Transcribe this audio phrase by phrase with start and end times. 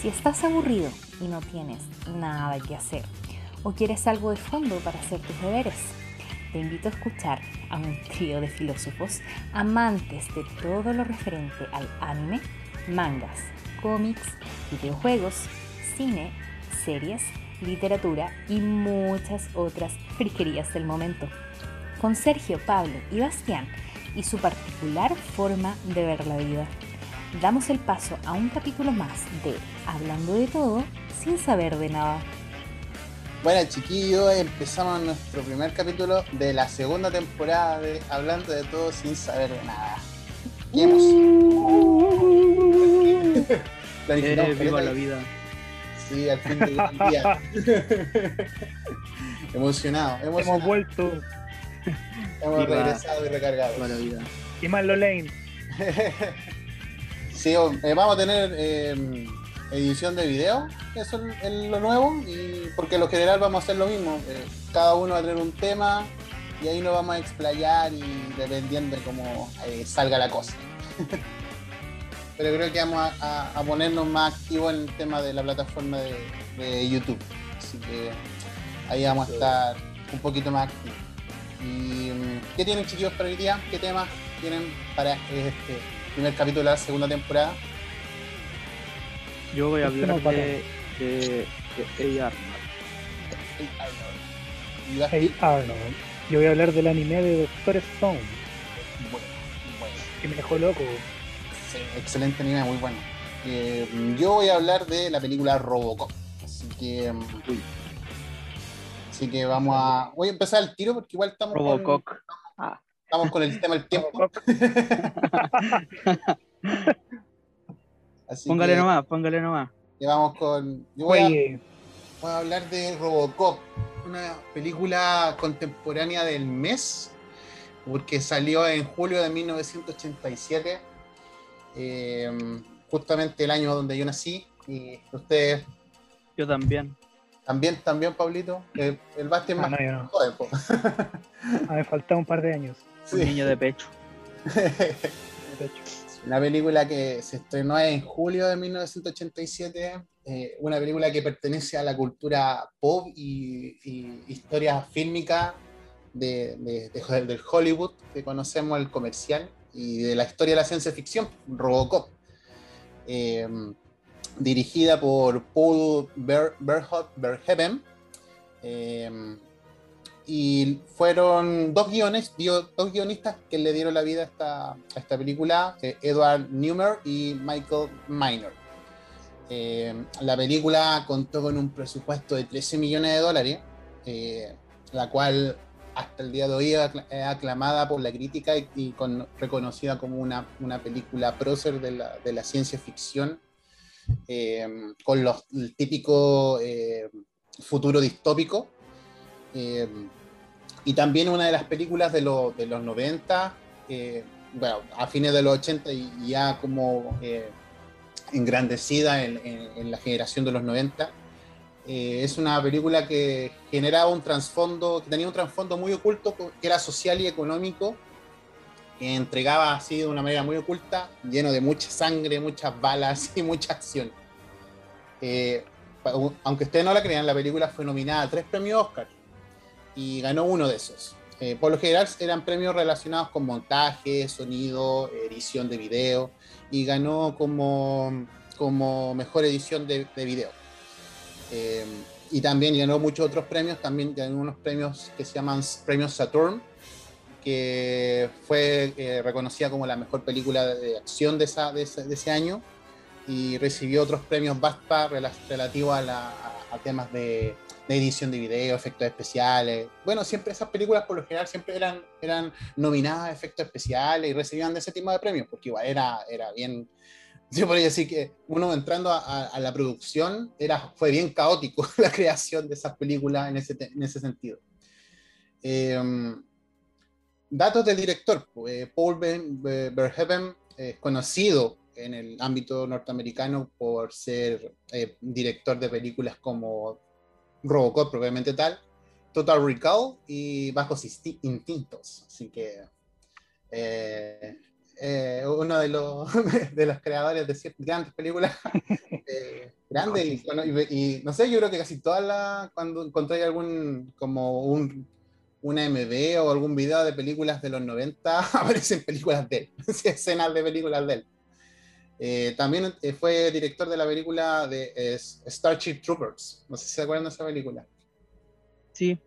[0.00, 0.88] Si estás aburrido
[1.20, 3.04] y no tienes nada que hacer
[3.62, 5.74] o quieres algo de fondo para hacer tus deberes,
[6.52, 9.20] te invito a escuchar a un trío de filósofos
[9.52, 12.40] amantes de todo lo referente al anime,
[12.88, 13.40] mangas,
[13.82, 14.22] cómics,
[14.70, 15.34] videojuegos,
[15.98, 16.32] cine,
[16.82, 17.22] series,
[17.60, 21.28] literatura y muchas otras friquerías del momento.
[22.00, 23.68] Con Sergio, Pablo y Bastián
[24.16, 26.66] y su particular forma de ver la vida.
[27.38, 29.54] Damos el paso a un capítulo más de
[29.86, 30.82] Hablando de todo
[31.22, 32.18] sin saber de nada.
[33.44, 39.14] Bueno, chiquillos, empezamos nuestro primer capítulo de la segunda temporada de Hablando de todo sin
[39.14, 39.98] saber de nada.
[40.74, 40.82] ¿Qué
[44.08, 45.20] eh, viva la vida.
[46.08, 47.38] Sí, al fin del día.
[49.54, 51.12] Emocionado, Hemos vuelto.
[52.42, 53.72] Hemos regresado y recargado.
[53.74, 54.20] Viva la vida.
[54.60, 55.30] Y Lane.
[57.40, 59.26] sí, eh, vamos a tener eh,
[59.70, 63.76] edición de video, eso es lo nuevo, y porque en lo general vamos a hacer
[63.76, 64.20] lo mismo.
[64.28, 66.04] Eh, cada uno va a tener un tema
[66.62, 68.02] y ahí nos vamos a explayar y
[68.36, 69.50] dependiendo de cómo
[69.86, 70.52] salga la cosa.
[72.36, 76.88] Pero creo que vamos a, ponernos más activos en el tema de la plataforma de,
[76.88, 77.18] YouTube.
[77.58, 78.10] Así que
[78.88, 79.76] ahí vamos a estar
[80.12, 80.98] un poquito más activos.
[81.62, 83.60] ¿Y mm, qué tienen chiquillos para hoy día?
[83.70, 84.08] ¿Qué temas
[84.40, 87.52] tienen para este primer capítulo de la segunda temporada?
[89.54, 90.62] Yo voy a hablar de,
[90.98, 91.46] de,
[91.98, 92.26] de A.
[94.98, 95.34] Arnold.
[95.42, 95.56] A.
[95.56, 95.94] Arnold.
[96.30, 98.20] Yo voy a hablar del anime de Doctor Stone.
[99.10, 99.26] Bueno,
[99.80, 99.94] bueno.
[100.22, 100.80] Que me dejó loco.
[101.72, 102.96] Sí, excelente anime, muy bueno.
[103.46, 106.12] Eh, yo voy a hablar de la película Robocop.
[106.44, 107.12] Así que.
[107.48, 107.60] Uy.
[109.10, 110.12] Así que vamos a.
[110.14, 111.54] Voy a empezar el tiro porque igual estamos.
[111.54, 112.04] Robocop.
[112.04, 112.18] Con,
[112.58, 112.80] ah.
[113.10, 114.08] Estamos con el tema del tiempo.
[118.46, 119.68] póngale nomás, póngale nomás.
[120.00, 120.86] vamos con.
[120.94, 121.60] Yo voy
[122.22, 123.58] a, hablar de Robocop,
[124.06, 127.10] una película contemporánea del mes,
[127.84, 130.78] porque salió en julio de 1987,
[131.74, 132.30] eh,
[132.92, 134.46] justamente el año donde yo nací.
[134.68, 135.64] Y ustedes.
[136.36, 136.96] Yo también.
[137.44, 138.62] También, también, Pablito.
[138.74, 139.70] El, el ah, más.
[139.72, 140.10] No, no.
[141.68, 142.76] Ah, me falta un par de años.
[143.12, 143.86] Un niño de pecho.
[144.54, 144.70] de
[145.58, 145.82] pecho.
[146.26, 151.82] Una película que se estrenó en julio de 1987, eh, una película que pertenece a
[151.82, 153.78] la cultura pop y,
[154.28, 155.54] historia fílmica
[156.12, 161.28] de, del Hollywood, que conocemos el comercial, y de la historia de la ciencia ficción,
[161.48, 162.08] Robocop.
[163.06, 163.48] Eh,
[164.38, 167.82] dirigida por Paul Verhoeven.
[168.62, 169.38] Eh,
[170.32, 172.32] y fueron dos guiones,
[172.76, 177.90] dos guionistas que le dieron la vida a esta, película, eh, Edward Newmer y Michael
[178.06, 178.52] Miner.
[179.48, 183.58] Eh, la película contó con un presupuesto de 13 millones de dólares,
[184.06, 184.54] eh,
[184.92, 185.58] la cual
[185.96, 190.46] hasta el día de hoy es aclamada por la crítica y, con, reconocida como una,
[190.80, 193.40] película prócer de la, ciencia ficción,
[195.04, 196.60] con los, el típico
[197.58, 198.68] futuro distópico
[200.84, 203.54] y también una de las películas de, de los 90,
[203.88, 204.24] eh,
[204.54, 207.50] bueno, a fines de los 80 y ya como eh,
[208.32, 211.10] engrandecida en, la generación de los 90.
[211.86, 216.66] Eh, es una película que generaba un trasfondo, que tenía un trasfondo muy oculto, que
[216.66, 217.94] era social y económico,
[218.98, 223.42] que entregaba así de una manera muy oculta, lleno de mucha sangre, muchas balas y
[223.42, 224.10] mucha acción.
[226.44, 229.19] aunque ustedes no la crean, la película fue nominada a tres premios Oscar
[229.94, 231.16] y ganó uno de esos.
[231.40, 236.30] Eh, por lo general eran premios relacionados con montaje, sonido, edición de video
[236.70, 238.26] y ganó como,
[238.58, 240.50] como mejor edición de, de video.
[241.50, 241.84] Eh,
[242.30, 246.62] y también ganó muchos otros premios, también ganó unos premios que se llaman premios Saturn,
[247.42, 252.62] que fue eh, reconocida como la mejor película de acción de, esa, de, ese, año
[253.26, 255.08] y recibió otros premios BAFTA
[255.48, 256.32] relativos a,
[256.70, 257.56] a temas de
[257.90, 259.88] de edición de video, efectos especiales.
[260.04, 264.32] Bueno, siempre esas películas por lo general siempre eran, eran nominadas a efectos especiales y
[264.32, 266.88] recibían de ese tipo de premios, porque igual era, era bien,
[267.50, 272.68] yo podría decir que uno entrando a, la producción era, fue bien caótico la creación
[272.68, 274.60] de esas películas en ese, en ese sentido.
[275.60, 276.40] Em,
[277.50, 285.16] datos del director, pues, Paul Verhoeven es conocido en el ámbito norteamericano por ser eh,
[285.20, 287.09] director de películas como
[287.62, 288.78] Robocop propiamente tal,
[289.32, 291.04] Total Recall y Bajos
[291.42, 292.24] Instintos.
[292.26, 292.82] Así que
[293.70, 294.56] eh,
[295.00, 296.28] eh, uno de los,
[296.74, 298.56] de los creadores de ciertas grandes películas
[299.88, 300.86] Grande, y, bueno, y-
[301.18, 305.06] y no sé, yo creo que casi todas las, cuando encontráis algún, como un,
[305.62, 309.70] una MV o algún video de películas de los 90, aparecen películas de él,
[310.04, 311.26] escenas de películas de él.
[312.22, 316.94] Eh, también eh, fue director de la película de eh, Starship Troopers, no sé si
[316.96, 317.86] se acuerdan de esa película.
[318.92, 319.18] Sí.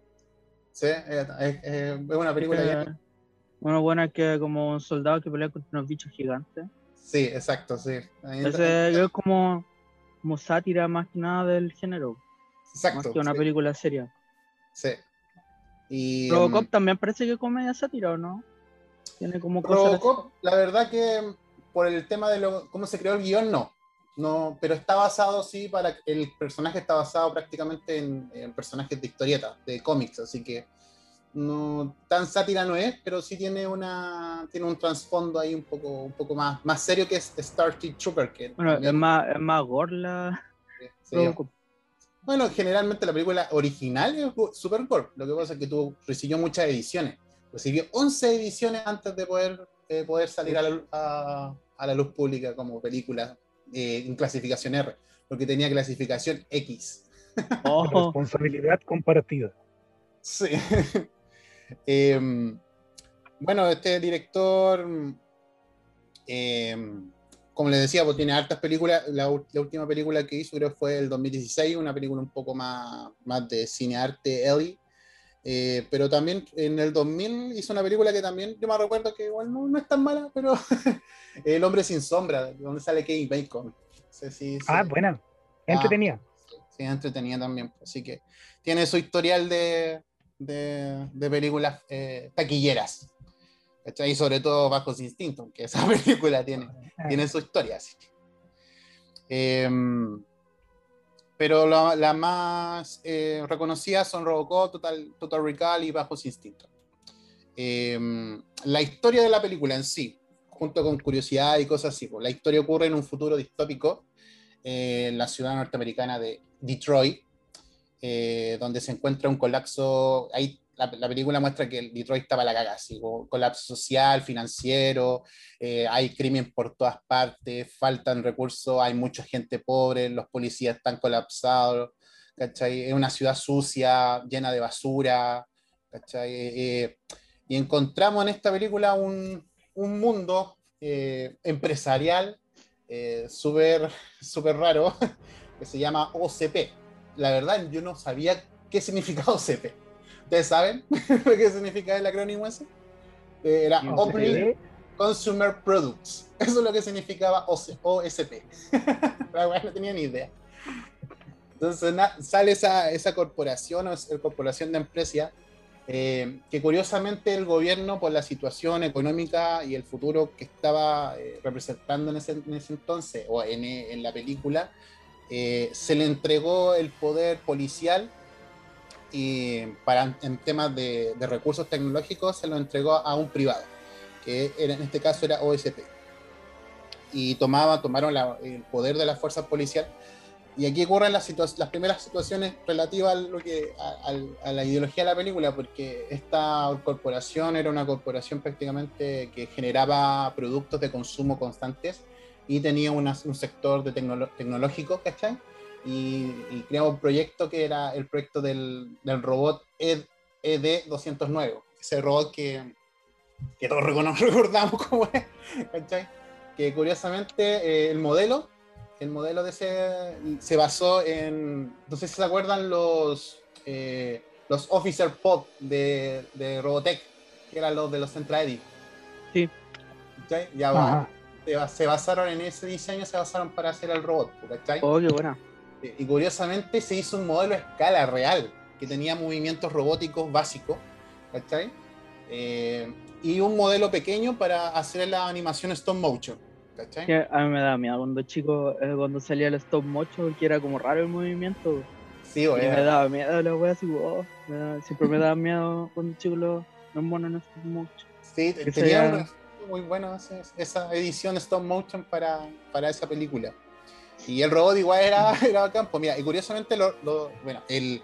[0.72, 3.00] Sí, eh, es, es una película eh, bien-
[3.62, 6.66] Una buena que como un soldado que pelea contra unos bichos gigantes.
[6.96, 7.94] Sí, exacto, sí.
[8.32, 9.66] Ese es como,
[10.22, 12.16] como sátira más que nada del género.
[12.16, 13.14] Más exacto.
[13.14, 14.14] que una sí, película seria.
[14.74, 14.90] sí.
[15.90, 18.44] Y, Robocop em, también parece que comedia sátira, ¿o no?
[19.18, 19.86] Tiene como cosas.
[19.86, 21.36] Robocop, la verdad que
[21.74, 23.72] por el tema de lo, cómo se creó el guion, no.
[24.16, 29.08] No, pero está basado, sí, para el personaje está basado prácticamente en, en personajes de
[29.08, 30.68] historietas, de cómics, así que
[31.34, 36.04] no tan sátira no es, pero sí tiene una tiene un trasfondo ahí un poco
[36.04, 39.64] un poco más más serio que es Starship Trooper que Bueno, es más, es más
[39.64, 40.44] gore la
[41.04, 41.16] sí.
[41.16, 41.50] Robocop.
[42.22, 45.10] Bueno, generalmente la película original es super gore.
[45.16, 47.18] Lo que pasa es que tuvo, recibió muchas ediciones.
[47.52, 52.14] Recibió 11 ediciones antes de poder, eh, poder salir a la, a- a la luz
[52.14, 53.38] pública como película
[53.74, 54.96] eh, en clasificación R,
[55.28, 57.02] porque tenía clasificación X.
[57.64, 59.52] Oh, Responsabilidad compartida.
[60.22, 60.46] Sí.
[61.88, 62.60] Em,
[63.40, 64.88] bueno, este director,
[66.28, 67.12] em,
[67.52, 69.08] como les decía, pues tiene hartas películas.
[69.08, 73.48] La, última película que hizo creo fue el 2016, una película un poco más, más
[73.50, 74.78] de cinearte, Ellie.
[75.46, 79.26] Eh, pero también en el 2000 hizo una película que también yo me recuerdo que
[79.26, 80.54] igual no, no es tan mala, pero
[81.46, 83.66] El hombre sin sombra, donde sale Kevin Bacon.
[83.68, 83.74] No
[84.10, 85.20] sé si- si- Ah, buena.
[85.68, 86.20] Entretenida.
[86.78, 87.72] Sí, entretenida también.
[87.82, 88.22] Así que
[88.62, 90.02] tiene su historial de,
[90.40, 93.10] de, de películas eh, taquilleras.
[94.06, 97.76] Y sobre todo Bajos Instintos, que esa película tiene, Ah, tiene su historia.
[97.78, 98.08] así que.
[99.64, 100.24] Em,
[101.44, 106.70] pero la- las más eh, reconocidas son Robocop, Total, Total Recall y Bajos Instintos.
[107.58, 110.18] Em, la historia de la película en sí,
[110.50, 114.06] junto con curiosidad y cosas así, pues, la historia ocurre en un futuro distópico
[114.64, 117.26] eh, en la ciudad norteamericana de Detroit,
[118.02, 120.30] eh, donde se encuentra un colapso.
[120.34, 123.00] Ahí la, la película muestra que Detroit estaba la cagada, así,
[123.30, 125.24] colapso social, financiero,
[125.60, 130.98] eh, hay crimen por todas partes, faltan recursos, hay mucha gente pobre, los policías están
[130.98, 131.92] colapsados,
[132.36, 132.84] ¿cachai?
[132.84, 135.46] Es una ciudad sucia, llena de basura,
[135.92, 136.32] ¿cachai?
[136.34, 136.98] Eh,
[137.48, 142.40] y encontramos en esta película un, un mundo eh, empresarial
[142.88, 143.90] eh, súper
[144.22, 144.96] súper raro
[145.60, 146.72] que se llama OCP.
[147.18, 149.83] La verdad, yo no sabía qué significaba OCP.
[150.34, 150.84] ¿Ustedes saben
[151.26, 152.64] qué significa el acrónimo ese?
[153.44, 154.56] Eh, Era Opening.
[154.98, 156.28] Consumer Products.
[156.40, 158.42] Eso es lo que significaba OC OSP.
[159.32, 160.32] La no tenía ni idea.
[161.54, 165.32] Entonces sale esa, esa corporación o esa corporación de empresa
[165.88, 171.42] eh, que curiosamente el gobierno por la situación económica y el futuro que estaba eh,
[171.44, 174.72] representando en ese, en ese entonces o en, en la película,
[175.30, 178.10] eh, se le entregó el poder policial
[179.14, 183.64] y para en temas de, de recursos tecnológicos se lo entregó a un privado,
[184.26, 185.80] que era, en este caso era OSP.
[187.14, 189.88] Y tomaba, tomaron la- el poder de la fuerza policial.
[190.58, 194.64] Y aquí ocurren las, las primeras situaciones relativas a, lo que, a, al- a la
[194.64, 200.92] ideología de la película, porque esta corporación era una corporación prácticamente que generaba productos de
[200.92, 202.02] consumo constantes
[202.48, 205.38] y tenía una- un sector de tecnológico, ¿cachai?
[205.86, 210.06] Y, y creaba un proyecto que era el proyecto del, del robot E
[210.44, 212.74] ED, ED209, ese robot que,
[213.60, 213.84] que todos
[214.20, 215.26] recordamos cómo es,
[215.72, 216.08] ¿cachai?
[216.56, 218.50] Que curiosamente eh, el modelo,
[219.00, 224.68] el modelo de ese se basó en, no sé si se acuerdan los, eh, los
[224.70, 227.02] Officer Pod de, de Robotech,
[227.52, 228.60] que eran los de los Centra Eddy.
[229.34, 229.50] Sí.
[230.22, 230.50] ¿Cachai?
[230.56, 231.08] Ya
[231.68, 234.80] se basaron en ese diseño, se basaron para hacer el robot, ¿cachai?
[234.82, 235.38] oh, qué buena.
[235.98, 240.78] Y curiosamente se hizo un modelo a escala real, que tenía movimientos robóticos básicos,
[241.32, 241.72] ¿cachai?
[242.30, 246.38] Eh, y un modelo pequeño para hacer la animación stop motion,
[246.76, 247.06] ¿cachai?
[247.06, 250.46] Que a mí me da miedo cuando chico, eh, cuando salía el stop motion, porque
[250.46, 251.84] era como raro el movimiento.
[252.24, 256.18] Sí, me daba miedo la wea así, oh, me da- siempre me daba miedo cuando
[256.18, 258.08] chico los, los monos en stop motion.
[258.22, 259.28] sí, que tenía sea-
[259.70, 262.40] muy bueno ese- esa edición stop motion para,
[262.72, 263.54] para esa película.
[264.28, 265.90] Y el robot igual era, era bacán.
[265.90, 268.02] Pues mira, y curiosamente, lo, lo- bueno, el,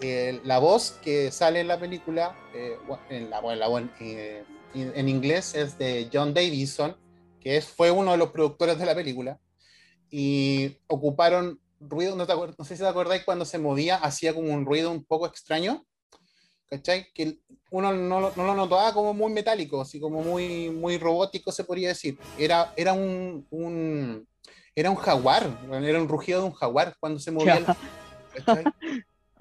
[0.00, 2.76] el- la voz que sale en la película, eh,
[3.08, 6.96] en, la, bueno, la eh, en- en inglés es de John Davidson,
[7.40, 9.40] que es, fue uno de los productores de la película.
[10.10, 14.52] Y ocuparon ruido, no, te no sé si te acordáis cuando se movía, hacía como
[14.52, 15.84] un ruido un poco extraño.
[16.68, 17.12] ¿Cachai?
[17.12, 17.38] Que
[17.70, 21.64] uno no, lo- no lo notaba como muy metálico, así como muy, muy robótico, se
[21.64, 22.18] podría decir.
[22.38, 24.26] Era, era un, un-
[24.74, 27.56] era un jaguar, era un rugido de un jaguar cuando se movía.
[27.56, 27.66] el-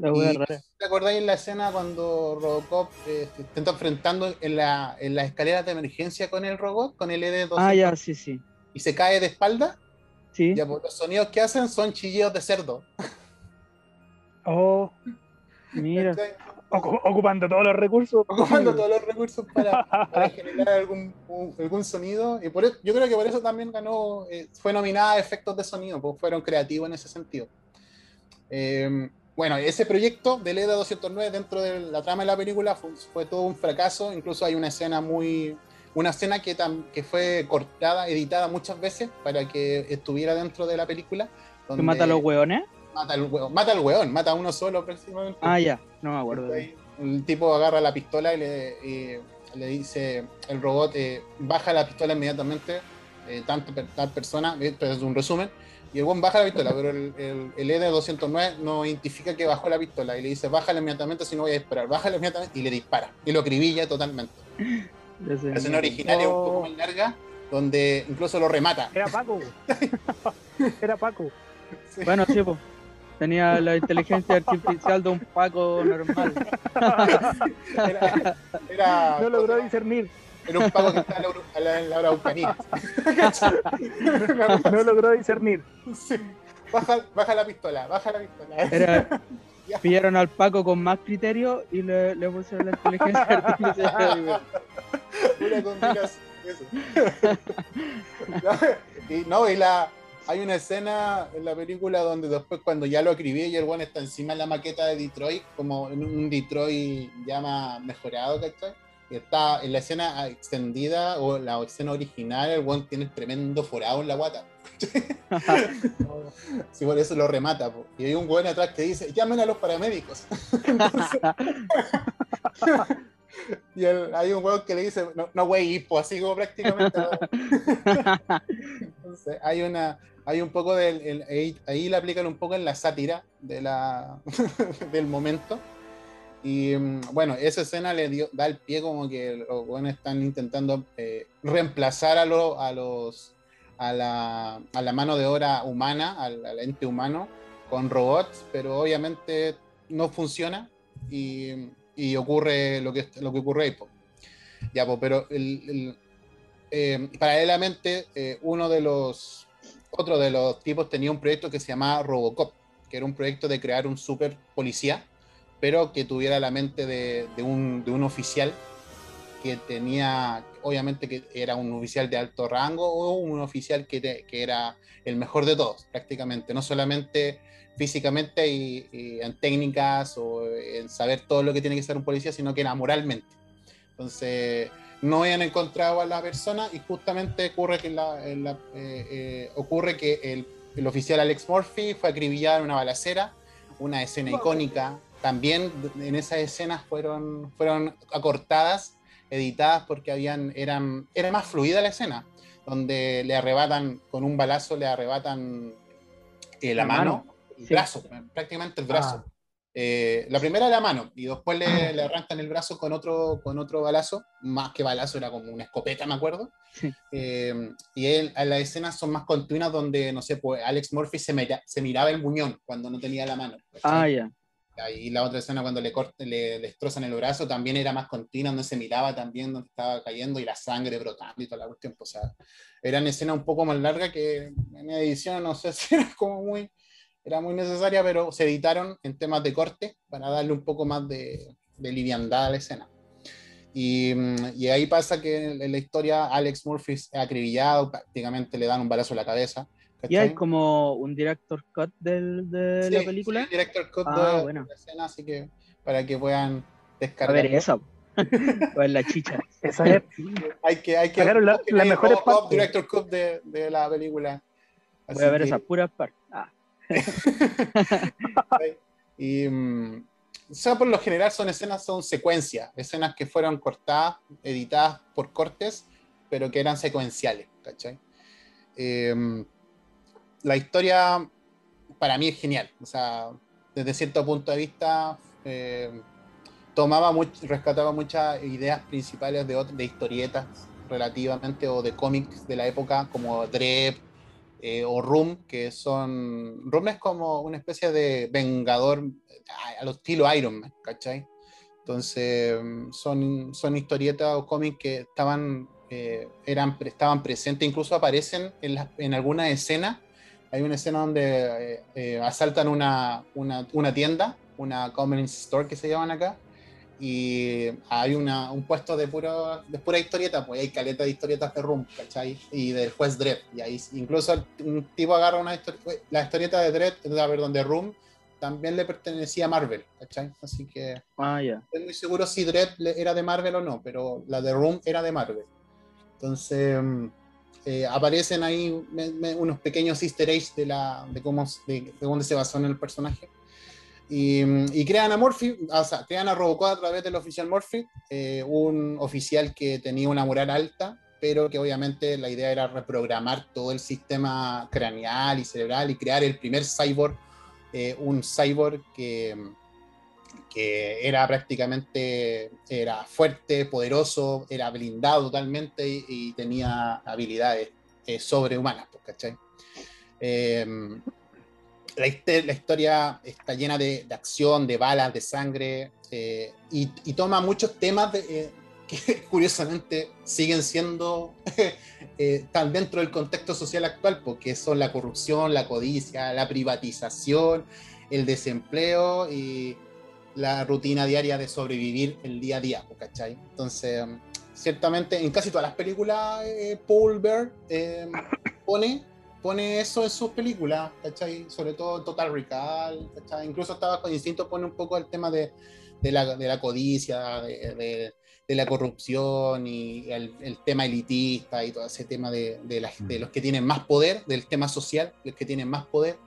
[0.03, 0.37] Y-.
[0.77, 5.25] ¿Te acordáis en la escena cuando Robocop eh, se está enfrentando en la, en las
[5.27, 8.41] escaleras de emergencia con el robot, con el ED-200, Ah, ya, sí, sí.
[8.73, 9.77] y se cae de espalda?
[10.31, 10.55] Sí.
[10.55, 12.83] Ya, pues, los sonidos que hacen son chillidos de cerdo.
[14.43, 14.91] Oh,
[15.73, 16.15] Mira.
[16.71, 18.25] Ocupando todos los recursos.
[18.27, 22.39] Ocupando todos los recursos para, para generar algún, un- algún sonido.
[22.41, 25.55] Y por eso, yo creo que por eso también ganó, eh, fue nominada a efectos
[25.57, 27.47] de sonido, pues fueron creativos en ese sentido.
[28.49, 32.91] Eh, bueno, ese proyecto del EDA 209 dentro de la trama de la película fue,
[33.13, 34.13] fue todo un fracaso.
[34.13, 35.57] Incluso hay una escena muy.
[35.93, 40.77] Una escena que, tam- que fue cortada, editada muchas veces para que estuviera dentro de
[40.77, 41.25] la película.
[41.25, 41.31] ¿Que
[41.69, 42.63] donde mata a los hueones?
[42.93, 45.39] Mata al hueón, mata al hueón, mata a uno solo prácticamente.
[45.41, 45.79] Ah, ya.
[46.01, 46.53] No me acuerdo.
[46.53, 51.87] El tipo agarra la pistola y le, y le dice, el robot eh, baja la
[51.87, 52.81] pistola inmediatamente,
[53.27, 55.49] eh, tanto per- tal persona, esto es un resumen,
[55.93, 59.67] y el buen baja la pistola, pero el, el, el ED-209 no identifica que bajó
[59.69, 62.61] la pistola y le dice, bájala inmediatamente si no voy a disparar, bájala inmediatamente y
[62.61, 64.33] le dispara, y lo acribilla totalmente.
[65.25, 66.61] La escena original es un poco Oh.
[66.61, 67.15] más larga,
[67.51, 68.89] donde incluso lo remata.
[68.93, 69.39] Era Paco.
[70.81, 71.29] Era Paco.
[71.93, 72.01] Sí.
[72.03, 72.57] Bueno, sí, pues.
[73.21, 76.33] Tenía la inteligencia artificial de un Paco normal.
[77.77, 78.35] Era,
[78.67, 80.09] era- No logró discernir.
[80.47, 81.17] era un pago que está
[81.57, 82.55] en la, en la Araucanía.
[84.71, 85.61] No logró discernir.
[85.93, 86.15] Sí.
[86.71, 88.55] Baja, baja la pistola, baja la pistola.
[88.71, 89.21] Era,
[89.83, 94.41] pillaron al Paco con más criterio y le, le pusieron la inteligencia artificial.
[95.39, 96.09] Una combinación.
[96.43, 96.65] eso.
[99.09, 99.89] y no, y la.
[100.31, 103.83] Hay una escena en la película donde después cuando ya lo acribí y el one
[103.83, 108.73] está encima de la maqueta de Detroit, como en un Detroit ya más mejorado, ¿cachai?
[109.09, 113.99] Y está en la escena extendida o la escena original, el one tiene tremendo forado
[114.01, 114.45] en la guata.
[116.71, 117.69] Sí, por eso lo remata.
[117.69, 117.85] po.
[117.97, 120.23] Y hay un weón atrás que dice, llamen a los paramédicos.
[120.63, 121.19] Entonces-
[123.75, 126.99] y el- hay un weón que le dice, no, no wey, hipo, así como prácticamente.
[128.79, 132.65] Entonces, hay una, hay un poco del, el- ahí, ahí le aplican un poco en
[132.65, 134.19] la sátira de la,
[134.91, 135.59] del momento.
[136.43, 140.85] Y mm, bueno, esa escena le dio, da el pie como que los están intentando
[140.97, 143.35] eh, reemplazar a, lo- a los
[143.77, 147.27] a la, a la mano de obra humana, al, al ente humano,
[147.67, 149.55] con robots, pero obviamente
[149.89, 150.69] no funciona
[151.09, 153.71] y, y ocurre lo que, lo que ocurre ahí.
[153.71, 153.87] po.
[154.73, 155.97] Ya, po, pero el- el-
[156.69, 159.47] eh, paralelamente, eh, uno de los,
[159.91, 162.53] otro de los tipos tenía un proyecto que se llamaba Robocop,
[162.89, 165.05] que era un proyecto de crear un super policía,
[165.59, 168.53] pero que tuviera la mente de, un, de un oficial
[169.43, 174.43] que tenía, obviamente que era un oficial de alto rango o un oficial que, que
[174.43, 177.39] era el mejor de todos, prácticamente, no solamente
[177.77, 182.03] físicamente y, y en técnicas o en saber todo lo que tiene que ser un
[182.03, 183.27] policía, sino que era moralmente.
[183.91, 184.69] Entonces,
[185.01, 189.51] no habían encontrado a la persona y justamente ocurre que, la- en la- eh, eh,
[189.55, 193.33] ocurre que el, el oficial Alex Murphy fue acribillado en una balacera,
[193.79, 194.97] una escena icónica.
[195.21, 198.97] También en esas escenas fueron, fueron acortadas
[199.29, 202.25] editadas porque habían, eran, era más fluida la escena,
[202.65, 205.73] donde le arrebatan, con un balazo le arrebatan
[206.61, 207.73] eh, la, La mano, mano, el sí.
[207.73, 208.03] brazo,
[208.33, 209.23] prácticamente el brazo.
[209.25, 209.30] Ah.
[209.73, 213.57] Eh, la primera la mano y después le, le arrancan el brazo con otro, con
[213.57, 216.49] otro balazo, más que balazo, era como una escopeta, me acuerdo.
[216.73, 216.91] Sí.
[217.11, 221.19] Eh, y él, a las escenas son más continuas donde, no sé, pues Alex Murphy
[221.19, 223.57] se, mira- se miraba el muñón cuando no tenía la mano.
[223.83, 224.29] Ah, ya.
[224.95, 228.07] Y la otra escena cuando le, corte, le, le destrozan el brazo también era más
[228.07, 231.67] continua, donde se miraba también donde estaba cayendo y la sangre brotando y toda la
[231.67, 231.93] cuestión.
[231.95, 232.33] pues, O sea,
[232.81, 236.71] eran escenas un poco más largas que en edición no sé si era como muy,
[237.23, 241.07] era muy necesaria, pero se editaron en temas de corte para darle un poco más
[241.07, 242.87] de, de liviandad a la escena.
[243.73, 248.65] Y, mm, y ahí pasa que en la historia Alex Murphy es acribillado, prácticamente le
[248.65, 249.67] dan un balazo en la cabeza.
[250.09, 250.35] Y hay ¿cachai?
[250.35, 253.43] como un director cut del, de la Sí, película.
[253.43, 254.63] sí, director cut Ah, de, bueno.
[254.63, 255.47] de la escena, así que
[255.83, 256.63] para que puedan A
[256.99, 257.35] descargar.
[257.43, 257.77] ver, esa.
[258.73, 259.39] pues la chicha.
[259.61, 260.03] Esa es.
[260.63, 261.61] Hay que, hay que Sacaron la-
[261.95, 262.49] Robocop, partes.
[262.49, 264.41] director cut de, de la película.
[265.07, 266.17] Voy Así a ver que- esas puras partes.
[269.17, 270.07] Y mm,
[270.49, 275.31] o sea, por lo general son escenas, son secuencias, escenas que fueron cortadas, editadas por
[275.31, 275.85] cortes,
[276.29, 277.99] pero que eran secuenciales, ¿cachai?
[278.75, 279.45] Eh,
[280.43, 281.29] la historia
[281.99, 282.69] para mí es genial.
[282.81, 283.29] O sea,
[283.75, 286.01] desde cierto punto de vista, eh,
[286.73, 290.45] tomaba much- rescataba muchas ideas principales de, de historietas
[290.89, 293.97] relativamente o de cómics de la época, como Drep
[294.61, 296.61] eh, o Room, que son.
[296.71, 299.03] Room es como una especie de vengador
[299.79, 301.25] a- lo estilo Iron Man, ¿cachai?
[301.79, 302.55] Entonces,
[302.91, 308.87] son, son historietas o cómics que estaban, eh, eran, estaban presentes, incluso aparecen en, las-
[308.97, 309.97] en algunas escenas.
[310.51, 315.75] Hay una escena donde eh, eh, asaltan una, una, una tienda, una convenience store que
[315.75, 316.37] se llaman acá,
[317.03, 321.51] y hay una, un puesto de, puro, de pura historieta, pues hay caleta de historietas
[321.55, 322.39] de Room, ¿cachai?
[322.51, 323.39] Y del juez Dredd.
[323.55, 327.91] Y ahí incluso un tipo agarra una historieta, la historieta de Dredd, perdón, de Room,
[328.39, 330.31] también le pertenecía a Marvel, ¿cachai?
[330.43, 331.63] Así que Ah, ya.
[331.65, 335.01] estoy muy seguro si Dredd era de Marvel o no, pero la de Room era
[335.01, 335.45] de Marvel.
[336.13, 336.79] Entonces,
[337.65, 341.93] eh, aparecen ahí me- me- unos pequeños easter eggs de, la, de, cómo, de, de
[341.99, 343.27] dónde se basó en el personaje.
[344.13, 344.41] Y,
[344.77, 348.43] y crean a Morphy, o sea, crean a Robocop a través del oficial Morphy, eh,
[348.45, 353.71] un oficial que tenía una moral alta, pero que obviamente la idea era reprogramar todo
[353.71, 357.15] el sistema craneal y cerebral y crear el primer cyborg,
[357.71, 359.37] eh, un cyborg que,
[360.53, 367.69] que era prácticamente era fuerte, poderoso, era blindado totalmente y, y tenía habilidades
[368.05, 369.37] eh, sobrehumanas, pues, ¿cachai?
[370.19, 370.65] Eh,
[371.95, 377.13] la, la historia está llena de, de acción, de balas, de sangre, eh, y, y
[377.13, 378.49] toma muchos temas de, eh,
[378.87, 381.75] que curiosamente siguen siendo, eh,
[382.17, 387.65] están dentro del contexto social actual, porque son la corrupción, la codicia, la privatización,
[388.09, 389.77] el desempleo y
[390.35, 393.37] la rutina diaria de sobrevivir el día a día, ¿cachai?
[393.51, 394.05] Entonces,
[394.53, 398.09] ciertamente en casi todas las películas, eh, Paul Bear eh,
[398.65, 399.03] pone,
[399.41, 401.45] pone eso en sus películas, ¿cachai?
[401.49, 403.47] Sobre todo en Total Recall, ¿cachai?
[403.47, 405.51] Incluso estaba con Instinto, pone un poco el tema de,
[406.01, 408.13] de, la, de la codicia, de,
[408.47, 413.17] la corrupción y el, el tema elitista y todo ese tema de, de, la- de
[413.17, 416.17] los que tienen más poder, del tema social, los que tienen más poder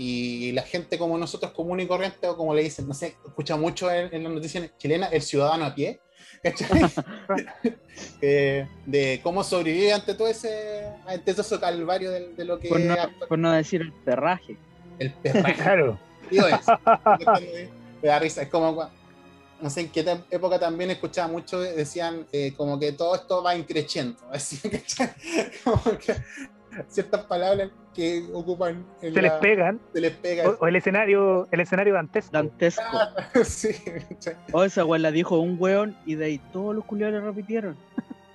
[0.00, 3.56] y la gente como nosotros, común y corriente, o como le dicen, no sé, escucha
[3.56, 6.00] mucho en, en las noticias chilenas, el ciudadano a pie,
[6.42, 6.68] ¿cachai?
[8.22, 12.68] Eh, de cómo sobrevive ante todo ese, ante todo ese calvario de, de lo que
[12.68, 12.94] Por no,
[13.28, 14.56] por no decir el perraje.
[15.00, 15.98] el perraje, Claro.
[16.30, 16.64] tío, es.
[18.00, 18.88] Me da risa, es como,
[19.60, 23.56] no sé en qué época también escuchaba mucho, decían eh, como que todo esto va
[23.56, 25.10] increciendo, así, ¿cachai?
[25.64, 26.14] Como que
[26.88, 29.80] ciertas palabras que ocupan en Se les pegan.
[29.92, 30.48] se les pega.
[30.48, 32.30] O, o el escenario, el escenario dantesco.
[32.32, 32.82] Dantesco.
[33.44, 33.74] sí,
[34.10, 34.36] ¿cachai?
[34.52, 37.76] Oh, esa weá la dijo un weón y de ahí todos los culiados le repitieron.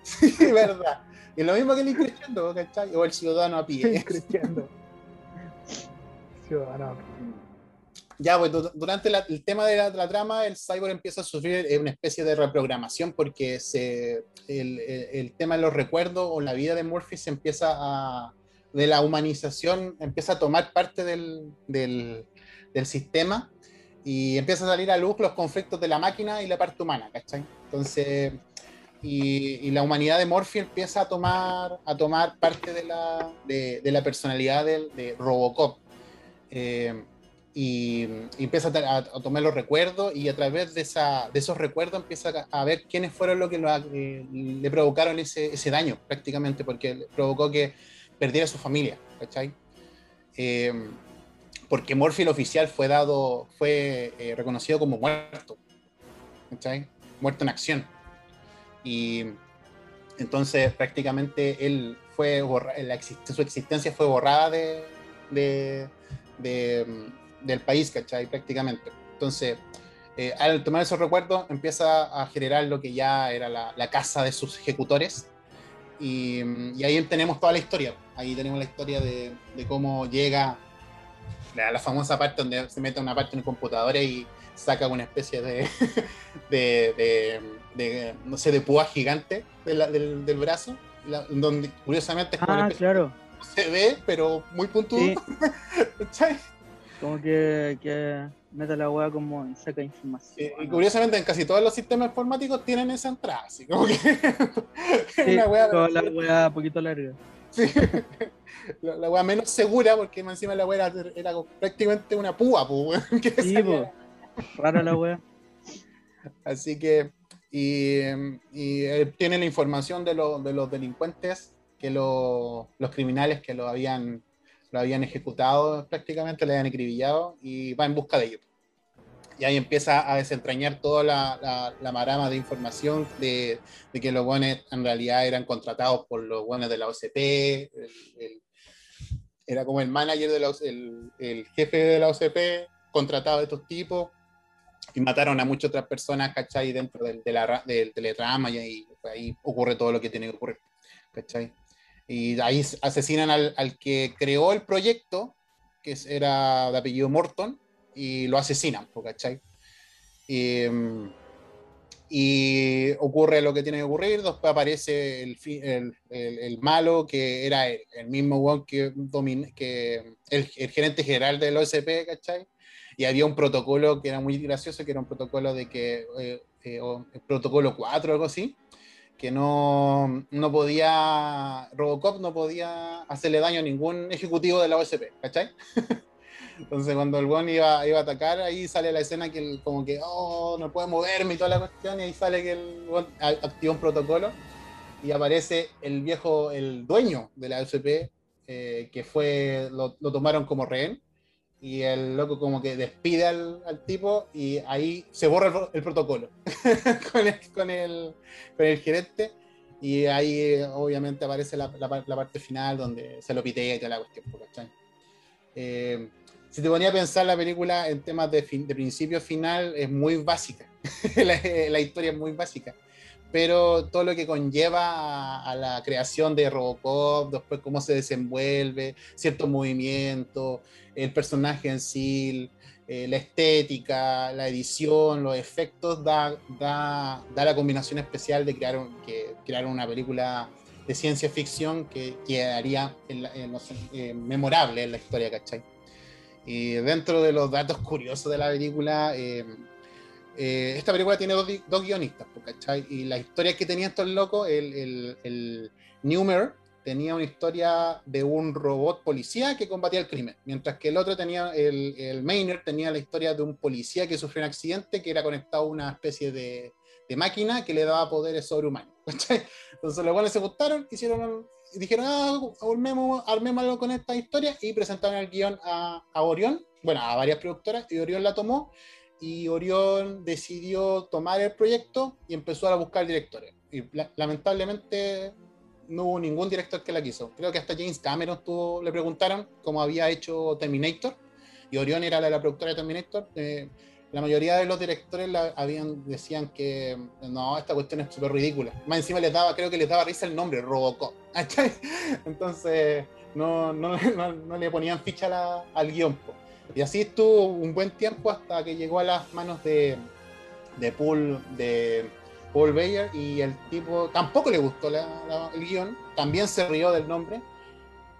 [0.03, 1.01] Sí, verdad.
[1.35, 2.95] Y lo mismo que el increciendo, ¿cachai?
[2.95, 4.03] O el ciudadano a pie.
[4.05, 4.67] Creciendo.
[6.47, 6.97] Ciudadano.
[8.19, 11.21] Ya, pues du- durante la- el tema de la, de la trama, el cyborg empieza
[11.21, 15.73] a sufrir eh, una especie de reprogramación porque se, el, el- el tema de los
[15.73, 18.33] recuerdos o la vida de Murphy se empieza a.
[18.73, 22.25] de la humanización, empieza a tomar parte del, del,
[22.73, 23.51] del sistema
[24.03, 27.09] y empieza a salir a luz los conflictos de la máquina y la parte humana,
[27.13, 27.43] ¿cachai?
[27.65, 28.33] Entonces.
[29.05, 33.81] Y, y la humanidad de Morphy empieza a tomar, a tomar parte de la, de,
[33.81, 35.77] de la personalidad del- de Robocop.
[36.49, 37.03] Eh,
[37.53, 38.03] y,
[38.37, 42.65] empieza a, tomar los recuerdos y a través de, esa, de esos recuerdos empieza a,
[42.65, 47.73] ver quiénes fueron los que eh, le provocaron ese, ese daño prácticamente, porque provocó que
[48.17, 48.97] perdiera su familia.
[50.35, 50.73] Eh,
[51.69, 55.57] porque Morphy el oficial fue dado, fue eh, reconocido como muerto.
[57.21, 57.87] Muerto en acción.
[58.83, 59.25] Y
[60.19, 64.85] entonces prácticamente él fue borra- la su existencia fue borrada de,
[67.43, 68.25] del país, ¿cachai?
[68.27, 68.91] Prácticamente.
[69.13, 69.57] Entonces,
[70.17, 74.23] eh, al tomar esos recuerdos, empieza a generar lo que ya era la, la casa
[74.23, 75.27] de sus ejecutores.
[75.99, 76.41] Y,
[76.75, 77.93] y ahí tenemos toda la historia.
[78.15, 80.57] Ahí tenemos la historia de, de cómo llega
[81.55, 84.25] la, la famosa parte donde se mete una parte en el computador y
[84.55, 85.67] saca una especie de,
[86.49, 87.41] de,
[87.75, 90.75] de- no sé, de púa gigante la- del, del brazo,
[91.29, 93.11] donde curiosamente es como Ah, claro.
[93.55, 94.99] se ve, pero muy puntudo.
[94.99, 95.15] Sí,
[95.99, 96.37] ¿cachai?
[97.03, 100.51] Como que, que mete la weá como saca información.
[100.59, 103.93] Y, y curiosamente en casi todos los sistemas informáticos tienen esa entrada, así como que
[105.15, 107.11] Sí, una wea, toda la weá un poquito larga.
[107.49, 107.63] sí.
[108.81, 113.03] la, la menos segura, porque encima la wea era, era prácticamente una púa, pues,
[113.43, 113.91] Sí, po.
[114.55, 115.19] Rara la weá.
[116.45, 117.11] Así que,
[117.51, 117.99] y,
[118.53, 123.53] y, eh, tiene la información de, lo- de los delincuentes, que lo- los criminales que
[123.53, 124.23] lo habían
[124.73, 128.41] lo habían ejecutado prácticamente, le habían acribillado y va en busca de ellos.
[129.37, 133.59] Y ahí empieza a desentrañar toda la, la, la marama de información de,
[133.93, 137.69] de, que los buenos en realidad eran contratados por los buenos de la OCP, el,
[138.17, 138.41] el,
[139.45, 143.67] era como el manager, de la, el, el, jefe de la OCP, contratado de estos
[143.67, 144.09] tipos,
[144.95, 146.71] y mataron a muchas otras personas, ¿cachai?
[146.71, 150.35] Dentro del, de la, del teletrama, y ahí, ahí, ocurre todo lo que tiene que
[150.35, 150.57] ocurrir,
[151.11, 151.53] ¿cachai?
[152.07, 155.35] Y ahí asesinan al, al que creó el proyecto,
[155.81, 157.59] que era de apellido Morton,
[157.95, 159.39] y lo asesinan, ¿cachai?
[160.27, 160.63] Y,
[162.09, 167.45] y, ocurre lo que tiene que ocurrir, después aparece el, el, el, el malo, que
[167.45, 172.47] era el, mismo one que, domina, que el, gerente general del OSP, ¿cachai?
[172.95, 176.43] Y había un protocolo que era muy gracioso, que era un protocolo de que, eh,
[176.63, 176.79] eh,
[177.13, 178.55] el protocolo 4 o algo así,
[179.17, 185.03] que no, no podía, Robocop no podía hacerle daño a ningún ejecutivo de la OSP,
[185.21, 185.49] ¿cachai?
[186.59, 189.99] Entonces cuando el buen iba, iba a atacar, ahí sale la escena que como que,
[190.03, 193.73] oh, no puede moverme y toda la cuestión, y ahí sale que el buen activa
[193.73, 194.31] un protocolo
[195.03, 198.09] y aparece el viejo, el dueño de la OSP,
[198.47, 201.01] eh, que fue, lo, tomaron como rehén,
[201.63, 205.81] y el loco como que despide al, al tipo y ahí se borra el, el
[205.81, 206.29] protocolo
[207.13, 208.13] con, el, con, el,
[208.57, 209.31] con el gerente.
[209.81, 213.97] Y ahí obviamente aparece la, la, la, parte final donde se lo pitea y toda
[213.97, 214.69] la cuestión.
[215.55, 216.09] Eh,
[216.49, 219.89] si te ponía a pensar la película en temas de, fin, de principio final, es
[219.89, 220.69] muy básica.
[221.15, 222.75] la, la, historia es muy básica.
[223.31, 228.95] Pero todo lo que conlleva a, a, la creación de Robocop, después cómo se desenvuelve,
[229.15, 230.59] ciertos movimientos,
[230.95, 232.49] el personaje en sí,
[232.87, 238.77] eh, la estética, la edición, los efectos, da, da, da la combinación especial de crear,
[238.77, 240.49] un, que, crear una película
[240.85, 243.25] de ciencia ficción que quedaría en
[243.93, 245.63] eh, memorable en la historia, ¿cachai?
[246.45, 249.45] Y dentro de los datos curiosos de la película, eh,
[250.35, 252.85] esta película tiene dos, dos, guionistas, ¿cachai?
[252.89, 256.53] Y la historia que tenían estos locos, el, el, el Newmer
[256.83, 261.15] tenía una historia de un robot policía que combatía el crimen, mientras que el otro
[261.15, 265.09] tenía, el, el Maynard tenía la historia de un policía que sufrió un accidente que
[265.11, 266.73] era conectado a una especie de,
[267.07, 268.93] de máquina que le daba poderes sobrehumanos.
[269.05, 275.17] Entonces los cuales se gustaron, hicieron dijeron, ah, armemos, armémoslo con esta historia y presentaron
[275.17, 278.71] el guion a, a, Orión, bueno, a varias productoras, y Orión la tomó,
[279.19, 283.53] y Orión decidió tomar el proyecto y empezó a buscar directores.
[283.71, 285.33] Y la, lamentablemente
[285.87, 287.31] no hubo ningún director que la quiso.
[287.35, 291.15] Creo que hasta James Cameron tuvo, le preguntaron cómo había hecho Terminator,
[291.71, 293.29] y Orión era la, productora de Terminator.
[293.35, 293.67] Eh,
[294.11, 295.27] la mayoría de los directores
[296.05, 298.71] decían que no, esta cuestión es súper ridícula.
[298.85, 301.15] Más encima les daba, creo que les daba risa el nombre, Robocop.
[302.25, 306.15] Entonces no, no, no, le ponían ficha al guion.
[306.75, 309.97] Y así estuvo un buen tiempo hasta que llegó a las manos de,
[310.77, 312.07] de Paul, de
[312.53, 316.91] Paul Bayer y el tipo tampoco le gustó la, la, el guion, también se rió
[316.91, 317.41] del nombre,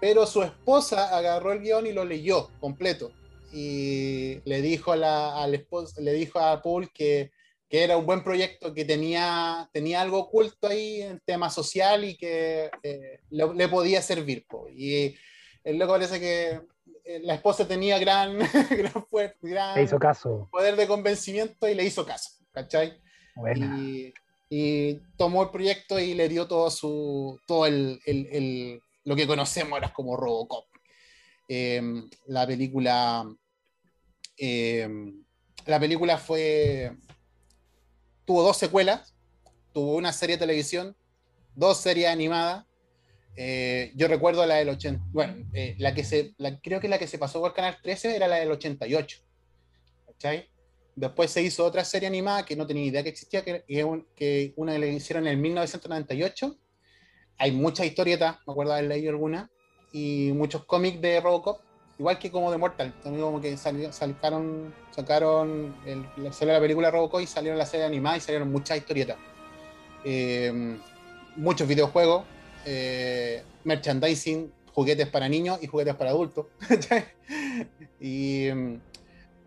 [0.00, 3.12] pero su esposa agarró el guion y lo leyó completo
[3.54, 7.30] y le dijo a la, esposo, le dijo a Paul que,
[7.68, 12.16] que, era un buen proyecto, que tenía, tenía algo oculto ahí en tema social y
[12.16, 14.44] que eh, le, le, podía servir.
[14.48, 14.68] Po.
[14.68, 15.16] Y
[15.62, 16.60] el loco parece que
[17.04, 18.38] eh, la esposa tenía gran,
[18.70, 19.06] gran,
[19.40, 20.48] gran le hizo caso.
[20.50, 23.00] poder de convencimiento y le hizo caso, ¿cachai?
[23.56, 24.12] Y,
[24.54, 29.92] y, tomó el proyecto y le dio todo su todo el, lo que conocemos ahora
[29.92, 30.66] como Robocop.
[31.48, 31.82] Eh,
[32.26, 33.26] la película
[34.36, 34.88] eh,
[35.66, 36.96] la película fue.
[38.24, 39.14] Tuvo dos secuelas.
[39.72, 40.96] Tuvo una serie de televisión,
[41.54, 42.64] dos series animadas.
[43.36, 45.04] Eh, yo recuerdo la del 80.
[45.10, 48.28] Bueno, eh, la que se, creo que la que se pasó por Canal 13 era
[48.28, 49.18] la del 88.
[50.06, 50.48] ¿Cachai?
[50.96, 54.92] Después se hizo otra serie animada que no tenía idea que existía, que, una le
[54.92, 56.56] hicieron en el 1998.
[57.38, 59.50] Hay muchas historietas, me acuerdo haber leído alguna,
[59.92, 61.60] y muchos cómics de Robocop
[61.98, 66.90] igual que como de Mortal, también como que salió, sacaron, sacaron el, salió la película
[66.90, 69.16] Robocop y salieron la serie animada y salieron muchas historietas.
[70.04, 70.76] Eh,
[71.36, 72.24] muchos videojuegos,
[72.64, 76.46] eh, merchandising, juguetes para niños y juguetes para adultos.
[78.00, 78.80] y um,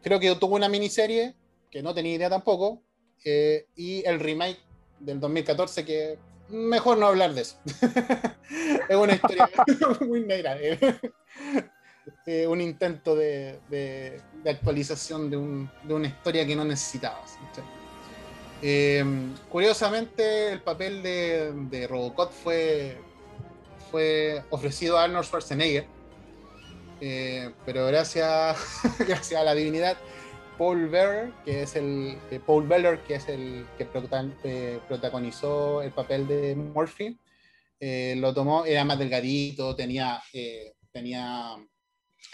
[0.01, 1.35] creo que tuvo una miniserie
[1.71, 2.81] que no tenía idea tampoco,
[3.23, 4.59] eh, y el remake
[4.99, 6.17] del 2014 que
[6.49, 7.57] mejor no hablar de eso.
[8.89, 9.49] es una historia
[10.07, 10.57] muy negra.
[12.25, 17.37] eh, un intento de, de, de actualización de, un, de, una historia que no necesitabas.
[18.61, 19.03] Eh,
[19.49, 22.97] curiosamente, el papel de, Robocop fue,
[23.91, 25.85] fue ofrecido a Arnold Schwarzenegger,
[27.01, 28.57] eh, pero gracias,
[29.07, 29.97] gracias a la divinidad,
[30.57, 33.87] Paul Beller, que es el eh, Paul Beller, que es el que
[34.43, 37.17] eh, protagonizó el papel de Murphy,
[37.79, 40.19] lo tomó, era más delgadito, tenía,
[40.91, 41.55] tenía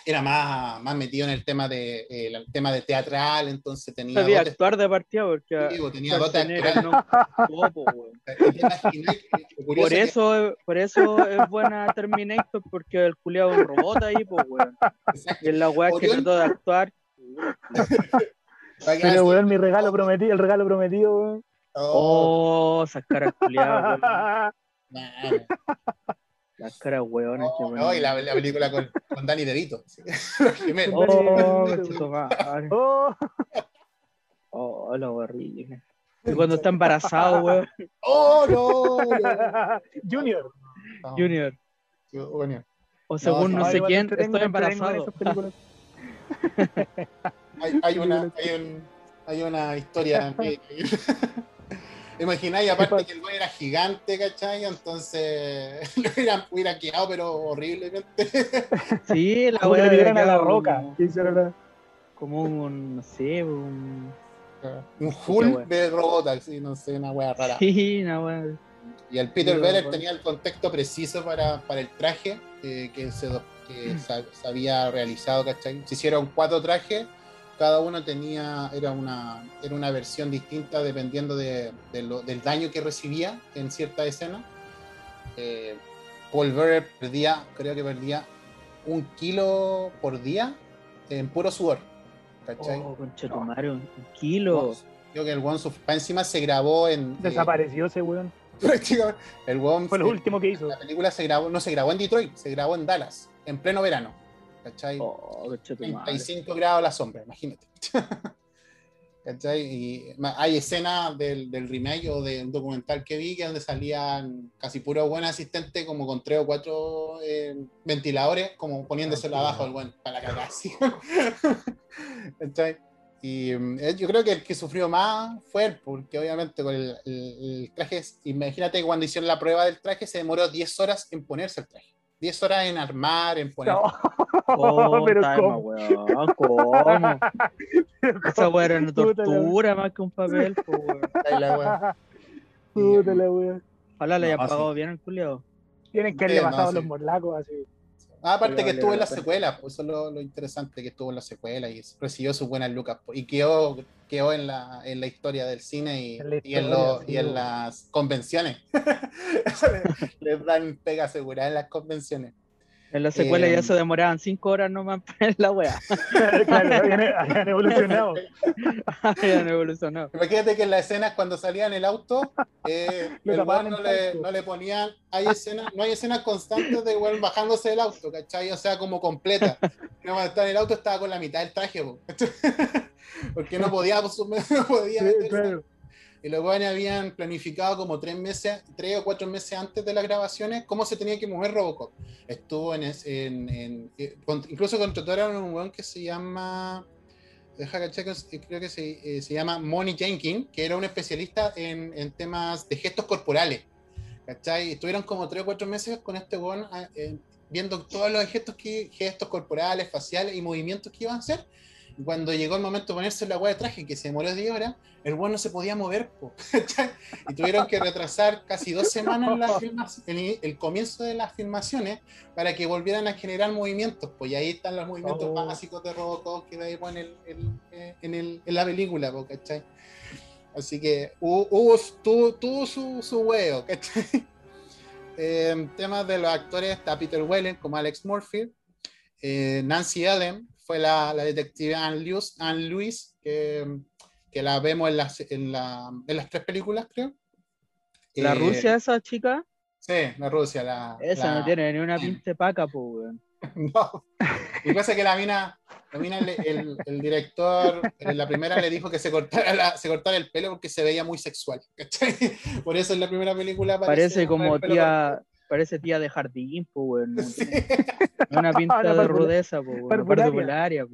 [0.05, 4.41] era más, más metido en el tema de el tema de teatral, entonces tenía Sabía
[4.43, 8.21] dotes- actuar de partida porque sí, pues, tenía dotes no actuó, po, weón.
[8.25, 13.05] ¿Te imaginas que- lo curioso Por es que- eso, por eso es buena Terminator, porque
[13.05, 14.77] el culiado es un robot ahí, pues, weón.
[15.41, 16.91] Y en la weá que trató de actuar.
[19.01, 21.43] Pero, weón, mi regalo prometido, el regalo prometido, weón.
[21.75, 24.53] Oh, Oh, esas caras culiadas, weón.
[24.89, 25.47] man.
[26.57, 29.83] Las caras weonas que No, y la, la película con, con Danny DeVito.
[29.87, 30.01] sí.
[30.91, 31.01] Lo.
[32.71, 33.15] Oh.
[34.51, 35.81] Oh, Oh, la horrible.
[36.25, 37.67] Y cuando está embarazado, weón.
[38.01, 39.03] ¡Oh, no!
[39.03, 39.81] no.
[40.09, 40.51] Junior.
[41.01, 41.53] No, Junior.
[42.11, 42.63] Junior.
[43.07, 45.01] O según no, sé quién, estoy embarazado.
[45.03, 45.53] esas películas.
[47.61, 48.83] Hay, hay una, hay, un-
[49.25, 50.33] hay una historia.
[50.39, 50.59] que-
[52.19, 54.63] Imagináis, aparte que el güey era gigante, ¿cachai?
[54.65, 58.27] Entonces lo hubieran, hubiera quedado, pero horriblemente.
[59.07, 60.83] Sí, la le tiraron a la roca.
[60.95, 61.53] Como,
[62.15, 64.11] como un, no sé, un.
[64.99, 65.65] Un Hulk wea.
[65.65, 67.57] de robot, así, no sé, una wea rara.
[67.59, 68.45] Sí, una weá.
[69.11, 73.11] Y el Peter Sí, Beller tenía el contexto preciso para, para el traje eh, que,
[73.11, 73.39] se, Mm.
[73.67, 75.81] que sa- se había realizado, ¿cachai?
[75.85, 77.05] Se hicieron cuatro trajes,
[77.57, 82.71] cada uno tenía, era una, era una versión distinta dependiendo de, de lo- del daño
[82.71, 84.43] que recibía en cierta escena.
[85.37, 85.75] Eh,
[86.31, 88.25] Paul Beller perdía, creo que perdía
[88.85, 90.55] un kilo por día
[91.09, 91.77] en puro sudor,
[92.45, 92.79] ¿cachai?
[92.83, 93.87] Oh, conchetumare, un
[94.19, 94.75] kilo.
[95.11, 97.13] Creo que el One encima se grabó en...
[97.13, 98.31] eh, Desapareció ese weón.
[98.59, 100.67] prácticamente, el One Fue lo último que hizo.
[100.67, 103.81] La película se grabó, no se grabó en Detroit, se grabó en Dallas, en pleno
[103.81, 104.11] verano.
[104.63, 104.97] ¿Cachai?
[104.99, 106.05] Oh, conchetumare.
[106.05, 107.65] 35 grados la sombra, imagínate.
[109.25, 109.61] ¿Cachai?
[109.61, 114.51] Y hay escenas del, del remake o de un documental que vi que donde salían
[114.57, 119.71] casi puros buenos asistentes, como con tres o cuatro eh, ventiladores, como poniéndoselo abajo el
[119.71, 120.49] buen para la cagada.
[123.21, 126.75] Y mm, eh, yo creo que el que sufrió más fue él, porque obviamente con
[126.75, 130.77] el, el- el traje, imagínate que cuando hicieron la prueba del traje se demoró 10
[130.81, 131.92] horas en ponerse el traje.
[132.23, 133.73] 10 horas en armar, en poner.
[133.73, 133.81] No,
[134.47, 135.57] Oh, pero ¿cómo?
[135.57, 136.83] weón, ¿cómo?
[138.25, 141.01] Esa weá era una tortura más que un papel, po, weón.
[141.25, 141.95] Ahí la wea.
[142.73, 143.59] Puta la wea.
[143.97, 145.43] Ojalá le haya pagado bien el culiao.
[145.91, 147.65] Tienen que haberle pasado los morlacos así.
[148.23, 149.17] Ah, aparte que estuvo en la la pena.
[149.21, 152.47] secuela, pues eso es lo, lo interesante, que estuvo en la secuela y recibió sus
[152.47, 152.97] buenas lucas.
[153.05, 153.75] pues, Y quedó,
[154.07, 156.99] quedó en, la, en la historia del cine y, En la y en, historia, lo-
[156.99, 158.57] sí, y en las convenciones.
[159.45, 162.33] Eso le- Les dan pega asegurada en las convenciones.
[162.93, 165.79] En la secuela Eh, ya se demoraban 5 horas nomás en la weá.
[166.45, 168.13] claro, habían, habían evolucionado.
[169.01, 170.11] Habían evolucionado.
[170.13, 172.31] Imagínate que en las escenas cuando salía en el auto,
[172.67, 176.95] eh, el weón no, le, no le ponían, hay escenas, no hay escenas constantes de
[176.95, 178.51] weón bajándose del auto, ¿cachai?
[178.51, 179.57] O sea, como completa.
[180.03, 181.99] No, cuando estaba en el auto estaba con la mitad del traje, po.
[183.33, 184.09] porque no podía, no
[184.67, 185.29] podía Sí, meterse.
[185.29, 185.63] claro.
[186.23, 190.03] Y los weones habían planificado como tres meses, tres o cuatro meses antes de las
[190.05, 191.91] grabaciones, cómo se tenía que mover Robocop.
[192.27, 194.15] Estuvo en, en, en- eh,
[194.49, 196.87] incluso contrataron a un weón que se llama,
[197.57, 201.91] deja que- creo que se, eh, se llama Money Jenkins, que era un especialista en,
[201.97, 203.61] en temas de gestos corporales.
[204.25, 204.71] ¿Cachai?
[204.71, 207.17] Estuvieron como tres o cuatro meses con este weón ah, eh,
[207.49, 211.45] viendo todos los gestos, que, gestos corporales, faciales y movimientos que iban a hacer.
[212.03, 214.75] Cuando llegó el momento de ponerse la weá de traje, que se demoró 10 horas,
[215.03, 216.09] el weón no se podía mover.
[216.09, 216.33] po,
[217.29, 221.99] y tuvieron que retrasar casi dos semanas filmas- el, el comienzo de las filmaciones
[222.35, 224.09] para que volvieran a generar movimientos.
[224.17, 225.45] Pues y ahí están los movimientos Oh.
[225.45, 227.17] básicos de Robocop que veis en, el,
[227.71, 229.61] eh, en, el- en la película, po, ¿cachai?
[230.55, 234.03] Así que hubo, hubo- tuvo, tuvo su, su huevo, ¿cachai?
[235.15, 238.51] Eh, temas de los actores está Peter Weller como Alex Murphy,
[239.21, 243.65] eh, Nancy Allen fue la, la detective Anne Lewis, Anne Lewis, que,
[244.31, 247.13] que la vemos en las, en, la- en las tres películas, creo.
[248.15, 249.45] La Eh, Rusia, esa chica,
[249.79, 250.63] Sí, la Rusia.
[250.63, 253.21] La, esa la- no tiene ni una pinta de paca, po, weón.
[253.55, 254.05] No.
[254.63, 255.59] Y pasa que la mina,
[255.91, 259.75] la mina le- el, el director en la primera le dijo que se cortara, la-
[259.75, 261.59] se cortara el pelo porque se veía muy sexual.
[261.75, 262.15] ¿cachai?
[262.63, 265.99] Por eso en la primera película Parece aparece con como el pelo tía, parece tía
[265.99, 267.15] de jardín, po, weón.
[267.15, 267.45] No Sí.
[267.45, 267.67] tiene
[268.31, 269.89] una pinta La de rudeza, po, weón.
[269.89, 270.25] parvularia.
[270.25, 270.91] Parvularia, po.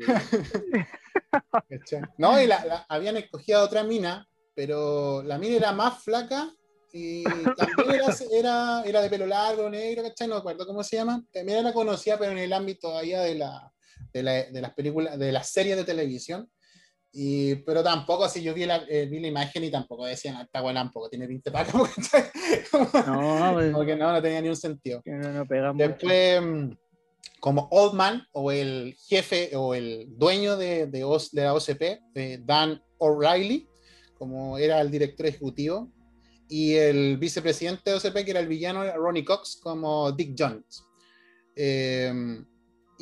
[1.70, 2.02] ¿cachai?
[2.18, 6.52] No, y la, la- habían escogido a otra mina, pero la mina era más flaca
[6.92, 10.28] Y también era, era, era, de pelo largo, negro, ¿cachai?
[10.28, 11.24] No me acuerdo cómo se llama.
[11.32, 13.72] También era conocida, pero en el ámbito todavía de, la,
[14.12, 16.50] de, la, de las películas, de las series de televisión.
[17.12, 20.44] Y, pero tampoco, así yo vi la, eh, vi la imagen y tampoco decían, ah,
[20.44, 24.56] esta buena tampoco tiene 20 para No, pues, como que no, no tenía ni un
[24.56, 25.02] sentido.
[25.06, 26.70] No, no pega Después, mm,
[27.40, 31.00] como Old Man, o el jefe, o el dueño de, de,
[31.32, 31.82] de la OCP,
[32.14, 33.68] eh, Dan O'Reilly,
[34.16, 35.92] como era el director ejecutivo,
[36.48, 40.84] y el vicepresidente de OCP, que era el villano Ronnie Cox, como Dick Jones.
[41.56, 42.44] Eh,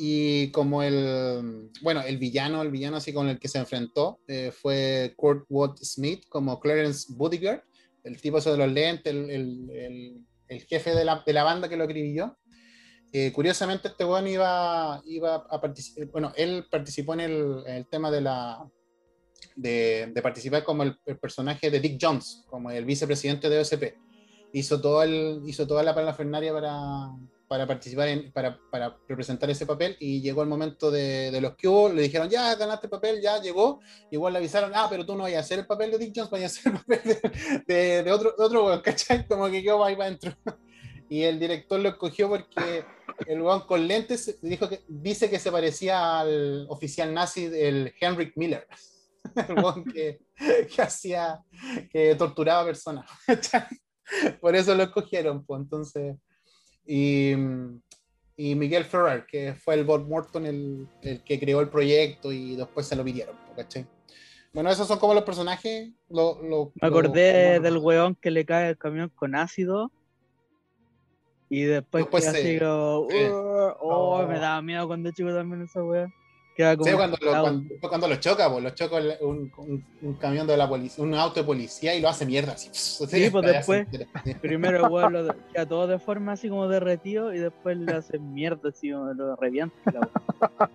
[0.00, 4.52] y como el, bueno, el villano, el villano así con el que se enfrentó eh,
[4.52, 7.64] fue Kurt Watt Smith como Clarence Budiger,
[8.04, 11.68] el tipo eso de los lentes, el, el, el, jefe de la, de la, banda
[11.68, 12.38] que lo escribió.
[13.12, 18.12] Eh, curiosamente este bueno iba, iba a participar, bueno, él participó en el, el tema
[18.12, 18.64] de la,
[19.56, 23.94] de, de participar como el, personaje de Dick Jones, como el vicepresidente de OSP.
[24.52, 27.10] Hizo, todo el, hizo toda la parafernaria para,
[27.48, 31.56] para participar, en, para, para, representar ese papel y llegó el momento de, de, los
[31.56, 33.80] que hubo, le dijeron, ya ganaste papel, ya llegó,
[34.10, 36.30] igual le avisaron, ah, pero tú no vayas a hacer el papel de Dick Jones,
[36.30, 39.26] vayas a hacer el papel de, de, otro, de otro ¿cachai?
[39.26, 40.36] Como que quedó ahí para adentro.
[41.08, 42.84] Y el director lo escogió porque
[43.26, 48.36] el weón con lentes dijo que, dice que se parecía al oficial nazi, el Henrik
[48.36, 48.66] Miller.
[49.48, 51.42] El weón que, que hacía,
[51.90, 53.04] que torturaba personas.
[54.40, 56.16] Por eso lo escogieron, pues entonces
[56.88, 57.32] y,
[58.34, 62.56] y Miguel Ferrer, que fue el Bob Morton el, el, que creó el proyecto y
[62.56, 63.86] después se lo pidieron, ¿cachai?
[64.54, 65.90] Bueno, esos son como los personajes.
[66.08, 69.92] Lo, lo, Me acordé lo, del weón que le cae el camión con ácido.
[71.50, 73.06] Y después, después que así, oh,
[73.80, 75.82] oh, me daba miedo cuando chico también esa
[76.58, 80.56] Sí, cuando lo, cuando, cuando lo choca, pues, lo choca un, un, un, camión de
[80.56, 82.54] la policía, un auto de policía y lo hace mierda.
[82.54, 83.86] Así, sí, pues después,
[84.42, 88.70] primero igual lo queda todo de forma así como derretido y después le hace mierda,
[88.70, 89.76] así como lo revienta.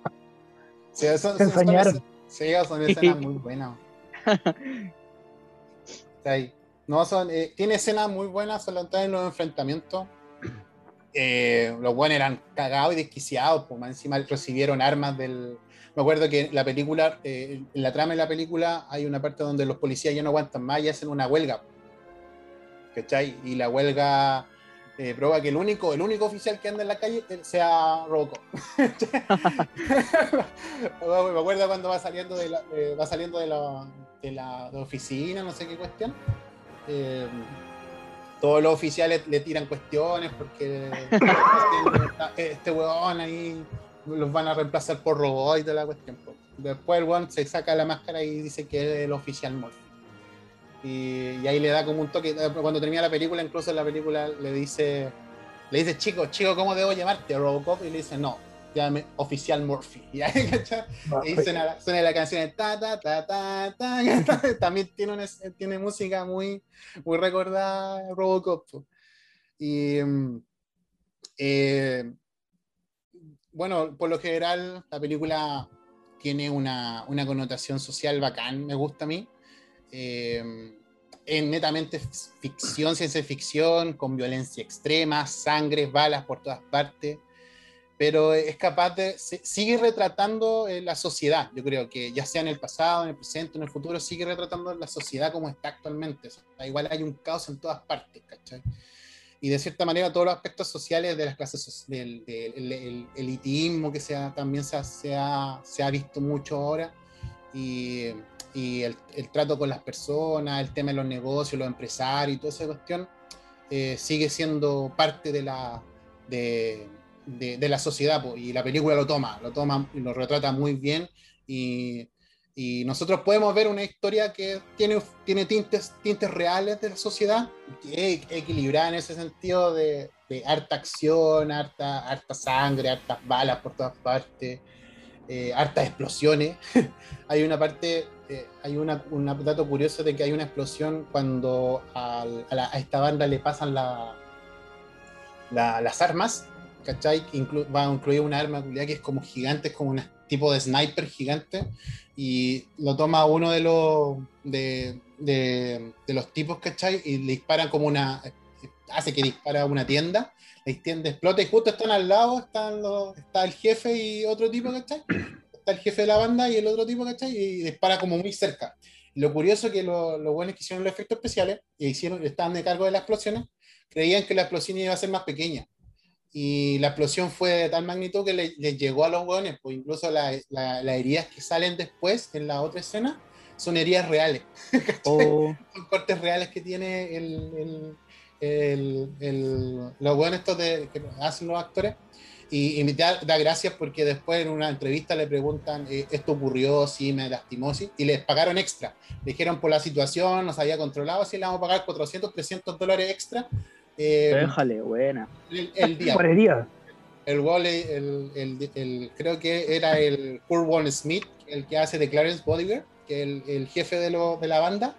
[0.94, 3.78] sí, eso, eso, son, sí, son escenas muy buenas.
[6.88, 10.08] no, son, eh, tiene escenas muy buenas, solo en los enfrentamientos.
[11.14, 15.58] Eh, los buenos eran cagados y desquiciados, pues encima recibieron armas del,
[15.96, 19.44] me acuerdo que la película, eh, en la trama de la película, hay una parte
[19.44, 21.62] donde los policías ya no aguantan más y hacen una huelga.
[22.96, 23.36] ¿Cachai?
[23.44, 24.48] Y la huelga
[24.98, 28.06] eh, prueba que el único, el único oficial que anda en la calle eh, sea
[28.08, 28.40] Robocop.
[28.78, 28.86] me
[31.40, 32.64] acuerdo cuando va saliendo de la,
[33.00, 33.86] va saliendo de la,
[34.22, 36.16] de la oficina, no sé qué cuestión.
[38.42, 40.90] Todos los oficiales le tiran cuestiones porque
[42.30, 43.64] este, este huevón ahí
[44.06, 46.18] los van a reemplazar por robots y de la cuestión.
[46.58, 49.78] Después el one se saca la máscara y dice que es el oficial Morphy.
[50.84, 52.36] Y, y, ahí le da como un toque.
[52.62, 55.10] Cuando termina la película, incluso en la película le dice,
[55.72, 57.38] le dice, chico, chico, ¿cómo debo llamarte?
[57.38, 57.82] Robocop.
[57.84, 58.38] Y le dice, no,
[58.76, 60.04] llámame oficial Morphy.
[60.14, 60.50] Y ahí,
[61.42, 64.42] suena, suena, la canción de ta, ta, ta, ta, ta.
[64.60, 65.26] También tiene, una,
[65.58, 66.62] tiene música muy,
[67.06, 68.68] muy recordada Robocop.
[69.58, 70.00] Y.
[71.38, 72.14] Eh,
[73.54, 75.70] bueno, por lo general la película
[76.20, 79.28] tiene una, una connotación social bacán, me gusta a mí.
[79.92, 80.74] Eh,
[81.26, 82.02] es netamente
[82.42, 87.18] ficción, ciencia ficción, con violencia extrema, sangre, balas por todas partes,
[87.98, 92.50] pero es capaz de, sigue retratando eh, la sociedad, yo creo que ya sea en
[92.50, 96.28] el pasado, en el presente, en el futuro, sigue retratando la sociedad como está actualmente.
[96.28, 98.62] O sea, igual hay un caos en todas partes, ¿cachai?
[99.44, 103.92] Y de cierta manera todos los aspectos sociales de las clases, del, del el, elitismo
[103.92, 106.94] que sea, también se ha, se, ha, se ha, visto mucho ahora,
[107.54, 108.06] y,
[108.54, 112.40] y el, el, trato con las personas, el tema de los negocios, los empresarios y
[112.40, 113.10] toda esa cuestión,
[113.70, 115.84] eh, sigue siendo parte de la,
[116.30, 116.88] de,
[117.26, 120.76] de, de la sociedad, y la película lo toma, lo toma y lo retrata muy
[120.76, 121.10] bien,
[121.46, 122.08] y
[122.56, 127.50] y nosotros podemos ver una historia que tiene, tiene tintes, tintes reales de la sociedad,
[127.84, 130.12] equilibrada en ese sentido de,
[130.46, 134.60] harta acción, harta, harta sangre, hartas balas por todas partes,
[135.28, 136.58] eh, hartas explosiones.
[137.28, 141.84] hay una parte, eh, hay una, un dato curioso de que hay una explosión cuando
[141.96, 142.26] a,
[142.76, 144.16] esta banda le pasan la,
[145.50, 146.46] la, las armas,
[146.86, 147.24] ¿cachai?
[147.34, 150.00] Inclu va a incluir una arma que es como gigante, es como un
[150.34, 151.66] tipo de sniper gigante
[152.16, 157.02] y lo toma uno de los de, de, de, los tipos, ¿cachai?
[157.06, 158.20] Y le disparan como una
[158.90, 160.34] hace que dispara una tienda,
[160.66, 164.50] la tienda explota y justo están al lado, están los, está el jefe y otro
[164.50, 165.04] tipo, ¿cachai?
[165.54, 167.32] Está el jefe de la banda y el otro tipo, ¿cachai?
[167.32, 168.76] Y dispara como muy cerca.
[169.14, 172.64] Lo curioso es que los buenos que hicieron los efectos especiales y hicieron, estaban de
[172.64, 173.44] cargo de las explosiones,
[173.88, 175.68] creían que la explosión iba a ser más pequeña.
[176.34, 179.78] Y la explosión fue de tal magnitud que les le llegó a los hueones, pues
[179.78, 183.22] incluso las heridas que salen después en la otra escena
[183.56, 184.42] son heridas reales.
[185.06, 185.56] Oh.
[185.74, 187.96] son cortes reales que tiene el,
[188.40, 191.96] el, el, los buenos estos de, que hacen los actores.
[192.50, 196.86] Y, y da, da, gracias porque después en una entrevista le preguntan, eh, ¿esto ocurrió?
[196.86, 197.90] Sí, me lastimó, sí.
[197.98, 198.96] Y les pagaron extra.
[199.26, 202.78] Le dijeron por la situación, nos había controlado, sí, le vamos a pagar 400, 300
[202.78, 203.48] dólares extra.
[203.98, 205.28] Eh, Déjale, buena.
[205.52, 206.14] El, día.
[206.14, 206.68] Por el día.
[207.26, 212.44] El, el, el, el, creo que era el Kurt Smith, el que hace de Clarence
[212.46, 214.96] Bodiger, que es el, jefe de, lo, de la banda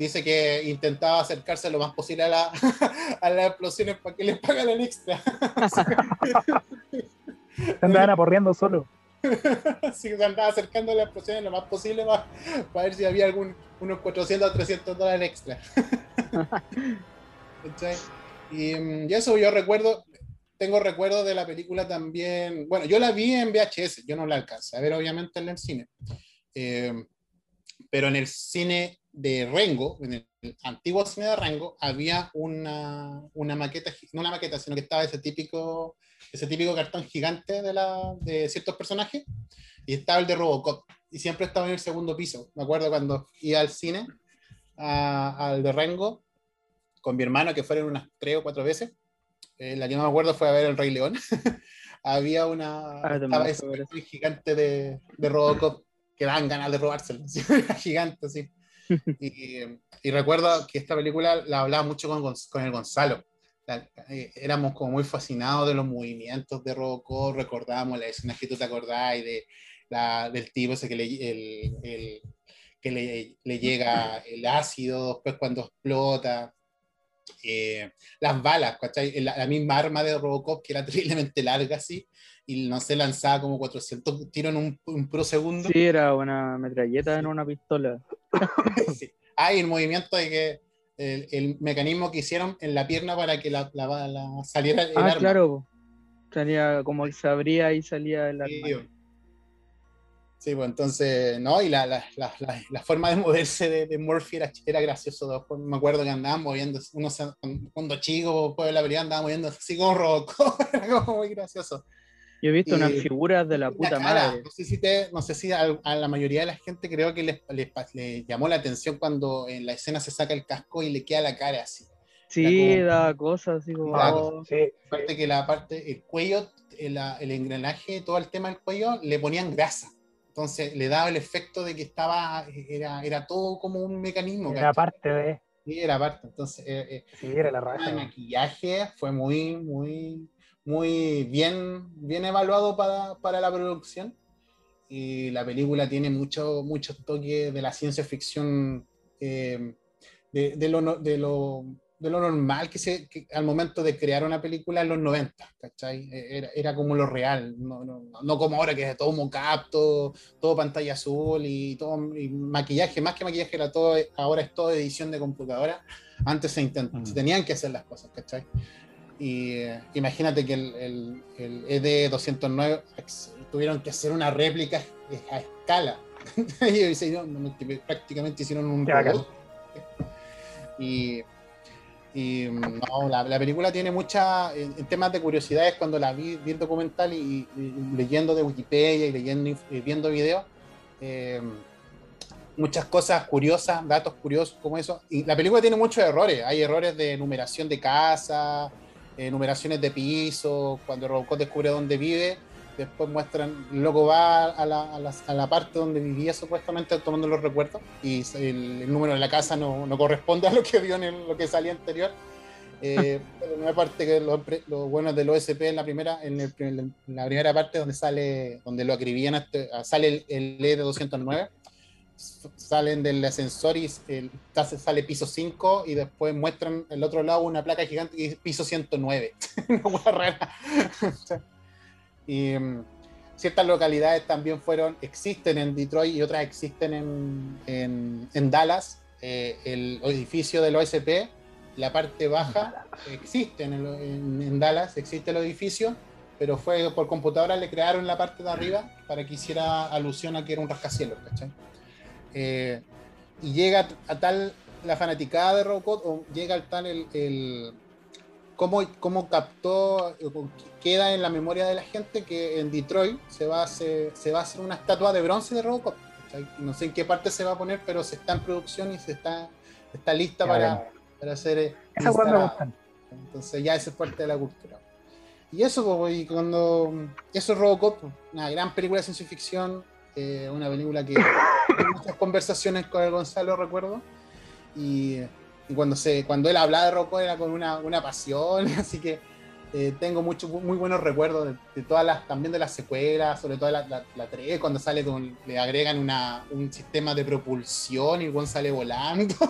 [0.00, 2.50] dice que intentaba acercarse lo más posible a, la,
[3.20, 5.20] a las explosiones para que les pagaran extra.
[5.68, 5.84] se
[7.82, 8.86] andaban aporreando solo.
[9.92, 12.24] sí, se andaba acercando a las explosiones lo más posible para,
[12.84, 15.58] ver si había algún, unos 400 o 300 dólares extra.
[18.50, 20.04] Y, mm, y, eso yo recuerdo,
[20.58, 24.36] tengo recuerdo de la película también, bueno, yo la vi en VHS, yo no la
[24.36, 25.88] alcancé a ver obviamente en el cine,
[26.54, 26.92] eh,
[27.90, 33.56] pero en el cine de Rengo, en el antiguo cine de Rengo, había una, una,
[33.56, 35.96] maqueta, no una maqueta, sino que estaba ese típico,
[36.32, 39.24] ese típico cartón gigante de, la, de ciertos personajes,
[39.86, 42.50] y estaba el de Robocop, y siempre estaba en el segundo piso.
[42.54, 44.06] Me acuerdo cuando iba al cine,
[44.76, 46.22] al de Rengo,
[47.00, 48.92] con mi hermano, que fueron unas tres o cuatro veces.
[49.58, 51.14] Eh, la que no me acuerdo fue a ver El Rey León.
[52.02, 53.66] había una ah, estaba ese
[54.02, 55.84] gigante de, de Robocop
[56.16, 57.24] que dan ganas de robárselo,
[57.78, 58.50] gigante, así.
[59.20, 63.24] y, recuerdo que esta película la hablaba mucho con, con el Gonzalo.
[64.08, 68.56] Eh, éramos como muy fascinados de los movimientos de Robocop, recordábamos las escenas que tú
[68.56, 69.46] te acordás y de,
[69.88, 72.22] la, del tipo ese que le, el, el,
[72.80, 76.52] que le, le, llega el ácido, después cuando explota.
[77.42, 79.20] Eh, las balas, ¿cachai?
[79.20, 82.06] La, la, misma arma de Robocop que era terriblemente larga así,
[82.46, 85.68] y no se lanzaba como 400 tiros en un, un pro segundo.
[85.68, 87.98] Sí, era una metralleta en una pistola.
[88.96, 89.10] sí.
[89.36, 90.60] Hay el movimiento de que
[90.96, 94.92] el, el, mecanismo que hicieron en la pierna para que la, la, la saliera el
[94.96, 95.66] ah, claro.
[96.32, 98.68] Salía como que se abría y salía el arma.
[98.68, 98.88] Sí,
[100.42, 101.60] pues entonces, ¿no?
[101.60, 102.32] Y la, la, la,
[102.70, 105.46] la forma de moverse de, de Murphy era, era gracioso.
[105.58, 107.08] me acuerdo que andaban moviendo, uno
[107.72, 111.84] cuando chico, después de la pelea andaba moviendo así como roco, era como muy gracioso.
[112.42, 114.42] Yo he visto unas figuras de la puta madre.
[114.42, 117.22] No sé si, te, no sé si a, la mayoría de la gente creo que
[117.22, 121.04] les, les, llamó la atención cuando en la escena se saca el casco y le
[121.04, 121.84] queda la cara así.
[122.28, 124.44] Sí, da cosas así como.
[124.44, 124.72] Sí.
[124.86, 129.18] Aparte que la parte, el cuello, el, el, engranaje, todo el tema del cuello, le
[129.18, 129.90] ponían grasa.
[130.30, 134.54] Entonces le daba el efecto de que estaba, era, era todo como un mecanismo.
[134.54, 135.40] Era parte de.
[135.64, 136.28] Sí, era parte.
[136.28, 137.90] Entonces, eh, eh, sí, era la raza.
[137.90, 140.30] El maquillaje fue muy, muy
[140.64, 144.14] muy bien, bien evaluado para, para la producción.
[144.88, 148.86] Y la película tiene muchos mucho toques de la ciencia ficción,
[149.20, 149.74] eh,
[150.32, 151.64] de, de, lo, de, lo,
[152.00, 155.54] de, lo, normal que, se, que al momento de crear una película en los 90,
[155.60, 156.08] ¿cachai?
[156.10, 160.14] Era, era como lo real, no, no, no, como ahora que es todo mocap, todo,
[160.40, 164.70] todo pantalla azul y todo y maquillaje, más que maquillaje era todo, ahora es todo
[164.72, 165.82] edición de computadora.
[166.24, 167.06] Antes se, mm.
[167.06, 168.44] se tenían que hacer las cosas, ¿cachai?
[169.20, 172.82] Y eh, imagínate que el, el, ED209
[173.52, 174.82] tuvieron que hacer una réplica
[175.30, 175.98] a escala.
[176.66, 179.28] y prácticamente hicieron un robot.
[180.78, 181.22] Y,
[182.12, 186.52] y no, la, la, película tiene muchas en, temas de curiosidades cuando la vi, vi
[186.52, 187.46] el documental y,
[187.96, 190.44] leyendo de Wikipedia y leyendo y viendo videos.
[191.00, 191.40] Eh,
[192.56, 195.00] muchas cosas curiosas, datos curiosos como eso.
[195.08, 196.42] Y la película tiene muchos errores.
[196.44, 198.70] Hay errores de numeración de casa,
[199.16, 202.38] eh, numeraciones de piso, cuando Robocop descubre dónde vive,
[202.80, 207.80] después muestran, luego va a la, a la, parte donde vivía supuestamente tomando los recuerdos
[208.02, 211.36] y el, número de la casa no, no, corresponde a lo que vio en lo
[211.36, 212.10] que salía anterior.
[212.82, 213.20] Eh,
[213.60, 217.52] una parte que lo, lo, bueno del OSP en la primera, en, en, la primera
[217.52, 221.48] parte donde sale, donde lo acribían, este, sale el, el E209
[222.56, 227.64] salen del ascensor y el, sale piso 5 y después muestran el otro lado una
[227.64, 229.34] placa gigante y piso 109.
[229.84, 230.50] una rara.
[232.30, 232.84] y um,
[233.34, 239.00] ciertas localidades también fueron, existen en Detroit y otras existen en, en, en Dallas.
[239.20, 241.28] Eh, el edificio del OSP,
[241.76, 245.96] la parte baja, existe en, en, Dallas, existe el edificio,
[246.38, 250.44] pero fue por computadora, le crearon la parte de arriba para que hiciera alusión a
[250.44, 251.50] que era un rascacielos, ¿cachai?
[252.32, 252.80] Eh,
[253.42, 254.52] y llega a tal
[254.84, 257.72] la fanaticada de Robocop, o llega al tal el, el
[258.60, 260.18] cómo, cómo captó,
[260.82, 264.32] queda en la memoria de la gente que en Detroit se va a hacer, se
[264.32, 265.94] va a hacer una estatua de bronce de Robocop.
[266.58, 268.98] No sé en qué parte se va a poner, pero se está en producción y
[268.98, 269.48] se está,
[269.94, 271.56] está lista para, para, hacer.
[271.56, 272.68] Eh, Esa me
[273.10, 274.78] Entonces ya esa es parte de la cultura.
[275.50, 276.92] Y eso, pues, y cuando.
[277.32, 278.04] Eso es Robocop,
[278.34, 279.82] una gran película de ciencia ficción,
[280.14, 281.14] eh, una película que.
[281.94, 284.02] muchas conversaciones con el Gonzalo, recuerdo.
[284.76, 285.22] Y,
[285.74, 289.18] cuando, se, cuando él hablaba de Robocop era con una, una pasión, así que
[289.72, 293.70] eh, tengo mucho, muy buenos recuerdos de, todas las, también de las secuelas, sobre todo
[293.70, 298.46] la, la, 3, cuando sale con, le agregan una, un sistema de propulsión y el
[298.48, 299.34] sale volando.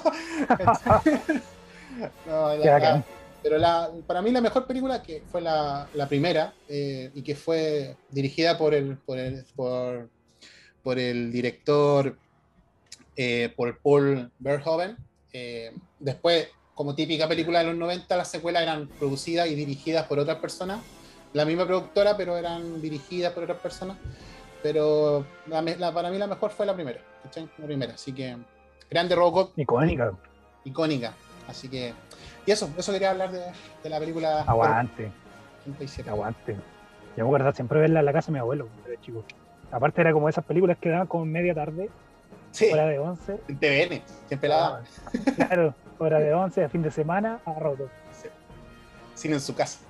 [3.43, 7.97] pero la, para mí la mejor película que fue la, primera eh, y que fue
[8.11, 10.11] dirigida por el, por el, por,
[10.83, 12.17] por el director,
[13.17, 14.97] eh, por Paul Verhoeven.
[15.99, 20.39] Después como típica película de los 90, las secuelas eran producidas y dirigidas por otras
[20.39, 20.81] personas.
[21.35, 23.99] La misma productora, pero eran dirigidas por otras personas.
[24.63, 27.01] Pero la, para mí la mejor fue la primera.
[27.59, 27.95] La primera.
[27.95, 28.37] Así que,
[28.91, 29.59] grande Robocop.
[29.59, 30.13] Icónica.
[30.65, 31.13] Icónica.
[31.49, 31.93] Así que,
[32.47, 33.43] y eso, eso quería hablar de,
[33.83, 34.43] de la película.
[34.43, 35.13] Aguante.
[36.09, 36.57] Aguante.
[37.17, 38.69] Yo me acuerdo siempre verla en la casa de mi abuelo,
[39.03, 39.25] chico.
[39.71, 41.91] Aparte era como esas películas que daban como media tarde,
[42.51, 42.71] sí.
[42.73, 43.41] hora de 11.
[43.49, 44.85] En TVN, siempre la daban.
[45.37, 47.89] Claro, hora de 11, a fin de semana, a roto.
[49.15, 49.81] Sin en su casa.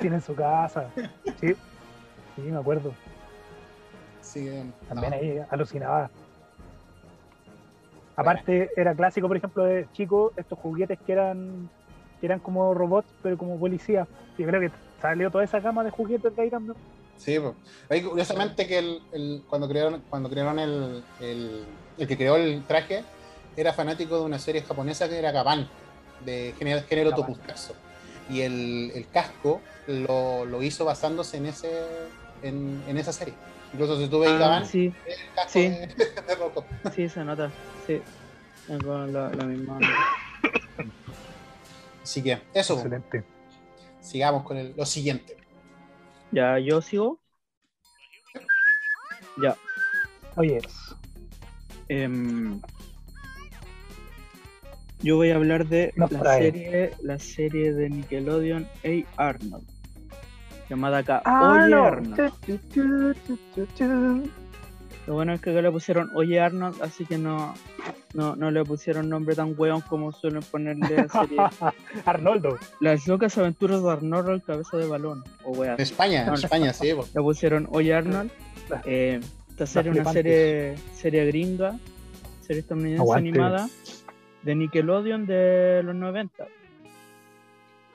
[0.00, 0.88] Sin en su casa.
[1.40, 1.54] Sí,
[2.36, 2.92] sí, me acuerdo.
[4.22, 6.10] Sí, También ahí alucinaba.
[8.14, 11.68] Aparte, era clásico, por ejemplo, de chicos, estos juguetes que eran
[12.20, 14.08] que eran como robots, pero como policías.
[14.38, 14.70] Yo creo que
[15.02, 16.76] salió toda esa gama de juguetes de ahí también.
[17.18, 18.02] Sí, pues.
[18.02, 21.64] curiosamente que el, cuando crearon, cuando crearon el, el,
[21.98, 23.04] el, que creó el traje,
[23.56, 25.68] era fanático de una serie japonesa que era Gaban,
[26.24, 27.10] de género, género
[28.28, 31.70] Y el, casco lo, hizo basándose en ese
[32.42, 33.34] en, esa serie.
[33.72, 35.68] Incluso si tú ves ah, sí, el casco sí.
[35.68, 37.50] De, Sí, se nota.
[37.86, 38.00] Sí.
[38.66, 39.78] Con la, misma.
[42.02, 42.74] Así que eso.
[42.74, 43.24] Excelente.
[44.00, 45.35] Sigamos con lo siguiente.
[46.32, 47.20] Ya, yo sigo.
[49.42, 49.56] Ya.
[50.36, 50.58] Oye.
[51.88, 52.08] Eh,
[55.02, 59.22] yo voy a hablar de la serie, la serie de Nickelodeon A.
[59.28, 59.66] Arnold.
[60.68, 62.32] Llamada acá Oye Arnold.
[65.06, 67.54] Lo bueno es que acá le pusieron Oye Arnold, así que no,
[68.16, 71.36] no, no le pusieron nombre tan weón como suelen ponerle a serie.
[72.06, 72.58] Arnoldo.
[72.80, 75.22] Las locas aventuras de Arnold el cabeza de balón.
[75.44, 76.86] O En España, en España, sí.
[76.86, 78.30] Le pusieron Oye Arnold.
[78.86, 81.78] Eh, esta serie es una serie, serie gringa,
[82.40, 83.68] serie estadounidense animada
[84.42, 86.46] de Nickelodeon de los 90.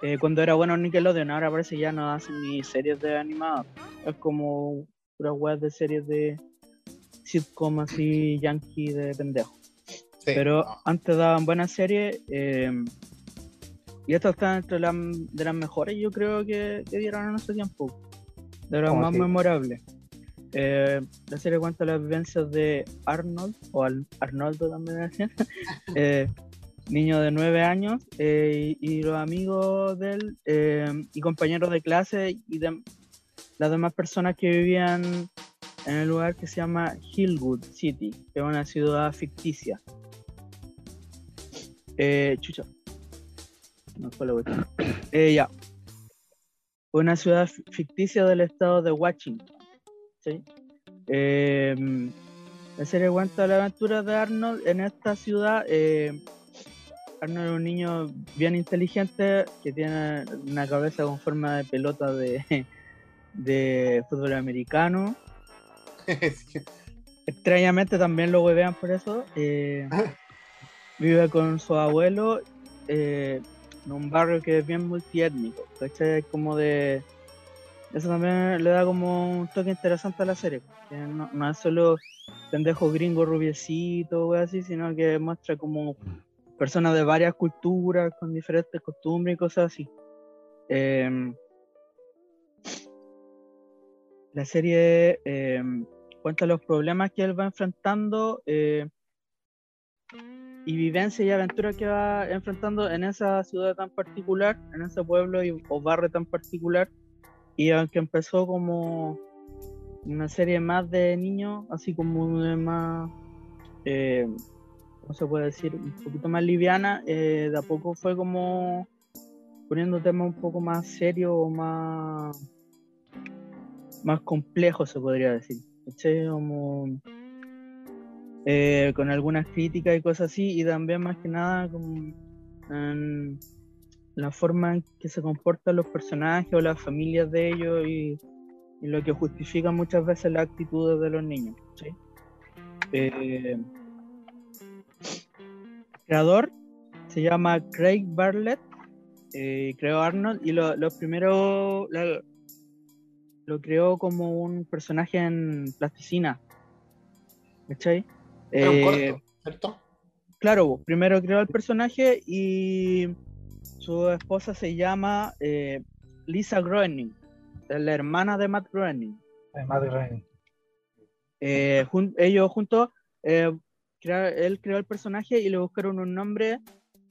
[0.03, 3.65] Eh, cuando era bueno Nickelodeon, ahora parece que ya no hacen ni series de animadas.
[4.05, 4.85] Es como
[5.17, 6.39] una web de series de
[7.23, 9.60] sitcom así yankee de pendejo.
[10.25, 12.71] Pero antes daban buenas series eh,
[14.07, 17.53] y esta está entre las de las mejores, yo creo que, que dieron en ese
[17.53, 17.99] tiempo.
[18.69, 19.81] De las más memorables.
[20.53, 23.85] Eh, la serie cuenta las vivencias de Arnold, o
[24.19, 25.09] Arnoldo también,
[25.95, 26.27] eh,
[26.89, 32.35] niño de nueve años, eh, y, los amigos de él, eh, y compañeros de clase,
[32.47, 32.81] y de
[33.59, 35.29] las demás personas que vivían
[35.85, 39.79] en el lugar que se llama Hillwood City, que es una ciudad ficticia.
[42.39, 42.63] Chucha.
[43.97, 44.33] No fue la
[45.11, 45.49] ya.
[46.91, 49.47] Una ciudad ficticia del estado de Washington
[50.19, 50.43] ¿sí?
[51.07, 52.11] Em,
[52.77, 55.65] la serie cuenta la aventura de Arnold en esta ciudad.
[55.67, 56.19] Eh,
[57.21, 62.65] Arnold es un niño bien inteligente que tiene una cabeza con forma de pelota de,
[63.33, 65.15] de fútbol americano.
[67.27, 69.25] Extrañamente también lo vean por eso.
[69.35, 69.87] Eh,
[71.01, 72.39] vive con su abuelo
[72.87, 73.41] eh,
[73.85, 76.21] en un barrio que es bien multiétnico, ¿cachai?
[76.21, 77.03] Como de
[77.93, 80.61] eso también le da como un toque interesante a la serie.
[80.91, 81.97] No, es solo
[82.51, 85.95] pendejo gringo rubiecito o así, sino que muestra como
[86.59, 89.89] personas de varias culturas con diferentes costumbres y cosas así.
[90.69, 91.33] Em,
[94.33, 95.85] la serie em,
[96.21, 98.87] cuenta los problemas que él va enfrentando eh,
[100.65, 105.43] y vivencia y aventuras que va enfrentando en esa ciudad tan particular, en ese pueblo
[105.43, 106.89] y, o barrio tan particular
[107.55, 109.19] y aunque empezó como
[110.05, 113.11] una serie más de niños, así como de más
[113.85, 114.27] eh,
[115.01, 115.75] ¿cómo se puede decir?
[115.75, 118.87] Un poquito más liviana, eh, de a poco fue como
[119.67, 122.37] poniendo temas un poco más serios o más,
[124.03, 125.57] más complejos, se podría decir.
[126.29, 126.99] Como,
[128.45, 132.13] eh, con algunas críticas y cosas así, y también más que nada como
[132.69, 133.39] en
[134.15, 138.19] la forma en que se comportan los personajes o las familias de ellos y,
[138.81, 141.55] lo que justifica muchas veces las actitudes de los niños.
[142.91, 143.57] Eh,
[146.07, 146.51] creador
[147.07, 148.59] se llama Craig Bartlett
[149.33, 151.87] eh, creó Arnold y lo, primero
[153.45, 156.39] lo, creó como un personaje en plasticina.
[157.67, 158.05] ¿Cachai?
[158.51, 159.79] Eh, ¿cierto?
[160.39, 163.09] Claro, primero creó el personaje y
[163.79, 165.83] su esposa se llama eh,
[166.25, 167.13] Lisa Groening,
[167.69, 169.19] la hermana de Matt Groening.
[169.67, 170.23] Matt Groening.
[172.17, 172.89] ellos juntos,
[173.23, 173.59] él
[174.01, 176.59] creó el personaje y le buscaron un nombre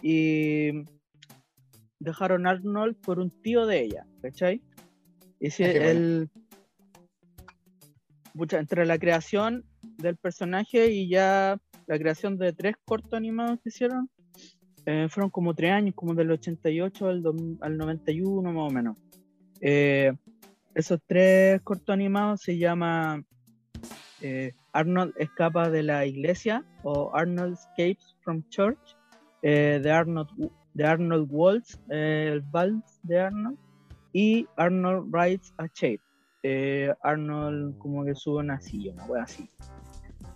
[0.03, 0.85] y
[2.01, 4.63] dejaron Arnold por un tío de ella, ¿cachai?
[5.39, 6.31] Y si el,
[8.35, 9.65] entre la creación
[10.01, 14.11] del personaje y ya la creación de tres cortos animados que hicieron,
[14.87, 17.23] eh, fueron como tres años, como del 88 al,
[17.61, 18.99] al 91 más o menos.
[19.61, 20.13] Eh,
[20.75, 23.23] esos tres cortos animados se llama
[24.21, 28.97] eh, Arnold escapa de la iglesia o Arnold escapes from church
[29.43, 30.29] de Arnold
[30.75, 33.59] de Arnold Waltz, eh, el Vals de Arnold,
[34.13, 36.01] y Arnold Rides a Shape.
[36.43, 39.49] Eh, Arnold como que sube una silla, una wea así.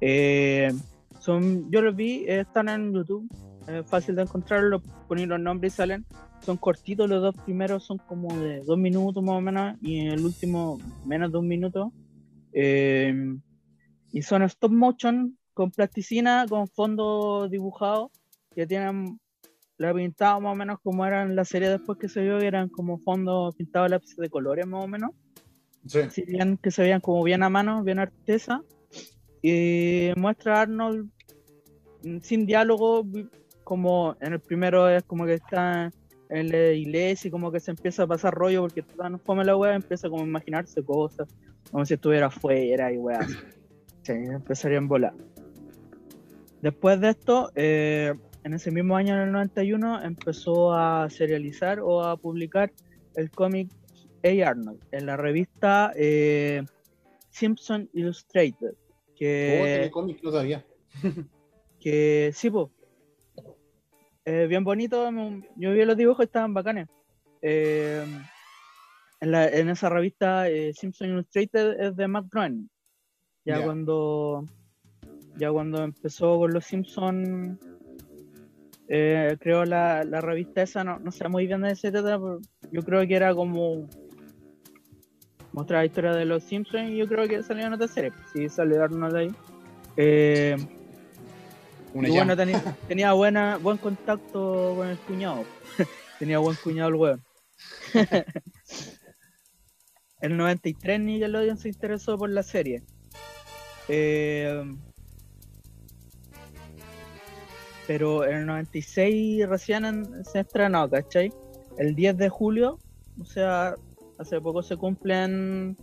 [0.00, 0.72] Eh,
[1.20, 3.28] son, yo los vi, están en YouTube,
[3.66, 6.04] es fácil de encontrarlos, poner los nombres y salen.
[6.42, 10.24] Son cortitos, los dos primeros son como de dos minutos más o menos, y el
[10.24, 11.92] último menos de un minuto.
[12.52, 18.10] y son stop motion con plasticina, con fondo dibujado,
[18.54, 19.18] que tienen
[19.76, 22.68] la pintaba más o menos como eran la serie después que se vio, que eran
[22.68, 25.10] como fondos pintados lápices de colores más o menos.
[25.86, 26.24] Sí.
[26.26, 28.62] bien, que se veían como bien a mano, bien artesa.
[29.46, 31.10] Y muestra a Arnold
[32.22, 33.06] sin diálogo,
[33.62, 35.92] como en el primero es como que está
[36.30, 39.54] en la iglesia y como que se empieza a pasar rollo porque no fome la
[39.54, 41.28] wea, empieza como a imaginarse cosas,
[41.70, 43.20] como si estuviera afuera y weá.
[44.02, 45.12] sí, empezaría en volar.
[46.62, 48.14] Después de esto, eh,
[48.44, 52.72] en ese mismo año, en el 91, empezó a serializar o a publicar
[53.14, 53.68] el cómic
[54.22, 54.48] A.
[54.48, 56.62] Arnold en la revista eh,
[57.28, 58.72] Simpson Illustrated.
[59.16, 60.64] Que, oh, no sabía.
[61.80, 62.68] que sí, pues.
[64.24, 65.10] bien bonito.
[65.56, 66.88] Yo vi los dibujos, estaban bacanes.
[67.42, 68.04] Eh,
[69.20, 72.68] en, esa revista eh, Simpson Illustrated es de Matt Groening.
[73.44, 74.44] Ya cuando
[75.36, 77.58] ya cuando empezó con los Simpsons
[78.88, 82.38] eh, creo la, la, revista esa, no, no sé muy bien de ese tema,
[82.70, 83.88] yo creo que era como
[85.54, 88.48] mostrar la historia de los Simpsons y yo creo que salió en otra serie, sí
[88.48, 89.32] salió Arnold ahí.
[89.96, 90.56] Eh,
[91.94, 95.44] bueno, tenía, tenía buena, buen contacto con el cuñado,
[96.18, 97.24] tenía buen cuñado el weón.
[100.20, 102.82] el 93 Nickelodeon se interesó por la serie.
[103.86, 104.64] Eh,
[107.86, 111.32] pero en el 96 recién se estrenó, ¿cachai?
[111.78, 112.80] El 10 de julio,
[113.20, 113.76] o sea,
[114.18, 115.76] hace poco se cumplen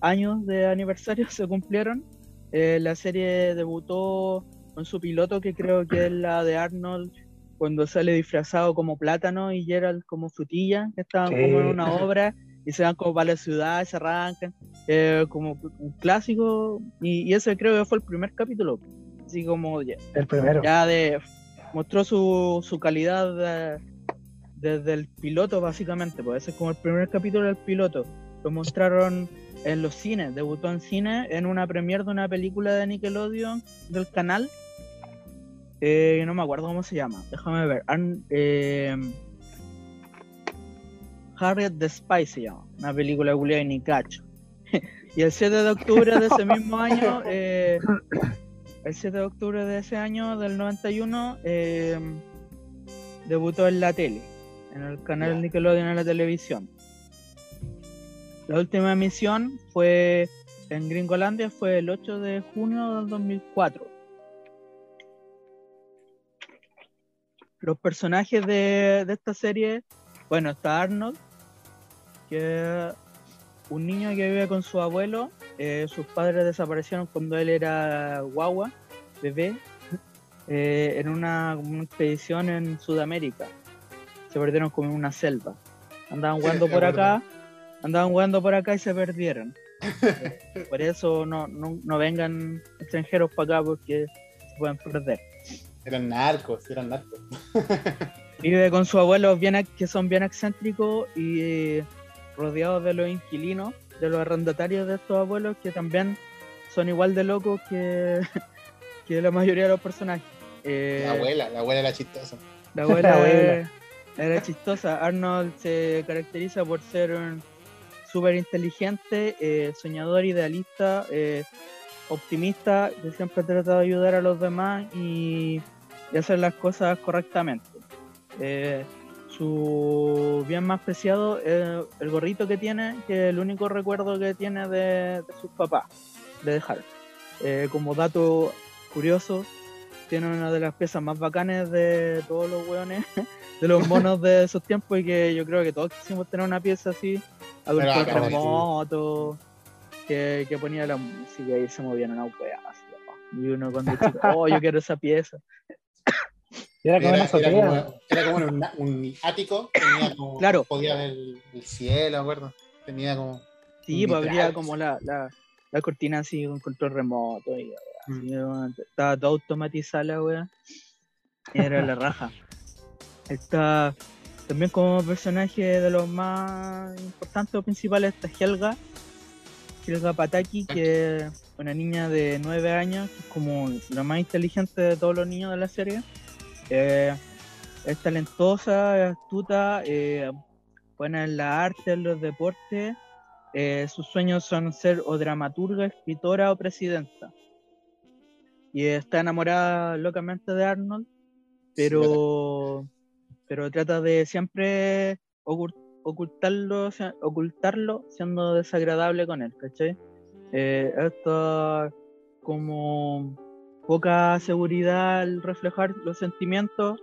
[0.00, 2.04] años de aniversario, se cumplieron.
[2.52, 4.44] Eh, la serie debutó
[4.74, 7.12] con su piloto, que creo que es la de Arnold,
[7.58, 12.34] cuando sale disfrazado como plátano y Gerald como frutilla, que estaban como en una obra
[12.64, 14.54] y se van como para la ciudad, se arrancan,
[14.88, 18.78] eh, como un clásico, y, y, ese creo que fue el primer capítulo
[19.32, 20.62] así como ya, el primero.
[20.62, 21.18] Ya de
[21.72, 23.78] mostró su, su calidad
[24.62, 28.06] desde el piloto básicamente, pues ese es como el primer capítulo del piloto.
[28.42, 29.28] Lo mostraron
[29.64, 34.08] en los cines, debutó en cine en una premiere de una película de Nickelodeon del
[34.08, 34.48] canal.
[35.80, 37.82] Eh, no me acuerdo cómo se llama, déjame ver.
[38.30, 38.96] eh,
[41.36, 44.22] Harriet the Spy se llama, una película de ni cacho.
[45.16, 47.80] y el 7 de octubre de ese mismo año eh,
[48.84, 51.98] el 7 de octubre de ese año, del 91, eh,
[53.26, 54.20] debutó en la tele,
[54.74, 56.68] en el canal Nickelodeon en la televisión.
[58.48, 60.28] La última emisión fue
[60.68, 63.86] en Gringolandia, fue el 8 de junio del 2004.
[67.60, 69.84] Los personajes de, de esta serie,
[70.28, 71.16] bueno, está Arnold,
[72.28, 72.94] que es
[73.70, 78.72] un niño que vive con su abuelo eh, sus padres desaparecieron cuando él era guagua,
[79.22, 79.56] bebé.
[80.48, 83.46] eh, en una, expedición en Sudamérica.
[84.32, 85.54] Se perdieron como en una selva.
[86.10, 87.22] Andaban jugando por acá,
[87.82, 89.54] andaban jugando por acá y se perdieron.
[90.70, 94.06] por eso no, no, vengan extranjeros para acá porque
[94.38, 95.20] se pueden perder.
[95.84, 97.20] Eran narcos, eran narcos.
[98.40, 101.84] Vive con sus abuelos bien, que son bien excéntricos y eh,
[102.36, 106.16] rodeados de los inquilinos, de los arrendatarios de estos abuelos que también
[106.74, 108.20] son igual de locos que,
[109.06, 110.24] que la mayoría de los personajes.
[110.64, 112.36] Eh, la abuela, la abuela era chistosa.
[112.74, 113.70] La abuela,
[114.16, 115.04] Era, chistosa.
[115.04, 117.18] Arnold se caracteriza por ser
[118.10, 121.44] súper inteligente, eh, soñador, idealista, eh,
[122.08, 125.62] optimista, que siempre trata de ayudar a los demás y,
[126.16, 127.66] hacer las cosas correctamente.
[129.28, 134.34] su bien más preciado es el gorrito que tiene, que es el único recuerdo que
[134.34, 135.84] tiene de, sus papás,
[136.42, 136.84] de dejar.
[137.70, 138.52] como dato
[138.92, 139.46] curioso,
[140.10, 143.06] tiene una de las piezas más bacanes de todos los weones,
[143.62, 146.60] de los monos de esos tiempos y que yo creo que todos quisimos tener una
[146.60, 147.22] pieza así,
[147.64, 149.38] adulto remoto,
[150.08, 152.82] que, que, ponía la música y se movían una weá así.
[153.40, 155.38] Y uno cuando dice, oh, yo quiero esa pieza.
[156.82, 157.14] Era como,
[158.08, 160.64] era, como, un, un, ático, tenía como, claro.
[160.64, 162.52] podía ver el, cielo, acuerdo?
[162.84, 163.40] Tenía como.
[163.86, 165.30] Sí, pues habría como la, la,
[165.70, 167.72] la, cortina así con control remoto y
[168.76, 170.48] estaba todo automatizada la wea.
[171.54, 172.32] Era la raja.
[173.28, 173.94] Está
[174.48, 178.76] también como personaje de los más importantes o principales está Helga.
[179.86, 184.80] Helga Pataki, que es una niña de 9 años, que es como la más inteligente
[184.80, 186.02] de todos los niños de la serie.
[186.70, 187.14] Eh,
[187.84, 190.30] es talentosa, es astuta, eh,
[190.96, 192.94] buena en la arte, en los deportes.
[193.54, 197.32] Eh, sus sueños son ser o dramaturga, escritora o presidenta
[198.72, 201.06] y está enamorada locamente de Arnold,
[201.74, 202.88] pero,
[203.48, 206.90] pero trata de siempre ocultarlo,
[207.20, 209.96] ocultarlo siendo desagradable con él, ¿cachai?
[210.52, 210.92] Eh,
[212.42, 213.36] como
[213.86, 217.00] poca seguridad al reflejar los sentimientos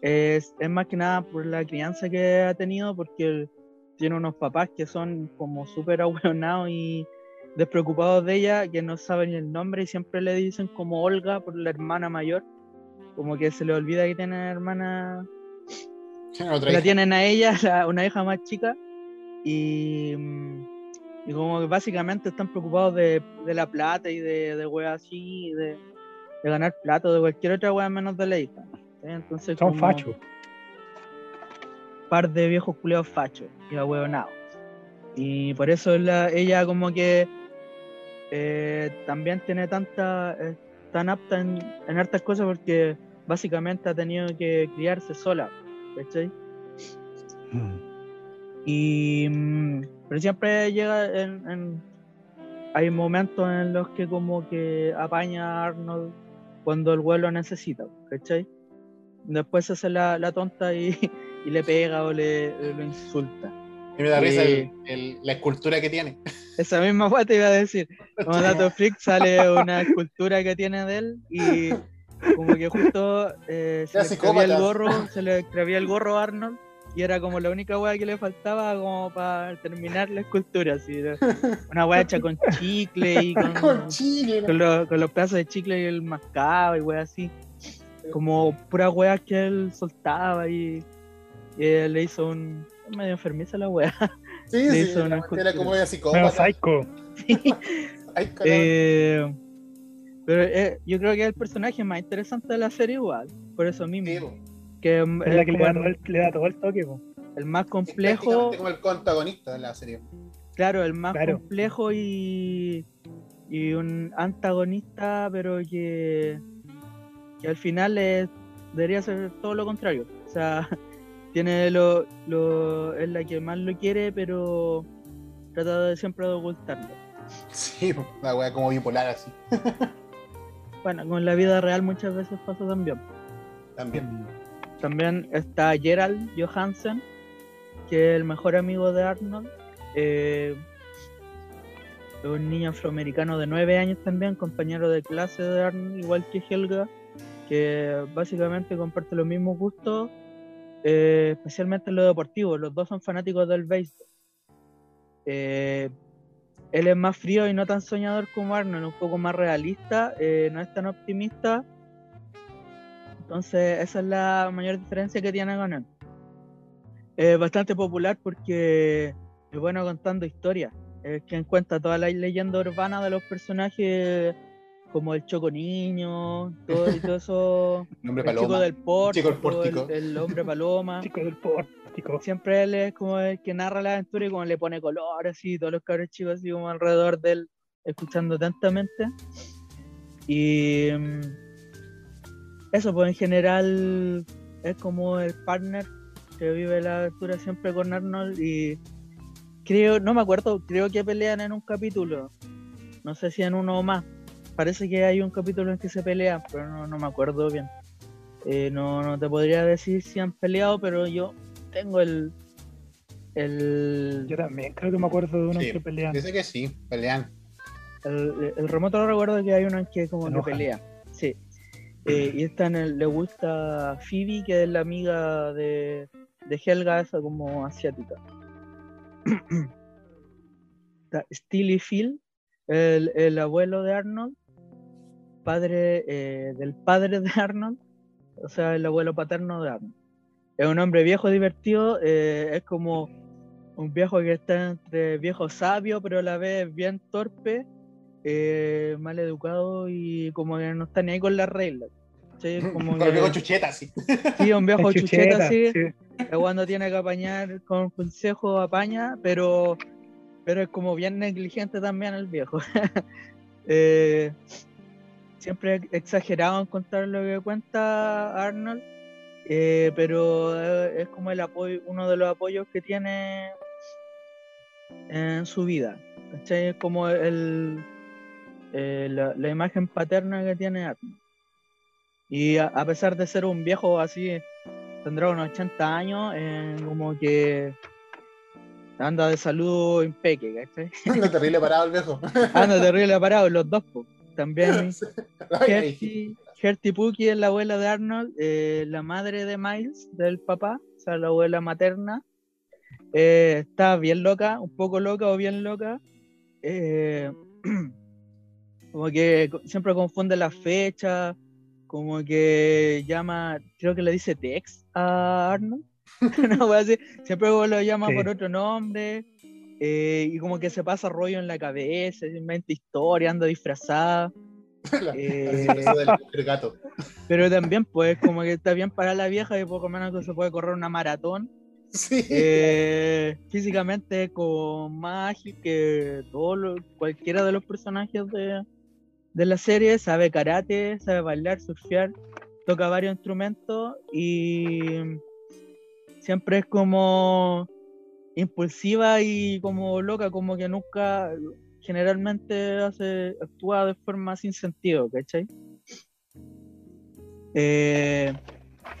[0.00, 3.48] es, más que nada por la crianza que ha tenido porque
[3.96, 7.06] tiene unos papás que son como súper abuelonados y
[7.56, 11.56] despreocupados de ella, que no saben el nombre y siempre le dicen como Olga por
[11.56, 12.44] la hermana mayor,
[13.14, 15.26] como que se le olvida que tiene hermana,
[16.38, 17.54] la tienen a ella,
[17.88, 18.76] una hija más chica,
[19.44, 20.14] y,
[21.26, 25.76] y, como que básicamente están preocupados de, de la plata y de, de así, de,
[26.42, 28.64] de, ganar plata, de cualquier otra wea menos de la hija.
[29.02, 30.16] Entonces, Son fachos.
[32.08, 34.32] Par de viejos culeos fachos y ahueonados.
[35.16, 37.26] Y por eso la, ella como que
[38.30, 40.56] eh, también tiene tanta, eh,
[40.92, 41.58] tan apta en,
[41.88, 42.96] en, hartas cosas porque
[43.26, 45.50] básicamente ha tenido que criarse sola,
[45.96, 46.30] ¿cachai?
[47.52, 47.78] Hmm.
[48.64, 51.82] Y mm, pero siempre llega en,
[52.74, 56.12] hay momentos en los que como que apaña a Arnold
[56.64, 58.46] cuando el vuelo necesita, ¿cachai?
[59.24, 60.96] Después se hace la, la tonta y,
[61.46, 63.52] y, le pega o le, lo insulta.
[63.98, 64.42] Y me da risa
[65.22, 66.18] la escultura que tiene.
[66.58, 67.88] Esa misma fue te iba a decir.
[68.24, 71.70] Como dato freak sale una escultura que tiene de él y
[72.34, 76.24] como que justo eh, se le escribía el gorro, se le escribía el gorro a
[76.24, 76.58] Arnold
[76.94, 81.02] y era como la única weá que le faltaba como para terminar la escultura, así,
[81.70, 86.76] una weá hecha con chicle y con, con, los, pedazos de chicle y el mascado
[86.76, 87.30] y weá así,
[88.10, 90.82] como pura weá que él soltaba y,
[91.58, 92.66] y él le hizo un
[92.96, 93.94] medio enfermiza la weá.
[94.46, 94.94] Sí, sí,
[95.36, 96.30] era como ella psicópata.
[96.30, 96.80] psycho.
[98.44, 99.34] eh,
[100.26, 103.68] pero eh, yo creo que es el personaje más interesante de la serie igual, por
[103.68, 104.34] eso mismo.
[104.82, 106.84] que es la que le da, todo el, le da, todo el, toque.
[107.36, 108.50] El más complejo.
[108.56, 110.00] como el protagonista de la serie.
[110.56, 112.84] Claro, el más complejo y,
[113.48, 116.40] y un antagonista, pero que,
[117.40, 118.28] que al final es,
[118.72, 120.06] debería ser todo lo contrario.
[120.26, 120.68] O sea,
[121.32, 124.84] tiene lo, lo, es la que más lo quiere, pero
[125.54, 126.88] trata de siempre de ocultarlo.
[127.52, 129.30] Sí, una wea como bipolar así.
[130.86, 133.00] bueno, con la vida real muchas veces pasa también.
[133.74, 134.24] También.
[134.80, 137.02] También está Gerald Johansen,
[137.90, 139.48] que es el mejor amigo de Arnold.
[139.96, 140.54] Eh,
[142.22, 146.88] un niño afroamericano de 9 años también, compañero de clase de Arnold, igual que Helga,
[147.48, 150.08] que básicamente comparte los mismos gustos
[150.84, 152.56] eh, especialmente en lo deportivo.
[152.56, 154.06] Los dos son fanáticos del béisbol.
[155.24, 155.90] Eh,
[156.72, 160.50] él es más frío y no tan soñador como Arnold, un poco más realista, eh,
[160.52, 161.64] no es tan optimista.
[163.20, 165.84] Entonces, esa es la mayor diferencia que tiene con él.
[167.16, 169.14] Es bastante popular porque
[169.50, 170.72] es bueno contando historias.
[171.02, 174.34] Es quien cuenta toda la leyenda urbana de los personajes
[174.92, 177.86] como el Choco Niño, todo, y todo eso.
[178.02, 178.46] El hombre el paloma.
[178.46, 179.86] chico del pórtico, Chico.
[179.88, 181.00] El, el hombre paloma.
[181.02, 181.75] Chico del pórtico.
[182.20, 185.58] Siempre él es como el que narra la aventura y como le pone color así,
[185.58, 187.48] todos los cabros chicos así como alrededor de él,
[187.84, 189.08] escuchando atentamente.
[190.26, 191.20] Y mm,
[192.72, 194.26] eso, pues en general
[194.62, 195.86] es como el partner
[196.38, 198.78] que vive la aventura siempre con Arnold y
[199.64, 202.30] creo, no me acuerdo, creo que pelean en un capítulo,
[203.04, 204.04] no sé si en uno o más.
[204.54, 207.68] Parece que hay un capítulo en que se pelean, pero no, no me acuerdo bien.
[208.44, 211.34] Eh, no, no te podría decir si han peleado, pero yo
[211.76, 212.32] tengo el.
[213.34, 216.12] El, Yo también creo que me acuerdo de uno Sí, que pelean.
[216.14, 217.30] Dice que sí, pelean.
[218.04, 220.80] el, el remoto lo recuerdo que hay uno en que como que pelea.
[221.10, 221.36] Sí.
[222.06, 226.08] Eh, y esta en el, le gusta Phoebe, que es la amiga de,
[226.48, 228.14] de Helga, esa como asiática.
[231.04, 232.20] Está Steely Phil,
[232.68, 234.34] el, el abuelo de Arnold,
[235.44, 237.78] padre eh, del padre de Arnold,
[238.36, 239.94] o sea, el abuelo paterno de Arnold.
[240.58, 243.10] Es un hombre viejo divertido, eh, es como
[243.76, 247.66] un viejo que está entre viejo sabio, pero a la vez bien torpe,
[248.24, 251.90] eh, mal educado y como que no está ni ahí con las reglas.
[252.38, 252.58] ¿sí?
[252.72, 253.90] Como Con el viejo chucheta, sí.
[254.38, 255.72] sí, un viejo chucheta, sí.
[255.72, 255.94] que
[256.36, 259.76] cuando tiene que apañar con consejo apaña, pero,
[260.44, 262.58] pero es como bien negligente también el viejo.
[263.68, 264.32] Eh,
[265.38, 268.80] siempre exagerado en contar lo que cuenta Arnold,
[269.48, 273.50] eh, pero eh, es como el apoyo, uno de los apoyos que tiene
[275.08, 275.96] en su vida.
[276.32, 276.68] ¿cachai?
[276.68, 277.84] Es como el,
[278.72, 281.16] eh, la, la imagen paterna que tiene Arnold.
[282.28, 284.40] Y a, a pesar de ser un viejo así,
[285.04, 287.72] tendrá unos 80 años, eh, como que
[288.98, 290.90] anda de salud impeque, ¿cachai?
[291.14, 292.20] Anda terrible parado el viejo.
[292.54, 293.84] Anda terrible parado, los dos.
[294.34, 294.90] También
[296.56, 301.00] Gertie Pookie es la abuela de Arnold, eh, la madre de Miles, del papá, o
[301.00, 302.22] sea, la abuela materna.
[303.12, 306.00] Eh, está bien loca, un poco loca o bien loca.
[306.62, 307.30] Eh,
[308.92, 311.36] como que siempre confunde las fechas,
[311.86, 315.84] como que llama, creo que le dice Tex a Arnold.
[316.38, 316.98] Una wea así.
[317.24, 318.14] Siempre lo llama Sí.
[318.14, 319.24] por otro nombre.
[319.78, 324.32] eh, y como que se pasa rollo en la cabeza, inventa historia, anda disfrazada.
[325.00, 325.84] La- Eh,
[326.32, 326.74] del gato.
[327.28, 330.34] pero también, pues, como que está bien para la vieja y poco menos que se
[330.34, 331.50] puede correr una maratón.
[331.90, 332.24] Sí.
[332.30, 338.62] Eh, físicamente es como más ágil que todo lo- cualquiera de los personajes de,
[339.32, 339.98] de la serie.
[339.98, 342.10] Sabe karate, sabe bailar, surfear,
[342.66, 344.98] toca varios instrumentos y
[346.20, 347.66] siempre es como
[348.34, 351.30] impulsiva y como loca, como que nunca
[351.86, 355.46] generalmente hace, actúa de forma sin sentido, ¿cachai?
[357.54, 358.32] Eh,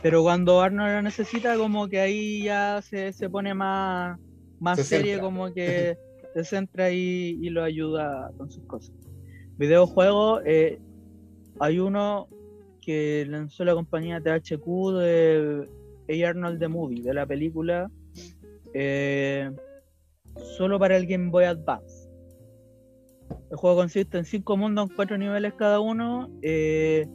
[0.02, 4.18] pero cuando Arnold lo necesita, como que ahí ya se, se pone más,
[4.60, 5.24] más Se serie, centra.
[5.24, 5.98] como que
[6.34, 8.94] se centra y, y lo ayuda con sus cosas.
[9.58, 10.78] Videojuegos, eh,
[11.58, 12.28] hay uno
[12.80, 15.68] que lanzó la compañía THQ de
[16.08, 16.28] A.
[16.28, 17.90] Arnold the Movie, de la película,
[18.74, 19.50] eh,
[20.56, 21.95] solo para el Game Boy Advance.
[23.50, 26.28] El juego consiste en cinco mundos, en cuatro niveles cada uno.
[26.42, 27.06] eh,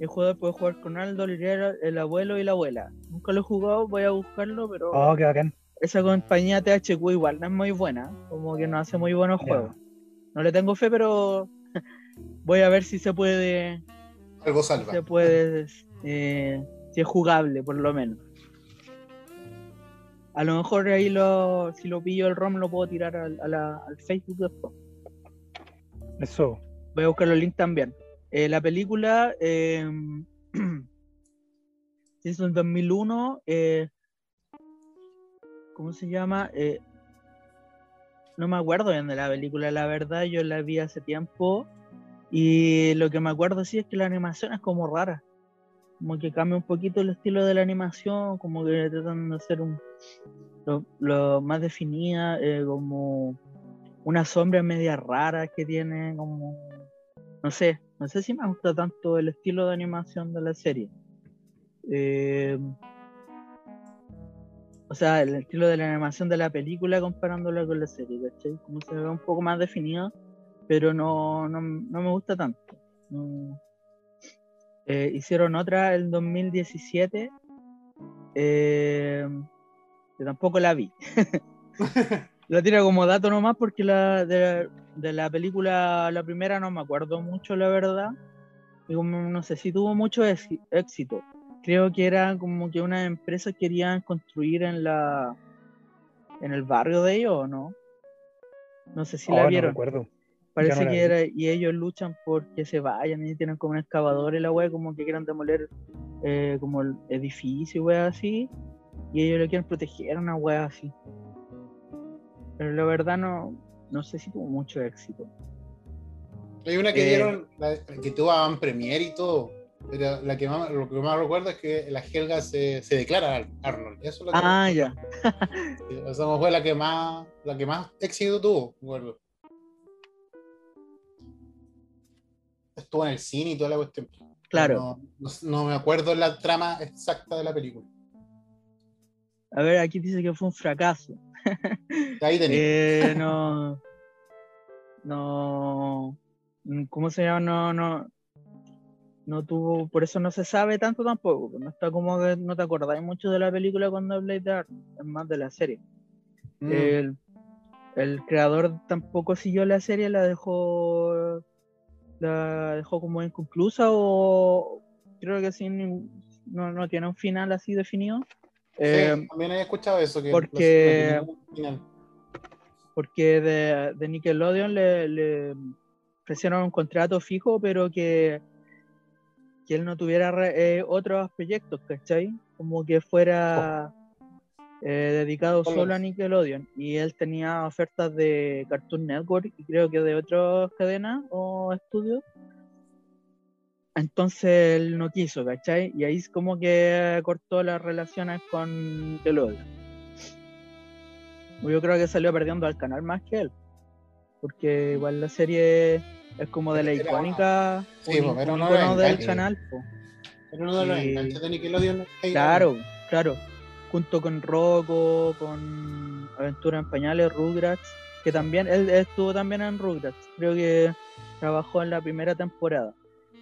[0.00, 2.90] el jugador puede jugar con Aldo, el abuelo y la abuela.
[3.10, 5.54] Nunca lo he jugado, voy a buscarlo, pero Oh, qué bacán.
[5.80, 9.76] esa compañía THQ igual no es muy buena, como que no hace muy buenos juegos.
[10.34, 11.48] No le tengo fe, pero
[12.44, 13.80] voy a ver si se puede,
[14.44, 14.90] Algo si salva.
[14.92, 15.66] se puede,
[16.02, 16.60] eh,
[16.92, 18.18] si es jugable por lo menos.
[20.34, 23.48] A lo mejor ahí lo, si lo pillo el ROM lo puedo tirar al, a
[23.48, 24.72] la- al Facebook después.
[26.22, 26.56] Eso.
[26.94, 27.92] Voy a buscar los links también.
[28.30, 29.84] Eh, la película eh,
[32.20, 33.42] se hizo en 2001.
[33.44, 33.88] eh,
[35.74, 36.48] ¿Cómo se llama?
[36.54, 36.78] Eh,
[38.36, 40.22] no me acuerdo bien de la película, la verdad.
[40.22, 41.66] Yo la vi hace tiempo.
[42.30, 45.24] Y lo que me acuerdo sí es que la animación es como rara.
[45.98, 48.38] Como que cambia un poquito el estilo de la animación.
[48.38, 49.76] Como que tratan de hacer un,
[50.66, 52.38] lo, lo más definida.
[52.40, 53.36] eh, como
[54.04, 56.14] unas sombras medias raras que tiene.
[56.16, 56.56] Como
[57.42, 60.88] no sé, no sé si me gusta tanto el estilo de animación de la serie.
[61.90, 62.58] Eh,
[64.88, 68.58] o sea, el estilo de la animación de la película comparándola con la serie, ¿cachai?
[68.66, 70.12] Como se ve un poco más definido,
[70.68, 72.60] pero no, no, no me gusta tanto.
[74.86, 77.30] Eh, hicieron otra el 2017,
[78.34, 79.28] eh,
[80.18, 80.92] que tampoco la vi.
[82.48, 87.20] la tira como dato nomás porque la, de, la película, la primera no me acuerdo
[87.20, 88.10] mucho, la verdad.
[88.88, 91.22] Y como no sé si tuvo mucho éxito.
[91.62, 95.36] Creo que era como que unas empresas querían construir en la
[96.40, 97.72] en el barrio de ellos, ¿o no?
[98.94, 99.68] No sé si la oh, vieron.
[99.68, 100.08] No recuerdo.
[100.54, 104.40] Parece que era, y ellos luchan porque se vayan y tienen como un excavador y
[104.40, 105.70] la wea, como que quieran demoler
[106.24, 108.50] eh, como el edificio, wea así,
[109.14, 110.92] y ellos le quieren proteger una wea así.
[112.62, 113.58] Pero la verdad no,
[113.90, 115.26] no sé si tuvo mucho éxito.
[116.64, 117.48] Hay una que eh, dieron,
[118.00, 119.50] que tuvo a Premier y todo.
[119.90, 123.38] Pero la que más, lo que más recuerdo es que la Helga se, se declara
[123.38, 123.98] a Arnold.
[124.00, 124.94] Eso es lo que ah, ya.
[126.06, 129.18] Esa fue la que más, la que más éxito tuvo, recuerdo.
[132.76, 134.08] Estuvo en el cine y toda la cuestión.
[134.48, 135.00] Claro.
[135.42, 137.88] No, me acuerdo la trama exacta de la película.
[139.50, 141.12] A ver, aquí dice que fue un fracaso.
[142.20, 143.80] Ahí eh, no.
[145.04, 146.16] No.
[146.88, 147.40] ¿Cómo se llama?
[147.40, 148.08] No, no
[149.26, 152.56] no tuvo, por eso no se sabe tanto tampoco, pues, no está como que no
[152.56, 154.60] te acordáis mucho de la película cuando habláis de
[154.98, 155.80] es más de la serie.
[156.60, 156.72] Mm.
[156.72, 157.16] El,
[157.96, 161.42] el, creador tampoco siguió la serie, la dejó
[162.20, 164.80] la dejó como inconclusa o
[165.20, 166.10] creo que sin
[166.46, 168.20] no, no tiene un final así definido.
[168.78, 170.22] Eh, también he escuchado eso.
[170.22, 171.20] Que porque
[172.94, 175.54] porque de, de Nickelodeon le, le
[176.22, 178.40] ofrecieron un contrato fijo, pero que
[179.66, 182.32] que él no tuviera eh, otros proyectos, ¿cachai?
[182.56, 183.94] Como que fuera
[184.82, 186.68] eh, dedicado solo a Nickelodeon.
[186.76, 192.22] Y él tenía ofertas de Cartoon Network y creo que de otras cadenas o estudios.
[193.94, 195.92] Entonces él no quiso, ¿cachai?
[195.94, 199.66] Y ahí es como que cortó las relaciones con Nickelodeon.
[201.62, 203.50] Yo creo que salió perdiendo al canal más que él.
[204.40, 206.02] Porque igual la serie
[206.38, 207.84] es como de la icónica.
[208.00, 209.58] Sí, pero no era del canal.
[210.50, 212.06] Pero uno de los enganches de Nickelodeon.
[212.22, 212.76] Claro,
[213.10, 213.36] claro.
[213.92, 217.86] Junto con Rocco, con Aventura en Pañales, Rugrats,
[218.24, 220.16] que también, él estuvo también en Rugrats.
[220.36, 220.92] Creo que
[221.40, 222.94] trabajó en la primera temporada.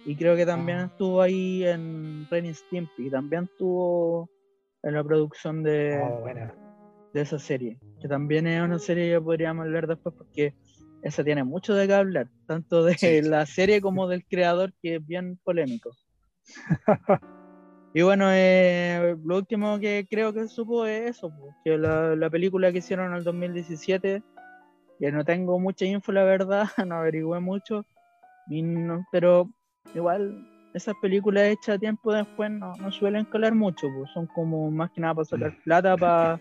[0.05, 0.85] Y creo que también ah.
[0.85, 3.09] estuvo ahí en Ren Stimpy.
[3.09, 4.29] También estuvo
[4.83, 6.25] en la producción de, oh,
[7.13, 7.77] de esa serie.
[8.01, 10.55] Que también es una serie que podríamos hablar después porque
[11.03, 15.05] esa tiene mucho de qué hablar, tanto de la serie como del creador, que es
[15.05, 15.91] bien polémico.
[17.93, 21.31] y bueno, eh, lo último que creo que supo es eso,
[21.63, 24.23] que la, película que hicieron en el 2017,
[24.99, 27.85] que no tengo mucha info, la verdad, no averigüé mucho,
[29.11, 29.49] pero
[29.93, 34.91] igual esas películas hechas tiempo después no, no suelen colar mucho, pues son como más
[34.91, 36.39] que nada para sacar plata, para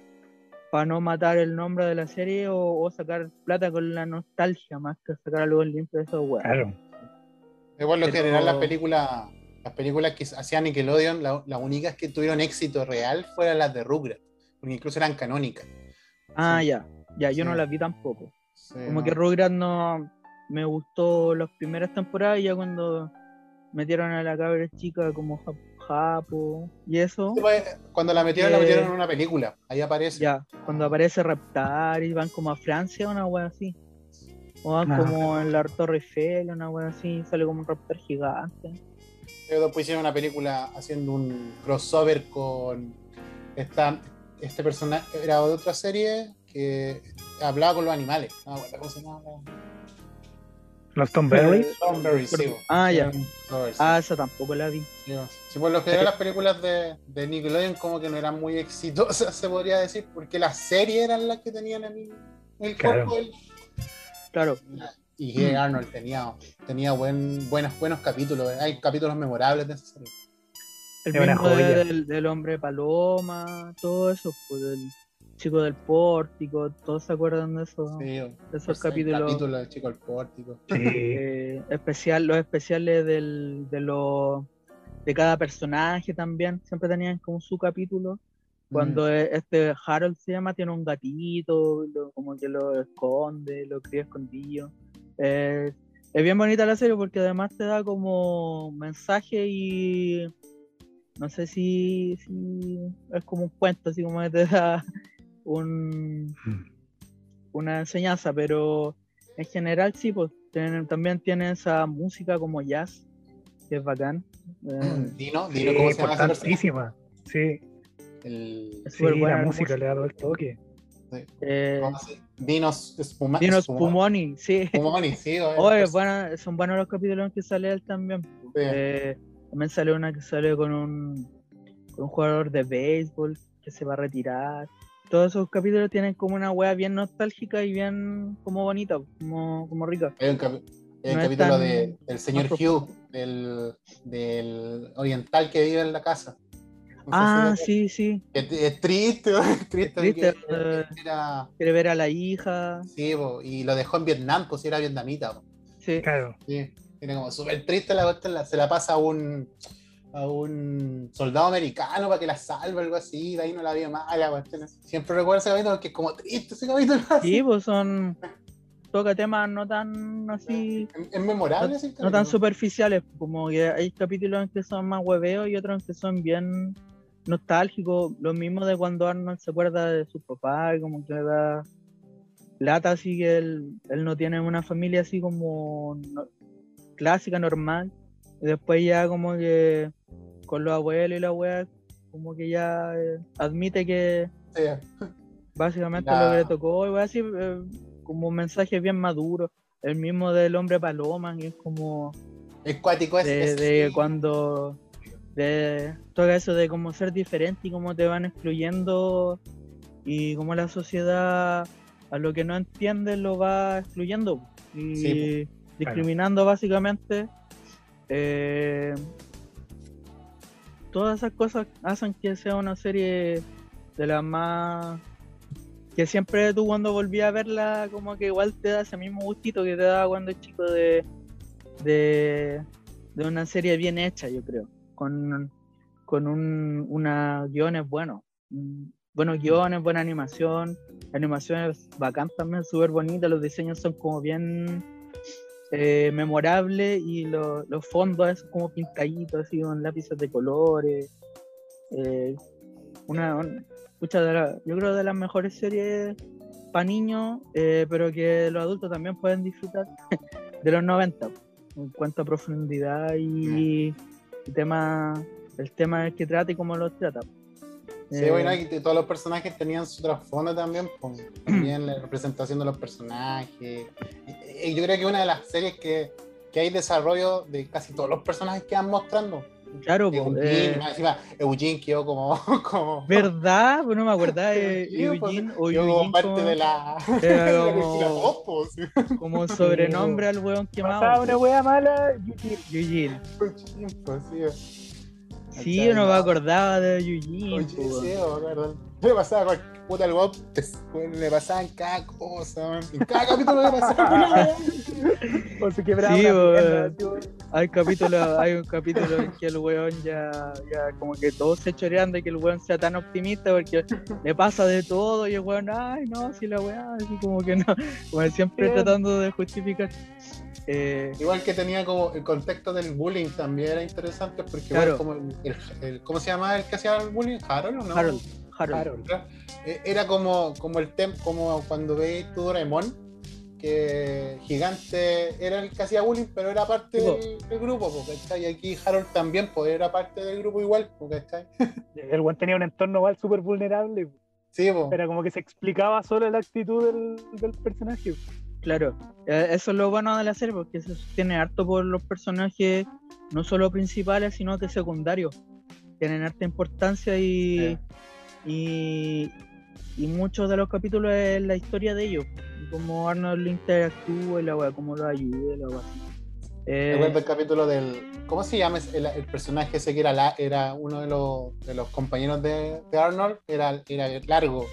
[0.70, 4.97] para no matar el nombre de la serie o, sacar plata con la nostalgia más
[5.05, 6.43] que sacar algo limpio de esos weón.
[6.43, 6.72] Claro.
[7.78, 9.30] Igual lo general las películas,
[9.64, 14.20] las películas que hacían Nickelodeon, las únicas que tuvieron éxito real fueron las de Rugrats,
[14.61, 15.66] porque incluso eran canónicas.
[16.36, 16.86] Ah, ya,
[17.18, 18.30] ya, yo no las vi tampoco.
[18.86, 20.11] Como que Rugrats no
[20.51, 23.11] me gustó las primeras temporadas y ya cuando
[23.72, 25.40] metieron a la cabra chica como
[25.88, 27.34] Japo y eso.
[27.40, 27.62] Pues,
[27.92, 29.56] cuando la metieron, la metieron en una película.
[29.68, 30.20] Ahí aparece.
[30.20, 33.74] Ya, cuando aparece Reptar y van como a Francia, una wea así.
[34.62, 34.98] O van ah.
[34.98, 38.72] como en la Torre Eiffel, una wea así, sale como un Raptor gigante.
[39.48, 42.94] Luego después hicieron una película haciendo un crossover con
[43.56, 44.00] esta,
[44.40, 47.02] este personaje, era de otra serie que
[47.42, 48.32] hablaba con los animales.
[48.46, 49.20] Ah, bueno, ¿cómo se llama?
[50.95, 51.64] ¿Los Tom Berry?
[52.26, 52.55] sí.
[52.68, 53.11] Ah, ya.
[53.78, 54.84] Ah, esa tampoco la vi.
[55.49, 59.34] Sí, por lo general las películas de, de, Nickelodeon como que no eran muy exitosas,
[59.36, 62.12] se podría decir, porque las series eran las que tenían el,
[62.59, 63.11] el claro.
[64.32, 64.59] Claro.
[65.16, 66.34] Y que Arnold tenía,
[66.66, 68.49] tenía buen, buenos, buenos capítulos.
[68.61, 70.12] Hay capítulos memorables de esa serie.
[71.05, 74.62] El mismo del, del, hombre paloma, todo eso, pues,
[75.41, 79.22] Chico del Pórtico, ¿todos se acuerdan de, eso, sí, de esos capítulos?
[79.22, 80.59] capítulo del Chico del Pórtico.
[80.68, 84.47] Eh, especial, los especiales del, de, lo,
[85.07, 88.20] de cada personaje también, siempre tenían como su capítulo.
[88.70, 89.12] Cuando mm.
[89.12, 94.70] e, este Harold se llama, tiene un gatito, como que lo esconde, lo cría escondido.
[95.16, 95.74] es
[96.12, 100.26] bien bonita la serie porque además te da como mensaje y
[101.18, 102.78] no sé si, si
[103.14, 104.84] es como un cuento, así como que te da
[105.55, 106.64] un, mm.
[107.53, 108.96] una enseñanza, pero
[109.36, 110.30] en general sí, pues
[110.88, 113.07] también tiene esa música como jazz,
[113.68, 114.24] que es bacán.
[114.66, 116.94] Eh, Dino, Dino, ¿cómo se llama?
[117.24, 117.61] Sí.
[118.24, 118.82] El...
[118.84, 120.59] Es sí, la música le ha dado el toque.
[121.40, 121.82] Eh,
[122.36, 124.66] Dinos, Spuma, Dinos Spumoni, sí.
[124.68, 125.38] Spumoni, sí.
[125.59, 128.24] Oye, bueno, son buenos los capítulos en que sale él también.
[128.55, 129.16] Eh,
[129.51, 131.28] también sale una que sale con un,
[131.94, 134.68] con un jugador de béisbol que se va a retirar.
[135.11, 139.84] Todos esos capítulos tienen como una wea bien nostálgica y bien como bonita, como, como
[139.84, 140.14] rica.
[140.20, 146.36] Hay un, capítulo de, del señor Hugh, del, del oriental que vive en la casa
[147.12, 148.22] ah, sí, sí.
[148.32, 148.48] Es,
[148.80, 150.00] triste, es triste.
[150.00, 150.34] triste
[151.56, 152.82] Quiere ver a la hija.
[152.94, 155.40] Sí, y lo dejó en Vietnam, pues era vietnamita.
[155.78, 156.00] Sí.
[156.02, 156.36] Claro.
[156.46, 156.72] Sí.
[156.98, 159.48] Tiene como súper triste la se la pasa a un
[160.12, 163.90] a un soldado americano para que la salve, algo así, de ahí no la vio
[163.90, 164.44] mala,
[164.82, 167.00] Siempre recuerdo ese capítulo porque es como triste ese capítulo.
[167.22, 168.16] Sí, pues son
[168.90, 170.88] toca temas no tan así.
[171.12, 175.48] Es, memorable, no, no, tan superficiales, como que hay capítulos en que son más hueveos
[175.48, 176.74] y otros en que son bien
[177.26, 181.22] nostálgico, lo mismo de cuando Arnold se acuerda de su papá, y como que le
[181.22, 181.62] da
[182.58, 185.98] lata así que él, él no tiene una familia así como
[186.96, 187.92] clásica, normal,
[188.42, 189.90] y después ya como que
[190.51, 191.68] con los abuelos y la abuela,
[192.11, 194.28] como que ya eh, admite que
[195.55, 197.62] básicamente lo que le tocó, y así eh,
[198.03, 202.11] como un mensaje bien maduro, el mismo del hombre paloma, y es como...
[202.64, 204.76] Es cuático, es, de cuando
[205.36, 209.38] de todo eso de cómo ser diferente y cómo te van excluyendo
[210.05, 211.68] y cómo la sociedad
[212.11, 214.42] a lo que no entiende lo va excluyendo
[214.74, 215.46] y
[215.78, 217.28] discriminando básicamente
[218.09, 218.94] eh,
[220.93, 223.43] todas esas cosas hacen que sea una serie
[223.97, 225.01] de las más
[225.97, 229.64] que siempre tú cuando volví a verla como que igual te da ese mismo gustito
[229.64, 231.05] que te da cuando es chico de,
[231.82, 232.64] de,
[233.14, 234.68] de una serie bien hecha yo creo
[235.01, 235.51] con,
[236.05, 238.20] con un, una guiones buenos.
[239.14, 240.76] Buenos guiones, buena animación.
[241.11, 243.26] La animación bacán también, súper bonita.
[243.28, 244.84] Los diseños son como bien
[245.72, 251.10] eh, memorables y los fondos son como pintaditos, así con lápices de colores.
[251.92, 252.34] Eh,
[253.06, 253.64] una,
[254.00, 256.16] mucha de yo creo de las mejores series
[256.72, 259.86] para niños, eh, pero que los adultos también pueden disfrutar
[260.62, 261.30] de los 90
[261.76, 263.94] en cuanto a profundidad y,
[264.46, 265.14] el tema,
[265.58, 267.20] el tema que trata y cómo lo trata.
[268.11, 272.64] Sí, bueno, y todos los personajes tenían su trasfondo también, pues, también la representación de
[272.64, 273.86] los personajes.
[274.64, 276.12] Y, yo creo que una de las series que,
[276.52, 279.44] que, hay desarrollo de casi todos los personajes que van mostrando.
[279.82, 280.80] Claro, Eugene, eh...
[280.88, 282.36] encima Eugene quedó como,
[282.68, 283.06] como...
[283.06, 283.82] ¿Verdad?
[283.84, 285.52] Pues no me acordaba de Eugene.
[285.56, 286.96] o Eugene como parte de la...
[288.40, 291.00] como, como sobrenombre al weón quemado.
[291.00, 292.58] Pasaba una wea mala, Eugene.
[292.72, 293.20] Eugene.
[294.04, 294.79] Pues, sí.
[295.51, 297.68] Sí, yo no me acordaba de Eugene.
[297.68, 298.14] Sí, sí,
[299.03, 300.36] me pasaba con puta el Bob,
[300.94, 304.48] le pasaban cada cosa, en cada capítulo le pasaba
[305.62, 306.16] o se quebraba.
[306.16, 306.26] Sí,
[307.51, 311.72] hay, capítulo, hay un capítulo en que el weón ya, ya como que todos se
[311.72, 313.84] chorean de que el weón sea tan optimista porque
[314.22, 317.57] le pasa de todo y el weón, ay no, si la weá, así como que
[317.57, 317.74] no,
[318.12, 319.88] como siempre tratando de justificar.
[320.66, 324.98] Eh, igual que tenía como el contexto del bullying también era interesante porque claro.
[324.98, 327.38] como el, ¿cómo se llama el que hacía el bullying?
[327.49, 327.96] Harold, ¿no?
[327.96, 328.20] Harold.
[328.58, 329.11] Harold.
[329.66, 332.84] Eh, era como, como el tem, como cuando veis tu Doraemon,
[333.58, 337.91] que Gigante era el que hacía bullying, pero era parte del, grupo,
[338.38, 341.46] Y aquí Harold también pues, era parte del grupo igual, ¿cachai?
[341.95, 344.08] El buen tenía un entorno igual súper vulnerable.
[344.50, 348.14] Sí, Era como que se explicaba solo la actitud del, del personaje.
[348.61, 348.96] Claro,
[349.26, 352.87] eh, eso es lo bueno de la serie, porque se tiene harto por los personajes,
[353.32, 355.42] no solo principales, sino que secundarios.
[355.99, 357.78] Tienen harta importancia y,
[358.46, 359.30] y,
[359.99, 362.26] muchos de los capítulos es la historia de ellos,
[362.70, 365.82] como Arnold interactúa y la weá, cómo lo ayuda, la weá.
[366.66, 368.11] Eh, Recuerdo el capítulo del.
[368.26, 371.74] ¿Cómo se llama el, el, personaje ese que era, la, era uno de los, de
[371.74, 373.38] los compañeros de, de Arnold?
[373.49, 374.66] Era, era largo.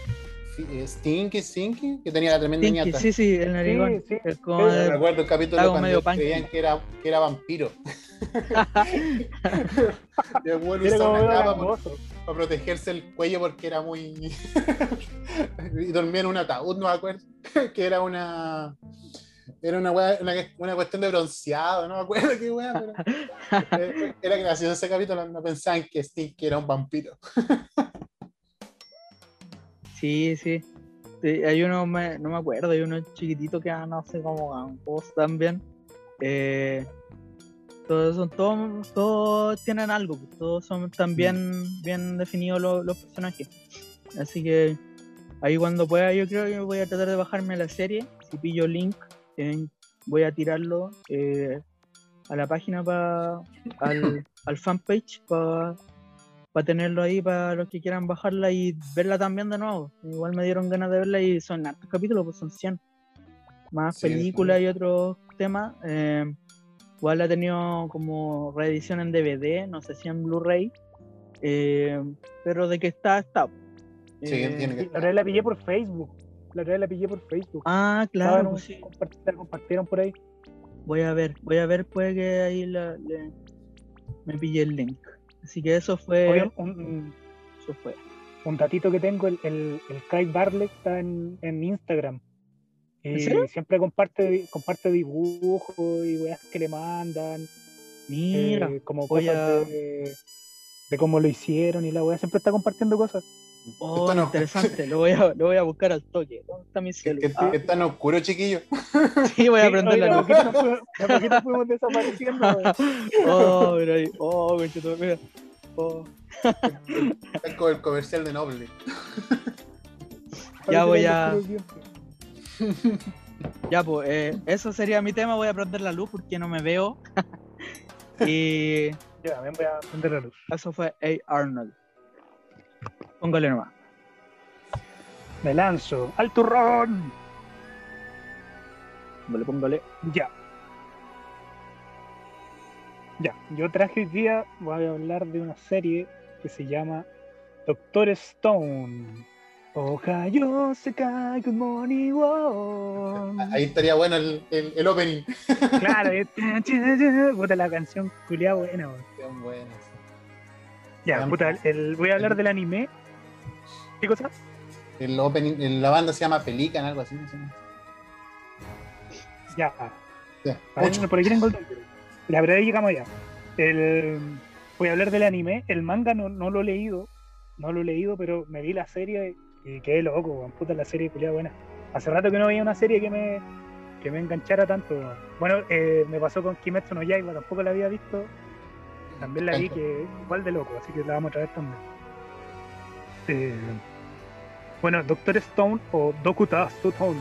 [0.58, 4.04] Eh, Stinky, Stinky, que tenía la tremenda Stinky, Sí, sí, el narigón.
[4.08, 4.30] Sí, sí.
[4.30, 7.72] recuerdo el capítulo cuando creían que era, que era vampiro.
[10.44, 11.78] y el bueno usaba una capa
[12.26, 14.00] para, protegerse el cuello porque era muy.
[15.80, 17.24] y dormía en un ataúd, no me acuerdo.
[17.74, 18.76] que era una.
[19.62, 24.14] Era una, una, una, cuestión de bronceado, no me acuerdo qué weá, pero.
[24.22, 27.18] era gracioso ese capítulo, no pensaban que Stinky era un vampiro.
[30.00, 30.62] Sí, sí.
[31.24, 35.62] hay uno, no me acuerdo, hay uno chiquitito que no sé cómo post también.
[36.22, 36.86] Eh,
[37.88, 43.50] Todos son todos, todos tienen algo, pues, todos son también bien definidos los, personajes.
[44.20, 44.78] Así que
[45.42, 48.06] ahí cuando pueda yo creo que voy a tratar de bajarme la serie.
[48.30, 48.96] Si pillo link,
[49.38, 49.66] eh,
[50.06, 51.60] voy a tirarlo eh,
[52.30, 53.40] a la página para
[53.80, 55.76] al, al fanpage para
[56.58, 59.92] para tenerlo ahí para los que quieran bajarla y verla también de nuevo.
[60.04, 62.80] Igual me dieron ganas de verla y son hartos capítulos, pues son 100.
[63.72, 65.76] Más películas y otros temas.
[65.86, 66.26] Eh,
[66.98, 70.72] igual ha tenido como reedición en DVD, no sé si en Blu-ray.
[71.44, 72.02] Eh,
[72.44, 73.46] pero de que está, está.
[74.24, 76.10] Sí, eh, tiene que La verdad la pillé por Facebook.
[76.56, 77.62] La verdad la pillé por Facebook.
[77.68, 78.50] Ah, claro.
[78.50, 78.68] Pues
[79.26, 80.12] la compartieron por ahí.
[80.88, 82.98] Voy a ver, voy a ver, puede que ahí la,
[84.26, 84.98] me pillé el link.
[85.48, 86.52] Así que eso fue.
[86.58, 87.14] un,
[87.64, 87.96] eso fue.
[88.44, 89.80] Un datito que tengo, el, el,
[90.10, 92.20] Craig Barley está en, Instagram.
[93.02, 97.48] Y siempre comparte, comparte dibujos y weas que le mandan.
[98.10, 103.24] Mira, eh, como cosas de, cómo lo hicieron y la wea siempre está compartiendo cosas.
[103.80, 106.44] Oh, interesante, lo voy, a, lo voy a buscar al toque.
[106.48, 107.54] ¿Dónde está mi celular?
[107.54, 108.62] ¿Es tan oscuro, chiquillo?
[109.36, 110.30] Sí, voy a prender la luz.
[110.30, 112.48] A poquito fuimos desapareciendo.
[113.28, 114.06] oh, mira ahí.
[114.20, 114.58] Oh,
[115.00, 115.20] mira.
[115.76, 116.06] Oh.
[117.44, 118.68] Es como el comercial de Noble.
[120.70, 121.36] ya voy a.
[123.70, 125.36] ya, pues, eh, eso sería mi tema.
[125.36, 126.98] Voy a prender la luz porque no me veo.
[128.26, 128.92] y.
[129.24, 130.34] Yo también voy a prender la luz.
[130.50, 131.36] Eso fue A.
[131.36, 131.74] Arnold.
[133.20, 133.70] Póngale nomás.
[135.44, 136.12] Me lanzo.
[136.18, 137.12] ¡Al turrón!
[139.26, 139.82] Póngale, póngale.
[140.14, 140.30] Ya.
[143.20, 146.08] Ya, yo traje hoy día, voy a hablar de una serie
[146.42, 147.04] que se llama
[147.66, 149.26] Doctor Stone.
[149.74, 152.14] Ohio se cae, good morning,
[153.52, 155.24] Ahí estaría bueno el, el, opening.
[155.80, 156.12] Claro,
[157.36, 158.88] puta la canción culia buena,
[159.42, 159.72] buena.
[161.06, 162.90] Ya, puta, el, voy a hablar del anime.
[164.02, 164.30] ¿Qué cosa?
[165.00, 167.16] El opening, la banda se llama Pelican, algo así.
[169.58, 169.74] Ya.
[170.44, 170.58] ya.
[171.08, 171.56] por aquí tengo el
[172.28, 173.06] la verdad llegamos ya.
[173.58, 174.20] El,
[174.78, 175.64] voy a hablar del anime.
[175.68, 177.08] El manga no, no, lo he leído.
[177.58, 181.10] No lo he leído, pero me vi la serie y quedé loco, puta la serie
[181.10, 181.52] culia buena.
[181.94, 183.40] Hace rato que no veía una serie que me,
[184.04, 184.96] que me enganchara tanto.
[185.40, 188.26] Bueno, eh, me pasó con Kimetsu no Yaiba, tampoco la había visto.
[189.20, 191.97] También la vi que igual de loco, así que la vamos a traer también.
[193.28, 193.54] Eh,
[194.82, 197.20] bueno, Doctor Stone o Dokuta Stone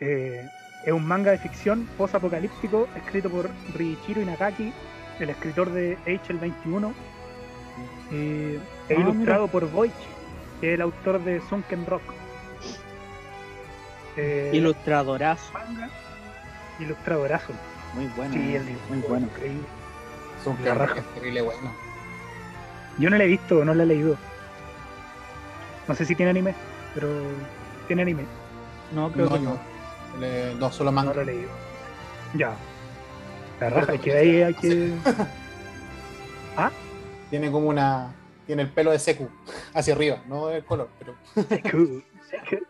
[0.00, 0.48] eh,
[0.84, 4.72] es un manga de ficción post-apocalíptico escrito por Riichiro Inagaki,
[5.18, 6.94] el escritor de H el 21,
[8.12, 9.92] e ah, ilustrado por Boich,
[10.60, 12.02] que es el autor de Sunken Rock.
[14.16, 15.52] Eh, Ilustradorazo.
[16.78, 17.52] ilustradorazo.
[17.94, 18.32] Muy bueno.
[18.32, 18.58] Sí,
[18.88, 19.26] muy bueno.
[19.26, 19.66] Increíble.
[20.44, 21.72] Sunken Rock es terrible bueno.
[22.98, 24.16] Yo no lo he visto, no lo he leído.
[25.88, 26.54] No sé si tiene anime,
[26.94, 27.08] pero
[27.86, 28.24] tiene anime.
[28.92, 29.76] No, creo que no
[30.58, 31.10] no, solo manga.
[31.10, 31.50] No lo he leído.
[32.34, 32.54] Ya.
[33.60, 34.92] La raja, que ahí hay que.
[36.56, 36.70] ¿Ah?
[37.30, 38.14] Tiene como una.
[38.46, 39.28] Tiene el pelo de Seku
[39.74, 41.16] hacia arriba, no el color, pero.
[41.48, 42.64] Seku, Seku.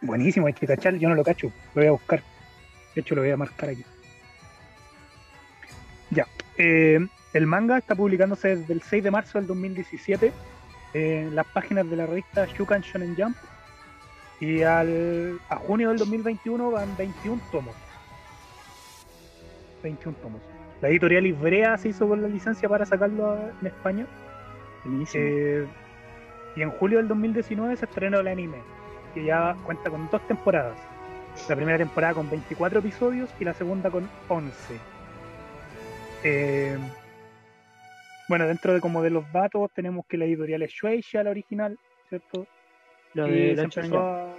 [0.00, 2.22] Buenísimo, hay que cachar, yo no lo cacho, lo voy a buscar.
[2.94, 3.84] De hecho, lo voy a marcar aquí.
[6.10, 6.26] Ya.
[6.56, 6.98] Eh,
[7.32, 10.32] el manga está publicándose desde el 6 de marzo del 2017
[10.94, 13.36] en las páginas de la revista Shukan Shonen Jump
[14.40, 17.74] y al, a junio del 2021 van 21 tomos.
[19.82, 20.40] 21 tomos.
[20.80, 24.06] La editorial Ibrea se hizo con la licencia para sacarlo en España.
[25.14, 25.66] Eh,
[26.56, 28.58] y en julio del 2019 se estrenó el anime,
[29.14, 30.76] que ya cuenta con dos temporadas.
[31.48, 34.52] La primera temporada con 24 episodios y la segunda con 11.
[36.22, 36.78] Eh,
[38.28, 41.78] bueno, dentro de como de los datos tenemos que la editorial es Shueisha, la original,
[42.08, 42.46] ¿cierto?
[43.12, 44.34] La de la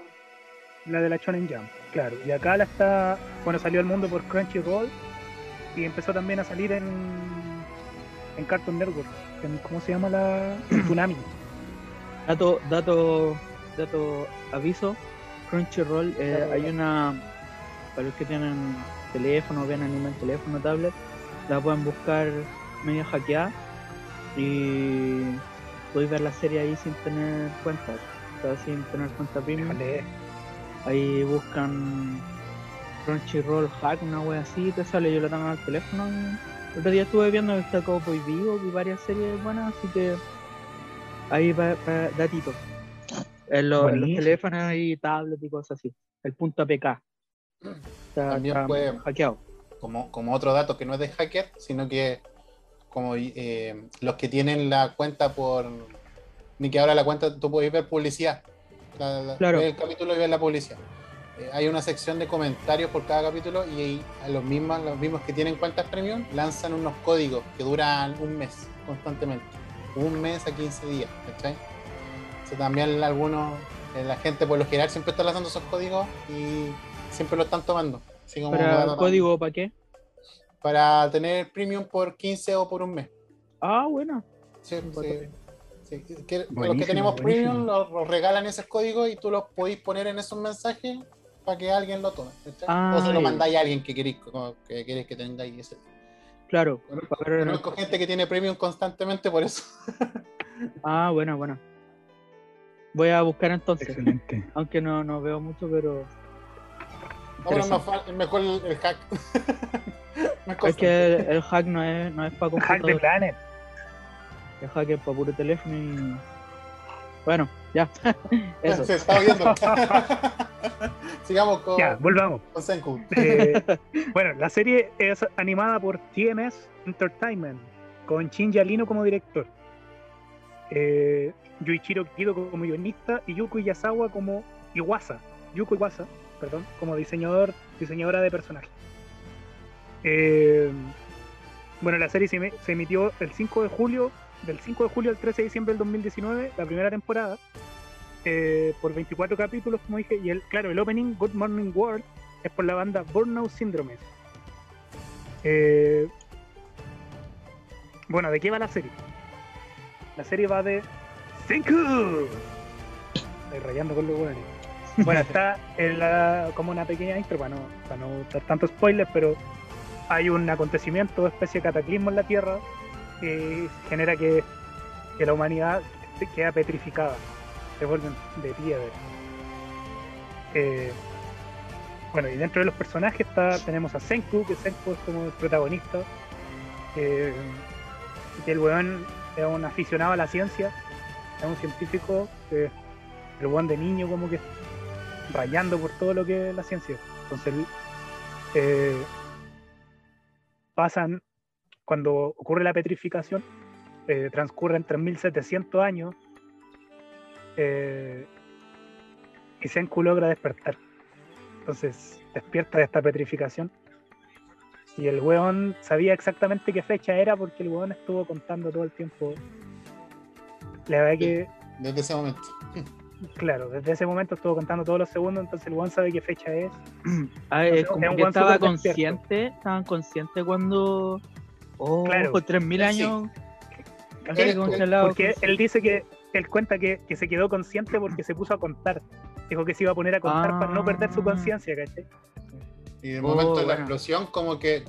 [0.85, 2.15] La de la Shonen Jump, claro.
[2.25, 4.89] Y acá la está, bueno, salió al mundo por Crunchyroll
[5.75, 6.83] y empezó también a salir en,
[8.37, 9.07] en Cartoon Network.
[9.63, 10.57] ¿Cómo se llama la?
[10.69, 11.15] Tsunami.
[12.27, 13.37] Dato, dato,
[13.77, 14.95] dato, aviso.
[15.51, 17.13] Crunchyroll, eh, hay una,
[17.93, 18.75] para los que tienen
[19.13, 20.91] teléfono, ven anime en teléfono, tablet,
[21.49, 22.27] la pueden buscar
[22.83, 23.51] medio hackeada
[24.37, 25.21] y
[25.93, 27.93] podéis ver la serie ahí sin tener cuenta
[28.63, 29.71] sin tener cuenta premium.
[30.85, 32.21] Ahí buscan
[33.05, 36.07] Crunchyroll Hack, una wea así, te sale, yo la tengo al teléfono.
[36.07, 40.15] El otro día estuve viendo está Cowboy Vivo y varias series buenas, así que
[41.29, 41.75] ahí va,
[42.17, 42.53] datito.
[43.47, 45.93] En los, teléfonos y tablets y cosas así.
[46.23, 47.01] El punto APK.
[48.13, 49.37] También puede, hackeado.
[49.79, 52.21] como, como otro dato que no es de hacker, sino que
[52.95, 55.67] como eh, los que tienen la cuenta por.
[56.59, 58.41] Ni que ahora la cuenta tú puedes ver publicidad.
[59.37, 59.59] claro.
[59.59, 60.77] El capítulo y ver la publicidad.
[61.37, 65.19] Eh, hay una sección de comentarios por cada capítulo y a los mismos, los mismos
[65.23, 69.43] que tienen cuentas premium lanzan unos códigos que duran un mes constantemente.
[69.97, 71.55] Un mes a 15 días, ¿cachai?
[72.57, 73.53] también algunos,
[73.97, 76.67] eh, la gente por lo general siempre está lanzando esos códigos y
[77.11, 77.99] siempre lo están tomando.
[78.49, 79.71] ¿Para código para qué?
[80.65, 83.07] Para tener premium por 15 o por un mes.
[83.61, 84.23] Ah, bueno.
[84.63, 85.99] Sí, sí.
[86.49, 90.39] los que tenemos premium los, regalan esos códigos y tú los podéis poner en esos
[90.39, 90.97] mensajes
[91.45, 92.31] para que alguien lo tome.
[92.67, 94.17] o se lo mandáis a alguien que queréis
[94.67, 95.77] que, queréis que tengáis ese.
[96.47, 96.81] Claro.
[96.89, 99.61] Conozco gente que tiene premium constantemente por eso.
[100.83, 101.59] ah, bueno, bueno.
[102.95, 103.89] Voy a buscar entonces.
[103.89, 104.49] Excelente.
[104.55, 106.07] Aunque no, no veo mucho, pero.
[107.45, 107.61] Ahora
[108.07, 108.97] es mejor el, hack.
[110.65, 112.81] es que el, hack no es, no es para computador.
[112.81, 113.35] Hack de Planet.
[114.61, 116.17] El hack es para puro teléfono y.
[117.25, 117.87] Bueno, ya.
[118.63, 118.83] Eso.
[118.85, 119.53] Se está viendo.
[121.23, 121.77] Sigamos con.
[121.77, 122.41] Ya, volvamos.
[122.53, 122.99] Con Senku.
[123.15, 123.61] Eh,
[124.13, 127.59] bueno, la serie es animada por TMS Entertainment,
[128.05, 129.45] con Shinji Alino como director.
[130.71, 131.31] Eh,
[131.61, 134.43] Yuichiro Kido como guionista y Yuko Iyasawa como
[134.73, 135.19] Iwasa,
[135.53, 136.05] Yuko Iwasa,
[136.45, 138.69] perdón, como diseñador, diseñadora de personajes.
[140.03, 140.71] Eh,
[141.81, 144.11] bueno, la serie se, emitió el 5 de julio,
[144.43, 147.37] del 5 de julio al 13 de diciembre del 2019, la primera temporada,
[148.25, 152.03] eh, por 24 capítulos, como dije, y el, claro, el opening Good Morning World
[152.43, 153.97] es por la banda Burnout Syndrome.
[155.43, 156.07] Eh,
[158.07, 158.91] bueno, ¿de qué va la serie?
[160.15, 160.81] La serie va de
[161.47, 162.27] Senku.
[163.63, 164.54] Rayando con los buenos.
[164.97, 169.09] Bueno, está en la, como una pequeña intro para no, para no dar tantos spoilers,
[169.13, 169.35] pero
[170.09, 172.57] hay un acontecimiento, especie de cataclismo en la Tierra
[173.19, 174.43] que genera que,
[175.17, 175.81] que la humanidad
[176.33, 177.15] queda petrificada,
[177.79, 178.85] se vuelven de piedra.
[180.53, 180.91] Eh,
[182.13, 185.31] bueno, y dentro de los personajes está, tenemos a Senku, que Senku es como el
[185.31, 185.99] protagonista,
[186.93, 187.33] que
[188.47, 189.05] el weón
[189.35, 190.71] es un aficionado a la ciencia
[191.39, 192.69] es un científico que
[193.41, 194.39] el buen de niño como que
[195.33, 196.97] rayando por todo lo que es la ciencia.
[197.23, 197.53] Entonces
[198.55, 199.01] eh,
[200.73, 201.21] pasan,
[201.83, 203.43] cuando ocurre la petrificación,
[204.07, 206.15] eh, transcurren 3.700 años
[207.57, 208.25] eh,
[209.61, 210.77] y Senku logra despertar.
[211.59, 213.71] Entonces despierta de esta petrificación
[214.97, 218.91] y el weón sabía exactamente qué fecha era porque el weón estuvo contando todo el
[218.91, 219.33] tiempo
[220.87, 221.47] la verdad que.
[221.79, 222.41] Desde ese momento.
[223.37, 226.53] Claro, desde ese momento estuvo contando todos los segundos, entonces el one sabe qué fecha
[226.53, 226.71] es.
[227.49, 231.21] Ah, es como que estaba consciente, estaban conscientes cuando.
[231.77, 232.31] Oh, claro.
[232.41, 233.29] 3000 años.
[234.25, 238.59] Porque él dice que él cuenta que, que, se quedó consciente porque se puso a
[238.59, 239.01] contar.
[239.49, 241.25] Dijo que se iba a poner a contar para no perder su ah.
[241.25, 242.07] conciencia, ¿cachai?
[243.01, 244.83] Y en el momento de la oh, explosión, como que